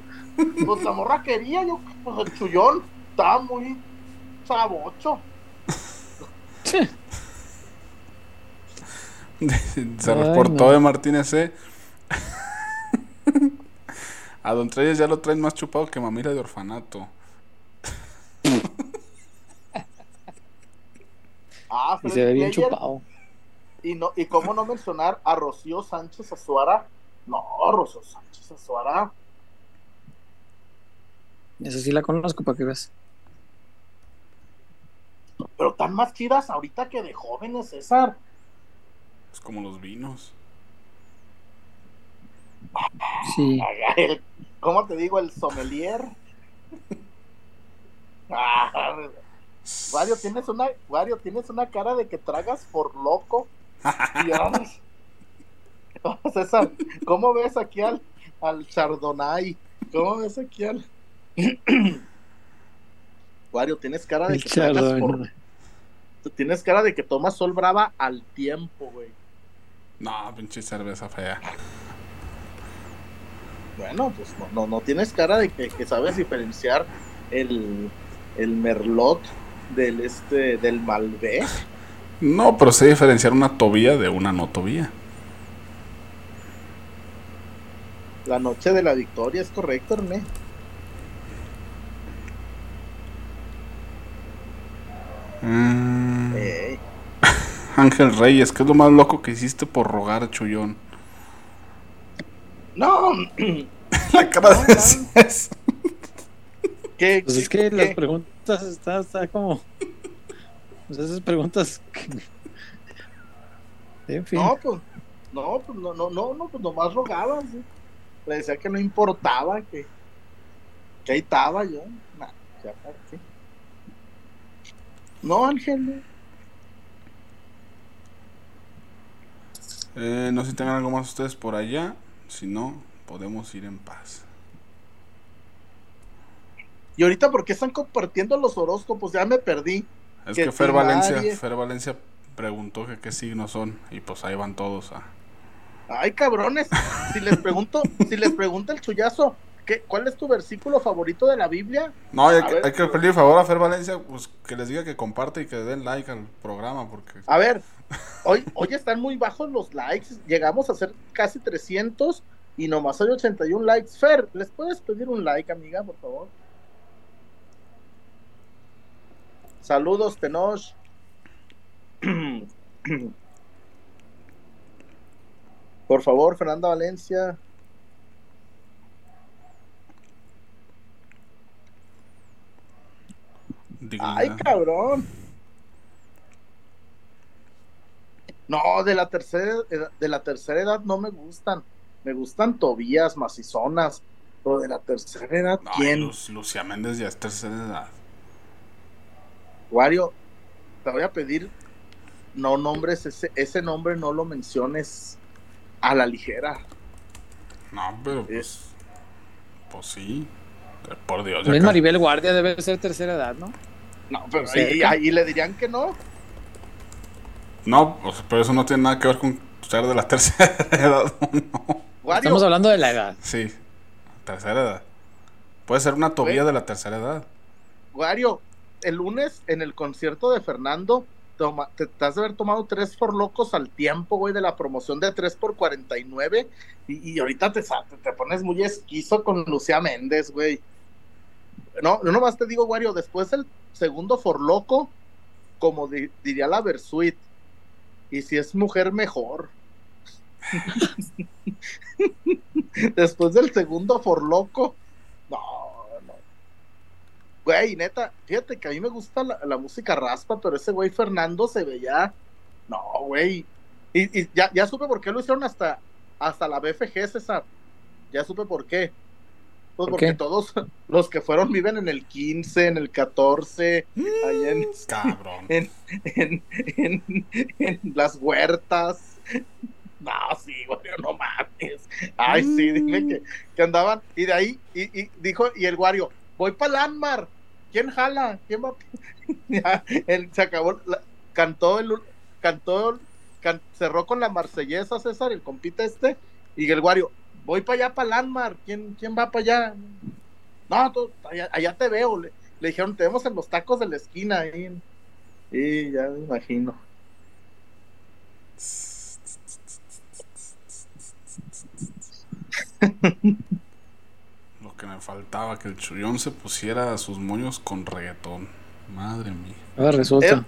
pues 0.66 0.82
la 0.82 0.93
morra 0.93 1.23
quería, 1.23 1.62
yo, 1.64 1.78
pues 2.05 2.19
el 2.27 2.39
chullón 2.39 2.82
estaba 3.10 3.40
muy 3.40 3.77
sabocho. 4.47 5.19
Se 9.98 10.12
Ay, 10.12 10.14
reportó 10.14 10.48
no. 10.48 10.73
de 10.73 10.78
Martínez 10.78 11.28
C. 11.28 11.52
A 14.44 14.55
Don 14.55 14.70
Treyes 14.70 14.98
ya 14.98 15.06
lo 15.09 15.19
traen 15.20 15.40
más 15.40 15.55
chupado 15.55 15.86
que 15.86 16.01
mamila 16.01 16.31
de 16.32 16.40
orfanato. 16.40 17.09
Ah, 21.70 21.98
Y 22.02 22.10
se 22.10 22.24
ve 22.24 22.32
bien 22.35 22.51
chupado. 22.51 23.01
Y, 23.82 23.94
no, 23.97 24.12
y 24.16 24.27
cómo 24.27 24.55
no 24.55 24.64
mencionar 24.64 25.20
a 25.24 25.35
Rocío 25.35 25.82
Sánchez 25.82 26.32
Azuara. 26.32 26.86
No, 27.27 27.43
Rocío 27.73 28.02
Sánchez 28.02 28.52
Azuara. 28.52 29.12
Esa 31.60 31.78
sí 31.78 31.93
la 31.93 32.02
conozco 32.02 32.44
para 32.44 32.56
que 32.59 32.64
veas. 32.64 32.90
Pero 35.56 35.74
tan 35.74 35.94
más 35.94 36.12
chidas 36.14 36.51
ahorita 36.51 36.89
que 36.89 37.02
de 37.02 37.12
jóvenes, 37.12 37.70
César. 37.70 38.16
Es 39.32 39.40
como 39.40 39.60
los 39.60 39.80
vinos. 39.80 40.32
Sí. 43.34 43.60
El- 43.96 44.20
¿Cómo 44.60 44.86
te 44.86 44.96
digo? 44.96 45.18
El 45.18 45.30
sommelier. 45.30 46.04
Ah, 48.34 48.96
Wario, 49.92 50.16
tienes 50.16 50.48
una, 50.48 50.68
Wario, 50.88 51.18
tienes 51.18 51.50
una 51.50 51.66
cara 51.66 51.94
de 51.94 52.09
que 52.09 52.16
tragas 52.16 52.66
por 52.72 52.94
loco. 52.96 53.46
Dios. 54.24 54.80
César, 56.32 56.70
¿cómo 57.04 57.34
ves 57.34 57.59
aquí 57.59 57.82
al, 57.82 58.00
al 58.40 58.66
Chardonnay? 58.66 59.54
¿Cómo 59.92 60.16
ves 60.18 60.38
aquí 60.38 60.64
al... 60.64 60.82
Wario, 63.52 63.76
tienes 63.76 64.06
cara 64.06 64.28
de 64.28 64.38
que 64.38 64.48
tragas 64.48 64.94
por... 64.98 65.28
Tienes 66.34 66.62
cara 66.62 66.82
de 66.82 66.94
que 66.94 67.02
tomas 67.02 67.36
sol 67.36 67.52
brava 67.52 67.92
al 67.98 68.22
tiempo, 68.34 68.86
güey. 68.92 69.09
No, 70.06 70.34
pinche 70.36 70.60
cerveza 70.62 71.08
fea. 71.08 71.40
Bueno, 73.76 74.12
pues 74.16 74.34
no, 74.38 74.48
no, 74.52 74.66
no 74.66 74.80
tienes 74.82 75.12
cara 75.12 75.38
de 75.38 75.48
que, 75.50 75.70
que 75.70 75.86
sabes 75.86 76.16
diferenciar 76.16 76.86
el, 77.30 77.90
el 78.36 78.56
merlot 78.56 79.20
del 79.68 80.00
este 80.00 80.58
del 80.58 80.80
malbec. 80.80 81.48
No, 82.20 82.56
pero 82.58 82.72
sé 82.72 82.86
diferenciar 82.86 83.32
una 83.32 83.58
tobía 83.58 83.96
de 83.96 84.08
una 84.08 84.32
no 84.32 84.48
tobía. 84.48 84.92
La 88.24 88.40
noche 88.40 88.72
de 88.72 88.82
la 88.82 88.94
victoria, 88.94 89.42
es 89.42 89.50
correcto, 89.50 89.96
René. 89.96 90.22
Mm, 95.42 96.34
Ey, 96.34 96.78
Ángel 97.76 98.16
Reyes, 98.16 98.52
¿qué 98.52 98.62
es 98.62 98.68
lo 98.68 98.74
más 98.74 98.90
loco 98.92 99.20
que 99.22 99.32
hiciste 99.32 99.66
por 99.66 99.90
rogar, 99.90 100.30
Chullón? 100.30 100.76
No, 102.74 103.12
La 104.12 104.28
cara 104.30 104.50
No, 104.50 104.66
de 104.66 104.74
no. 104.74 105.00
Cés. 105.14 105.50
que, 106.96 107.24
Pues 107.24 107.36
es 107.36 107.48
que 107.48 107.70
las 107.70 107.90
preguntas 107.90 108.62
está, 108.62 109.00
está 109.00 109.28
como. 109.28 109.66
Pues 110.86 110.98
esas 110.98 111.20
preguntas. 111.20 111.82
En 114.06 114.24
fin. 114.26 114.40
no, 114.40 114.58
pues, 114.62 114.82
no, 115.30 115.62
pues 115.66 115.78
no, 115.78 115.94
no, 115.94 116.10
no, 116.10 116.34
no, 116.34 116.48
pues 116.50 116.62
nomás 116.62 116.94
rogaba, 116.94 117.46
sí. 117.46 117.66
Le 118.26 118.36
decía 118.36 118.58
que 118.58 118.70
no 118.70 118.78
importaba, 118.80 119.62
que, 119.66 119.92
que 121.04 121.12
ahí 121.12 121.18
estaba 121.20 121.64
yo. 121.64 121.84
Nah, 122.12 122.32
ya, 122.62 122.74
¿para 122.82 122.98
qué? 123.10 123.22
No, 125.22 125.46
Ángel, 125.46 126.04
Eh, 129.97 130.31
no 130.32 130.44
sé 130.44 130.51
si 130.51 130.56
tengan 130.56 130.77
algo 130.77 130.90
más 130.90 131.09
ustedes 131.09 131.35
por 131.36 131.55
allá. 131.55 131.94
Si 132.28 132.47
no, 132.47 132.74
podemos 133.06 133.55
ir 133.55 133.64
en 133.64 133.78
paz. 133.78 134.24
Y 136.97 137.02
ahorita, 137.02 137.31
¿por 137.31 137.44
qué 137.44 137.52
están 137.55 137.70
compartiendo 137.70 138.36
los 138.36 138.56
horóscopos? 138.59 139.12
Ya 139.12 139.24
me 139.24 139.39
perdí. 139.39 139.85
Es 140.27 140.36
Que 140.36 140.44
que 140.44 140.52
Fer 140.52 140.73
Valencia, 140.73 141.16
nadie- 141.16 141.36
Fer 141.36 141.55
Valencia 141.56 141.97
preguntó 142.36 142.86
que 142.86 142.98
qué 142.98 143.12
signos 143.12 143.51
son. 143.51 143.78
Y 143.90 144.01
pues 144.01 144.24
ahí 144.24 144.35
van 144.35 144.55
todos 144.55 144.93
a. 144.93 145.02
Ay, 145.89 146.12
cabrones. 146.12 146.69
Si 147.12 147.20
les 147.20 147.36
pregunto, 147.39 147.82
si 148.09 148.16
les 148.16 148.31
pregunta 148.32 148.73
el 148.73 148.81
chullazo, 148.81 149.35
¿qué, 149.66 149.81
¿cuál 149.81 150.06
es 150.06 150.16
tu 150.16 150.28
versículo 150.28 150.81
favorito 150.81 151.27
de 151.27 151.36
la 151.36 151.48
Biblia? 151.48 151.93
No, 152.12 152.28
hay, 152.28 152.43
que- 152.44 152.55
ver, 152.55 152.66
hay 152.66 152.73
que 152.73 152.86
pedirle 152.86 153.12
favor 153.14 153.39
a 153.39 153.44
Fer 153.44 153.59
Valencia, 153.59 153.98
pues 153.98 154.28
que 154.47 154.55
les 154.56 154.69
diga 154.69 154.85
que 154.85 154.94
comparte 154.97 155.43
y 155.43 155.47
que 155.47 155.56
den 155.56 155.85
like 155.85 156.10
al 156.10 156.27
programa, 156.43 156.89
porque 156.89 157.20
A 157.27 157.39
ver, 157.39 157.62
hoy, 158.24 158.44
hoy 158.55 158.69
están 158.70 159.01
muy 159.01 159.16
bajos 159.16 159.51
los 159.51 159.73
likes. 159.74 160.16
Llegamos 160.27 160.70
a 160.70 160.74
ser 160.74 160.93
casi 161.12 161.39
300 161.39 162.23
y 162.56 162.69
nomás 162.69 163.01
hay 163.01 163.09
81 163.09 163.64
likes. 163.64 163.90
Fer, 163.98 164.28
¿les 164.32 164.51
puedes 164.51 164.81
pedir 164.81 165.09
un 165.09 165.24
like, 165.24 165.51
amiga, 165.51 165.82
por 165.82 165.97
favor? 165.97 166.28
Saludos, 169.60 170.16
Tenoch. 170.16 170.60
Por 175.86 176.02
favor, 176.02 176.36
Fernanda 176.36 176.69
Valencia. 176.69 177.39
dignidad. 183.78 184.16
Ay, 184.16 184.31
cabrón. 184.43 185.06
No, 188.52 188.84
de 188.84 188.94
la 188.94 189.08
tercera 189.08 189.54
edad, 189.70 189.90
de 189.98 190.08
la 190.08 190.22
tercera 190.22 190.60
edad 190.60 190.80
no 190.80 190.98
me 190.98 191.10
gustan. 191.10 191.62
Me 192.04 192.12
gustan 192.12 192.58
Tobías, 192.58 193.16
macizonas. 193.16 194.02
Pero 194.44 194.58
de 194.58 194.68
la 194.68 194.78
tercera 194.80 195.38
edad, 195.38 195.60
No, 195.62 195.70
¿quién? 195.76 196.00
Lu- 196.00 196.12
Lucia 196.30 196.64
Méndez 196.64 196.98
ya 196.98 197.06
es 197.08 197.16
tercera 197.16 197.54
edad. 197.54 197.86
Wario, 199.70 200.12
te 200.84 200.90
voy 200.90 201.02
a 201.02 201.12
pedir, 201.12 201.48
no 202.34 202.56
nombres 202.56 203.06
ese, 203.06 203.30
ese 203.36 203.62
nombre, 203.62 203.96
no 203.96 204.12
lo 204.12 204.24
menciones 204.24 205.16
a 205.80 205.94
la 205.94 206.06
ligera. 206.06 206.58
No, 207.70 207.98
pero 208.04 208.26
pues. 208.26 208.66
Pues 209.70 209.86
sí. 209.86 210.26
Eh, 210.90 210.94
Por 211.06 211.24
Dios. 211.24 211.46
ca- 211.48 211.60
Maribel 211.64 211.96
Guardia 211.98 212.32
debe 212.32 212.60
ser 212.60 212.78
tercera 212.78 213.14
edad, 213.14 213.34
¿no? 213.36 213.52
No, 214.10 214.26
pero 214.30 214.44
ahí, 214.54 214.82
ahí 214.82 215.10
le 215.10 215.24
dirían 215.24 215.54
que 215.54 215.68
no. 215.68 215.94
No, 217.64 217.98
pero 218.28 218.43
eso 218.43 218.52
no 218.52 218.64
tiene 218.66 218.82
nada 218.82 218.98
que 218.98 219.09
ver 219.09 219.18
con 219.18 219.39
ser 219.68 219.86
de 219.86 219.94
la 219.94 220.02
tercera 220.09 220.56
edad. 220.72 221.12
no. 221.32 221.82
Wario, 222.02 222.18
Estamos 222.18 222.43
hablando 222.43 222.68
de 222.68 222.78
la 222.78 222.90
edad. 222.90 223.16
Sí, 223.22 223.52
tercera 224.24 224.60
edad. 224.60 224.82
Puede 225.66 225.80
ser 225.80 225.94
una 225.94 226.10
tobilla 226.14 226.43
Güey. 226.43 226.47
de 226.47 226.52
la 226.60 226.66
tercera 226.66 226.97
edad. 226.97 227.24
Wario, 227.94 228.40
el 228.82 228.97
lunes 228.97 229.43
en 229.47 229.62
el 229.62 229.74
concierto 229.74 230.32
de 230.32 230.40
Fernando, 230.40 231.05
toma- 231.39 231.68
te, 231.76 231.86
te 231.86 232.05
has 232.05 232.16
de 232.16 232.22
haber 232.22 232.34
tomado 232.36 232.64
tres 232.64 232.97
por 232.97 233.14
locos 233.14 233.55
al 233.55 233.68
tiempo, 233.70 234.16
güey, 234.16 234.34
de 234.34 234.40
la 234.40 234.56
promoción 234.56 234.98
de 234.98 235.12
3 235.12 235.36
por 235.36 235.55
49 235.55 236.48
y, 236.89 237.12
y 237.12 237.18
ahorita 237.20 237.52
te, 237.52 237.62
te, 237.62 237.68
te 238.02 238.12
pones 238.14 238.43
muy 238.43 238.62
esquizo 238.64 239.22
con 239.22 239.44
Lucía 239.44 239.80
Méndez, 239.80 240.30
güey. 240.32 240.60
No, 241.82 242.01
no 242.02 242.10
nomás 242.12 242.36
te 242.36 242.47
digo, 242.47 242.64
Wario, 242.64 242.93
después 242.93 243.30
del 243.30 243.47
segundo 243.72 244.18
for 244.18 244.40
loco, 244.40 244.90
como 245.59 245.86
di- 245.86 246.10
diría 246.24 246.48
la 246.48 246.60
Versuit, 246.60 247.14
y 248.12 248.22
si 248.22 248.36
es 248.36 248.55
mujer, 248.55 248.93
mejor. 248.93 249.48
después 252.94 253.32
del 253.32 253.52
segundo 253.52 254.01
for 254.01 254.22
loco, 254.22 254.76
no, 255.30 255.39
no. 256.06 256.14
Güey, 257.43 257.74
neta, 257.74 258.12
fíjate 258.26 258.59
que 258.59 258.68
a 258.68 258.70
mí 258.70 258.80
me 258.80 258.90
gusta 258.90 259.24
la, 259.24 259.56
música 259.56 259.97
raspa, 259.97 260.39
pero 260.39 260.56
ese 260.56 260.72
güey 260.72 260.90
Fernando 260.90 261.48
se 261.48 261.64
veía. 261.64 262.12
No, 262.68 262.82
güey. 263.06 263.47
Y, 263.94 264.20
y 264.20 264.28
ya, 264.34 264.51
ya 264.52 264.66
supe 264.66 264.86
por 264.86 265.01
qué 265.01 265.10
lo 265.10 265.20
hicieron 265.20 265.43
hasta, 265.43 265.78
hasta 266.18 266.47
la 266.47 266.60
BFG, 266.60 267.09
César. 267.09 267.44
Ya 268.12 268.24
supe 268.24 268.44
por 268.44 268.66
qué. 268.66 268.93
Pues 269.76 269.88
¿Por 269.88 269.90
porque 269.90 270.12
qué? 270.12 270.14
todos 270.14 270.52
los 270.86 271.08
que 271.10 271.20
fueron 271.20 271.50
viven 271.52 271.76
en 271.78 271.88
el 271.88 272.06
15, 272.06 272.66
en 272.66 272.76
el 272.76 272.90
14, 272.90 273.88
ahí 274.20 274.44
en, 274.44 274.70
Cabrón. 274.86 275.46
en, 275.48 275.72
en, 276.04 276.46
en- 276.76 277.28
en 277.58 277.80
las 277.94 278.16
huertas. 278.20 279.20
No, 279.98 280.12
sí, 280.42 280.52
güey, 280.66 280.80
no 281.00 281.16
mames. 281.16 281.88
Ay, 282.16 282.42
sí, 282.44 282.72
dime 282.72 283.06
que, 283.06 283.22
que 283.54 283.62
andaban. 283.62 284.02
Y 284.16 284.26
de 284.26 284.32
ahí, 284.32 284.64
y, 284.72 285.00
y 285.02 285.12
dijo, 285.16 285.46
y 285.54 285.66
el 285.66 285.76
Wario, 285.76 286.16
voy 286.36 286.52
para 286.52 286.72
Landmar. 286.72 287.30
¿Quién 287.70 287.88
jala? 287.90 288.42
¿Quién 288.46 288.62
va? 288.64 288.76
ya, 289.48 289.84
él 290.06 290.30
se 290.32 290.42
acabó, 290.42 290.82
la- 290.86 291.06
cantó 291.32 291.78
el, 291.80 291.90
cantó, 292.40 293.00
can- 293.40 293.64
cerró 293.72 294.06
con 294.06 294.20
la 294.20 294.28
marsellesa, 294.28 294.98
César, 295.00 295.32
el 295.32 295.42
compita 295.42 295.84
este, 295.84 296.20
y 296.54 296.70
el 296.70 296.80
Wario, 296.80 297.14
voy 297.44 297.60
para 297.62 297.86
allá, 297.86 297.94
para 297.94 298.09
Landmar. 298.09 298.56
¿Quién, 298.64 298.97
¿Quién 298.98 299.16
va 299.16 299.31
para 299.31 299.43
allá? 299.43 299.74
No, 300.69 300.93
tú- 300.93 301.10
allá, 301.31 301.48
allá 301.52 301.77
te 301.77 301.89
veo. 301.89 302.19
Le, 302.19 302.32
le 302.60 302.69
dijeron, 302.69 302.97
te 302.97 303.05
vemos 303.05 303.24
en 303.27 303.35
los 303.35 303.48
tacos 303.48 303.81
de 303.81 303.89
la 303.89 303.97
esquina. 303.97 304.40
Ahí. 304.40 304.64
en- 304.66 304.82
Sí, 305.51 305.90
ya 305.93 306.09
me 306.09 306.20
imagino. 306.20 306.74
Lo 314.62 314.77
que 314.77 314.86
me 314.86 315.01
faltaba, 315.01 315.59
que 315.59 315.69
el 315.69 315.77
chullón 315.77 316.19
se 316.19 316.31
pusiera 316.31 316.97
sus 316.98 317.19
moños 317.19 317.59
con 317.59 317.86
reggaetón. 317.86 318.48
Madre 318.94 319.31
mía. 319.31 319.55
Ahora 319.77 319.93
resulta. 319.93 320.27
Eh, 320.36 320.43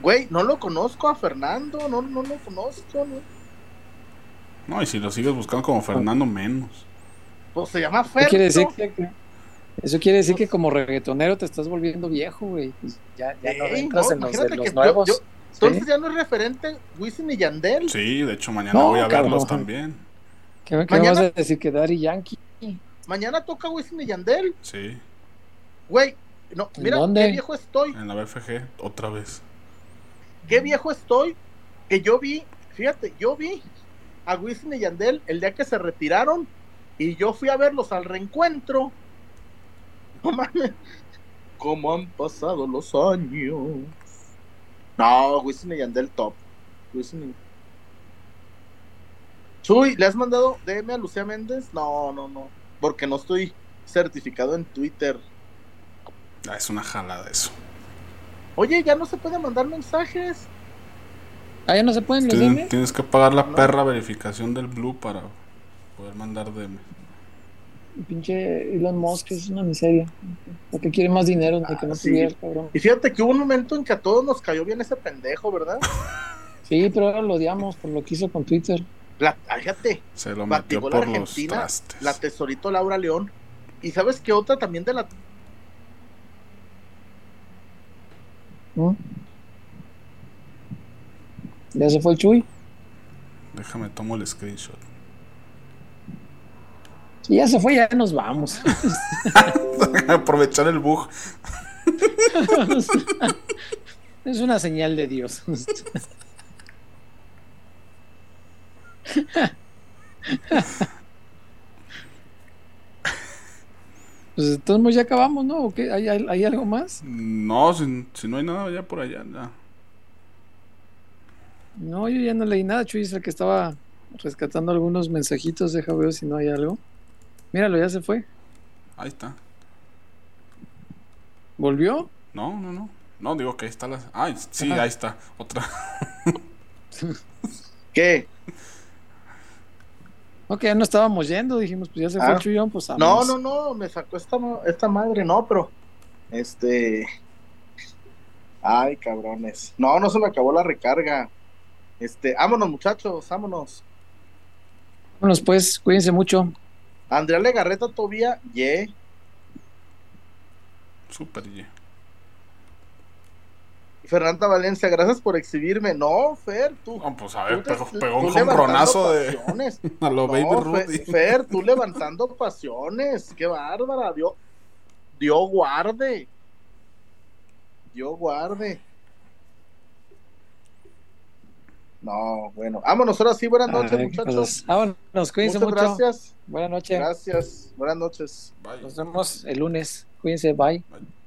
Güey, 0.00 0.28
no 0.30 0.44
lo 0.44 0.60
conozco 0.60 1.08
a 1.08 1.16
Fernando, 1.16 1.88
no, 1.88 2.02
no 2.02 2.22
lo 2.22 2.36
conozco. 2.36 3.04
¿no? 3.04 3.37
No, 4.68 4.80
y 4.82 4.86
si 4.86 4.98
lo 5.00 5.10
sigues 5.10 5.32
buscando 5.34 5.62
como 5.64 5.82
Fernando, 5.82 6.24
menos. 6.24 6.68
Pues 7.54 7.70
se 7.70 7.80
llama 7.80 8.02
Eso 8.02 8.10
Ferto. 8.10 8.28
quiere 8.28 8.44
decir 8.44 8.66
que, 8.76 8.92
eso 9.82 9.98
quiere 9.98 10.18
decir 10.18 10.36
que 10.36 10.46
como 10.46 10.70
reggaetonero 10.70 11.36
te 11.36 11.44
estás 11.46 11.66
volviendo 11.66 12.08
viejo, 12.08 12.46
güey. 12.46 12.72
Ya, 13.16 13.34
ya 13.42 13.54
no 13.58 13.64
entras 13.66 14.06
no, 14.06 14.12
en 14.12 14.20
los, 14.20 14.30
de 14.32 14.36
imagínate 14.38 14.56
los 14.56 14.64
que 14.64 14.70
yo- 14.70 14.74
nuevos. 14.74 15.22
Entonces 15.54 15.86
ya 15.86 15.98
no 15.98 16.06
es 16.08 16.14
referente 16.14 16.76
Wisin 16.98 17.30
y 17.32 17.36
Yandel. 17.36 17.88
Sí, 17.88 18.20
de 18.22 18.34
hecho, 18.34 18.52
mañana 18.52 18.78
No, 18.78 18.88
voy 18.90 19.00
a 19.00 19.08
verlos 19.08 19.44
también. 19.46 19.96
¿Qué, 20.64 20.76
qué 20.86 20.94
Mañana- 20.94 21.20
vas 21.22 21.30
a 21.30 21.34
decir? 21.34 21.58
Que 21.58 21.70
Daddy 21.72 21.98
Yankee. 21.98 22.38
Mañana 23.08 23.40
toca 23.40 23.68
Wisin 23.70 24.00
y 24.02 24.06
Yandel. 24.06 24.54
Sí, 24.62 24.96
Güey, 25.88 26.14
no, 26.54 26.70
¿En 26.76 26.82
mira 26.84 26.98
dónde? 26.98 27.22
qué 27.22 27.30
viejo 27.32 27.54
estoy. 27.54 27.90
en 27.92 28.06
la 28.06 28.14
BFG, 28.14 28.66
otra 28.78 29.08
vez. 29.08 29.40
Qué 30.46 30.60
viejo 30.60 30.92
estoy. 30.92 31.34
Que 31.88 32.02
yo 32.02 32.18
vi, 32.18 32.42
fíjate, 32.74 33.14
yo 33.18 33.34
vi 33.34 33.62
a 34.28 34.36
Wisin 34.36 34.74
y 34.74 34.80
Yandel 34.80 35.22
el 35.26 35.40
día 35.40 35.54
que 35.54 35.64
se 35.64 35.78
retiraron 35.78 36.46
y 36.98 37.16
yo 37.16 37.32
fui 37.32 37.48
a 37.48 37.56
verlos 37.56 37.90
al 37.92 38.04
reencuentro. 38.04 38.92
No 40.22 40.32
mames. 40.32 40.72
¿Cómo 41.58 41.94
han 41.94 42.06
pasado 42.08 42.66
los 42.66 42.92
años? 42.94 43.86
No, 44.98 45.38
Wisin 45.40 45.72
y 45.72 45.78
Yandel 45.78 46.10
top. 46.10 46.34
Wisin 46.92 47.30
y- 47.30 47.34
Chuy, 49.62 49.94
¿le 49.96 50.06
has 50.06 50.16
mandado 50.16 50.58
DM 50.66 50.92
a 50.92 50.98
Lucía 50.98 51.24
Méndez? 51.24 51.72
No, 51.72 52.12
no, 52.12 52.26
no. 52.28 52.48
Porque 52.80 53.06
no 53.06 53.16
estoy 53.16 53.52
certificado 53.86 54.54
en 54.56 54.64
Twitter. 54.64 55.18
Ah, 56.48 56.56
es 56.56 56.68
una 56.68 56.82
jalada 56.82 57.30
eso. 57.30 57.50
Oye, 58.56 58.82
ya 58.82 58.94
no 58.96 59.06
se 59.06 59.16
puede 59.16 59.38
mandar 59.38 59.66
mensajes. 59.66 60.48
Ah, 61.68 61.82
no 61.82 61.92
se 61.92 62.02
pueden 62.02 62.24
los 62.26 62.34
Tienes, 62.36 62.56
DM. 62.56 62.68
tienes 62.68 62.92
que 62.92 63.02
pagar 63.02 63.34
la 63.34 63.42
No. 63.44 63.54
perra 63.54 63.84
verificación 63.84 64.54
del 64.54 64.66
Blue 64.68 64.96
para 64.96 65.22
poder 65.96 66.14
mandar 66.14 66.52
DM. 66.52 66.78
Pinche 68.06 68.74
Elon 68.76 68.96
Musk 68.96 69.32
es 69.32 69.48
una 69.50 69.62
miseria. 69.62 70.06
Porque 70.70 70.90
quiere 70.90 71.10
más 71.10 71.26
dinero 71.26 71.60
de 71.60 71.76
que 71.76 71.86
no 71.86 71.92
Ah, 71.92 71.96
sí. 71.96 72.08
tuviera, 72.10 72.34
cabrón. 72.40 72.68
Y 72.72 72.78
fíjate 72.78 73.12
que 73.12 73.22
hubo 73.22 73.32
un 73.32 73.38
momento 73.40 73.76
en 73.76 73.84
que 73.84 73.92
a 73.92 74.00
todos 74.00 74.24
nos 74.24 74.40
cayó 74.40 74.64
bien 74.64 74.80
ese 74.80 74.96
pendejo, 74.96 75.50
¿verdad? 75.52 75.78
Sí, 76.68 76.90
pero 76.92 77.06
ahora 77.06 77.22
lo 77.22 77.32
odiamos 77.34 77.76
por 77.76 77.90
lo 77.90 78.04
que 78.04 78.14
hizo 78.14 78.28
con 78.28 78.44
Twitter. 78.44 78.84
La, 79.18 79.34
fíjate, 79.58 80.02
Se 80.14 80.30
lo 80.34 80.46
metió 80.46 80.80
batigó 80.82 80.90
la 80.90 80.96
por 80.98 81.08
los 81.08 81.34
trastes. 81.34 82.02
la 82.02 82.12
tesorito 82.12 82.70
Laura 82.70 82.98
León. 82.98 83.30
Y 83.80 83.90
sabes 83.90 84.20
qué 84.20 84.34
otra 84.34 84.58
también 84.58 84.84
de 84.84 84.92
la 84.92 85.06
¿no? 88.74 88.96
Ya 91.74 91.90
se 91.90 92.00
fue 92.00 92.12
el 92.12 92.18
Chuy. 92.18 92.44
Déjame 93.54 93.88
tomo 93.90 94.16
el 94.16 94.26
screenshot. 94.26 94.78
Si 97.22 97.36
ya 97.36 97.46
se 97.46 97.60
fue, 97.60 97.74
ya 97.74 97.88
nos 97.94 98.12
vamos. 98.12 98.60
Aprovechar 100.08 100.66
el 100.68 100.78
bug. 100.78 101.08
es 104.24 104.40
una 104.40 104.58
señal 104.58 104.96
de 104.96 105.06
Dios. 105.06 105.42
Pues 114.38 114.54
entonces 114.54 114.94
ya 114.94 115.02
acabamos, 115.02 115.44
¿no? 115.44 115.56
¿O 115.64 115.74
qué? 115.74 115.90
¿Hay, 115.90 116.06
hay, 116.08 116.24
hay 116.28 116.44
algo 116.44 116.64
más? 116.64 117.02
No, 117.02 117.74
si, 117.74 118.06
si 118.14 118.28
no 118.28 118.36
hay 118.36 118.44
nada 118.44 118.70
ya 118.70 118.82
por 118.86 119.00
allá, 119.00 119.24
ya. 119.32 119.50
No, 121.80 122.08
yo 122.08 122.20
ya 122.20 122.34
no 122.34 122.44
leí 122.44 122.64
nada. 122.64 122.84
Chuy 122.84 123.02
es 123.02 123.12
el 123.12 123.22
que 123.22 123.30
estaba 123.30 123.74
rescatando 124.22 124.72
algunos 124.72 125.08
mensajitos. 125.08 125.72
Deja 125.72 125.92
ver 125.94 126.12
si 126.12 126.26
no 126.26 126.36
hay 126.36 126.48
algo. 126.48 126.78
Míralo, 127.52 127.78
ya 127.78 127.88
se 127.88 128.00
fue. 128.02 128.24
Ahí 128.96 129.08
está. 129.08 129.34
¿Volvió? 131.56 132.08
No, 132.34 132.58
no, 132.58 132.72
no. 132.72 132.88
No, 133.20 133.34
digo 133.34 133.56
que 133.56 133.66
ahí 133.66 133.70
está 133.70 133.88
la. 133.88 134.00
Ay, 134.12 134.34
sí, 134.50 134.70
Ajá. 134.70 134.82
ahí 134.82 134.88
está. 134.88 135.16
Otra. 135.38 135.64
¿Qué? 137.92 138.26
Ok, 140.46 140.62
ya 140.62 140.74
no 140.74 140.82
estábamos 140.84 141.28
yendo. 141.28 141.58
Dijimos, 141.58 141.88
pues 141.88 142.00
ya 142.02 142.10
se 142.10 142.18
fue 142.18 142.26
Ah. 142.28 142.32
el 142.34 142.38
Chuyón, 142.38 142.70
pues 142.70 142.88
No, 142.90 142.96
vámonos. 142.98 143.40
no, 143.40 143.64
no, 143.68 143.74
me 143.74 143.88
sacó 143.88 144.16
esta, 144.16 144.36
esta 144.66 144.88
madre, 144.88 145.24
no, 145.24 145.46
pero 145.46 145.70
este 146.30 147.06
Ay, 148.62 148.96
cabrones. 148.96 149.74
No, 149.78 149.98
no 150.00 150.10
se 150.10 150.18
me 150.18 150.26
acabó 150.26 150.52
la 150.52 150.62
recarga. 150.62 151.28
Este, 152.00 152.34
vámonos, 152.34 152.68
muchachos, 152.68 153.28
vámonos. 153.28 153.82
Vámonos, 155.20 155.40
pues, 155.40 155.78
cuídense 155.78 156.12
mucho. 156.12 156.52
Andrea 157.10 157.38
Legarreta 157.40 157.88
Tobía, 157.88 158.38
ye. 158.52 158.92
Súper 161.10 161.44
yeah. 161.44 161.68
Fernanda 164.04 164.46
Valencia, 164.46 164.88
gracias 164.88 165.20
por 165.20 165.36
exhibirme. 165.36 165.92
No, 165.92 166.34
Fer, 166.36 166.74
tú. 166.84 166.98
No, 166.98 167.14
pues 167.14 167.34
a 167.34 167.44
ver, 167.44 167.62
tú 167.62 167.74
te- 167.92 167.98
pegó, 167.98 168.20
un 168.20 168.32
jonronazo 168.32 169.12
de. 169.12 169.32
pasiones. 169.34 169.80
A 170.00 170.08
lo 170.10 170.26
No, 170.26 170.28
Baby 170.28 170.44
Rudy. 170.62 170.98
Fer, 171.00 171.44
tú 171.44 171.62
levantando 171.62 172.26
pasiones. 172.28 173.34
Qué 173.36 173.46
bárbara. 173.46 174.12
Dios, 174.14 174.32
Dios 175.18 175.50
guarde. 175.50 176.26
Dios 177.92 178.18
guarde. 178.18 178.80
No, 182.00 182.52
bueno. 182.54 182.80
Vámonos 182.80 183.20
ahora 183.20 183.34
sí. 183.34 183.46
Buenas 183.48 183.70
noches, 183.70 183.92
Ay, 183.98 184.06
muchachos. 184.06 184.64
vámonos, 184.66 185.32
cuídense 185.32 185.58
Muchas 185.58 185.74
mucho. 185.74 185.96
gracias. 185.96 186.34
Buenas 186.46 186.70
noches. 186.70 186.98
Gracias. 186.98 187.72
Buenas 187.76 187.96
noches. 187.96 188.54
Bye. 188.62 188.82
Nos 188.82 188.96
vemos 188.96 189.44
el 189.44 189.58
lunes. 189.58 190.06
Cuídense, 190.22 190.52
bye. 190.52 190.82
Bye. 190.90 191.17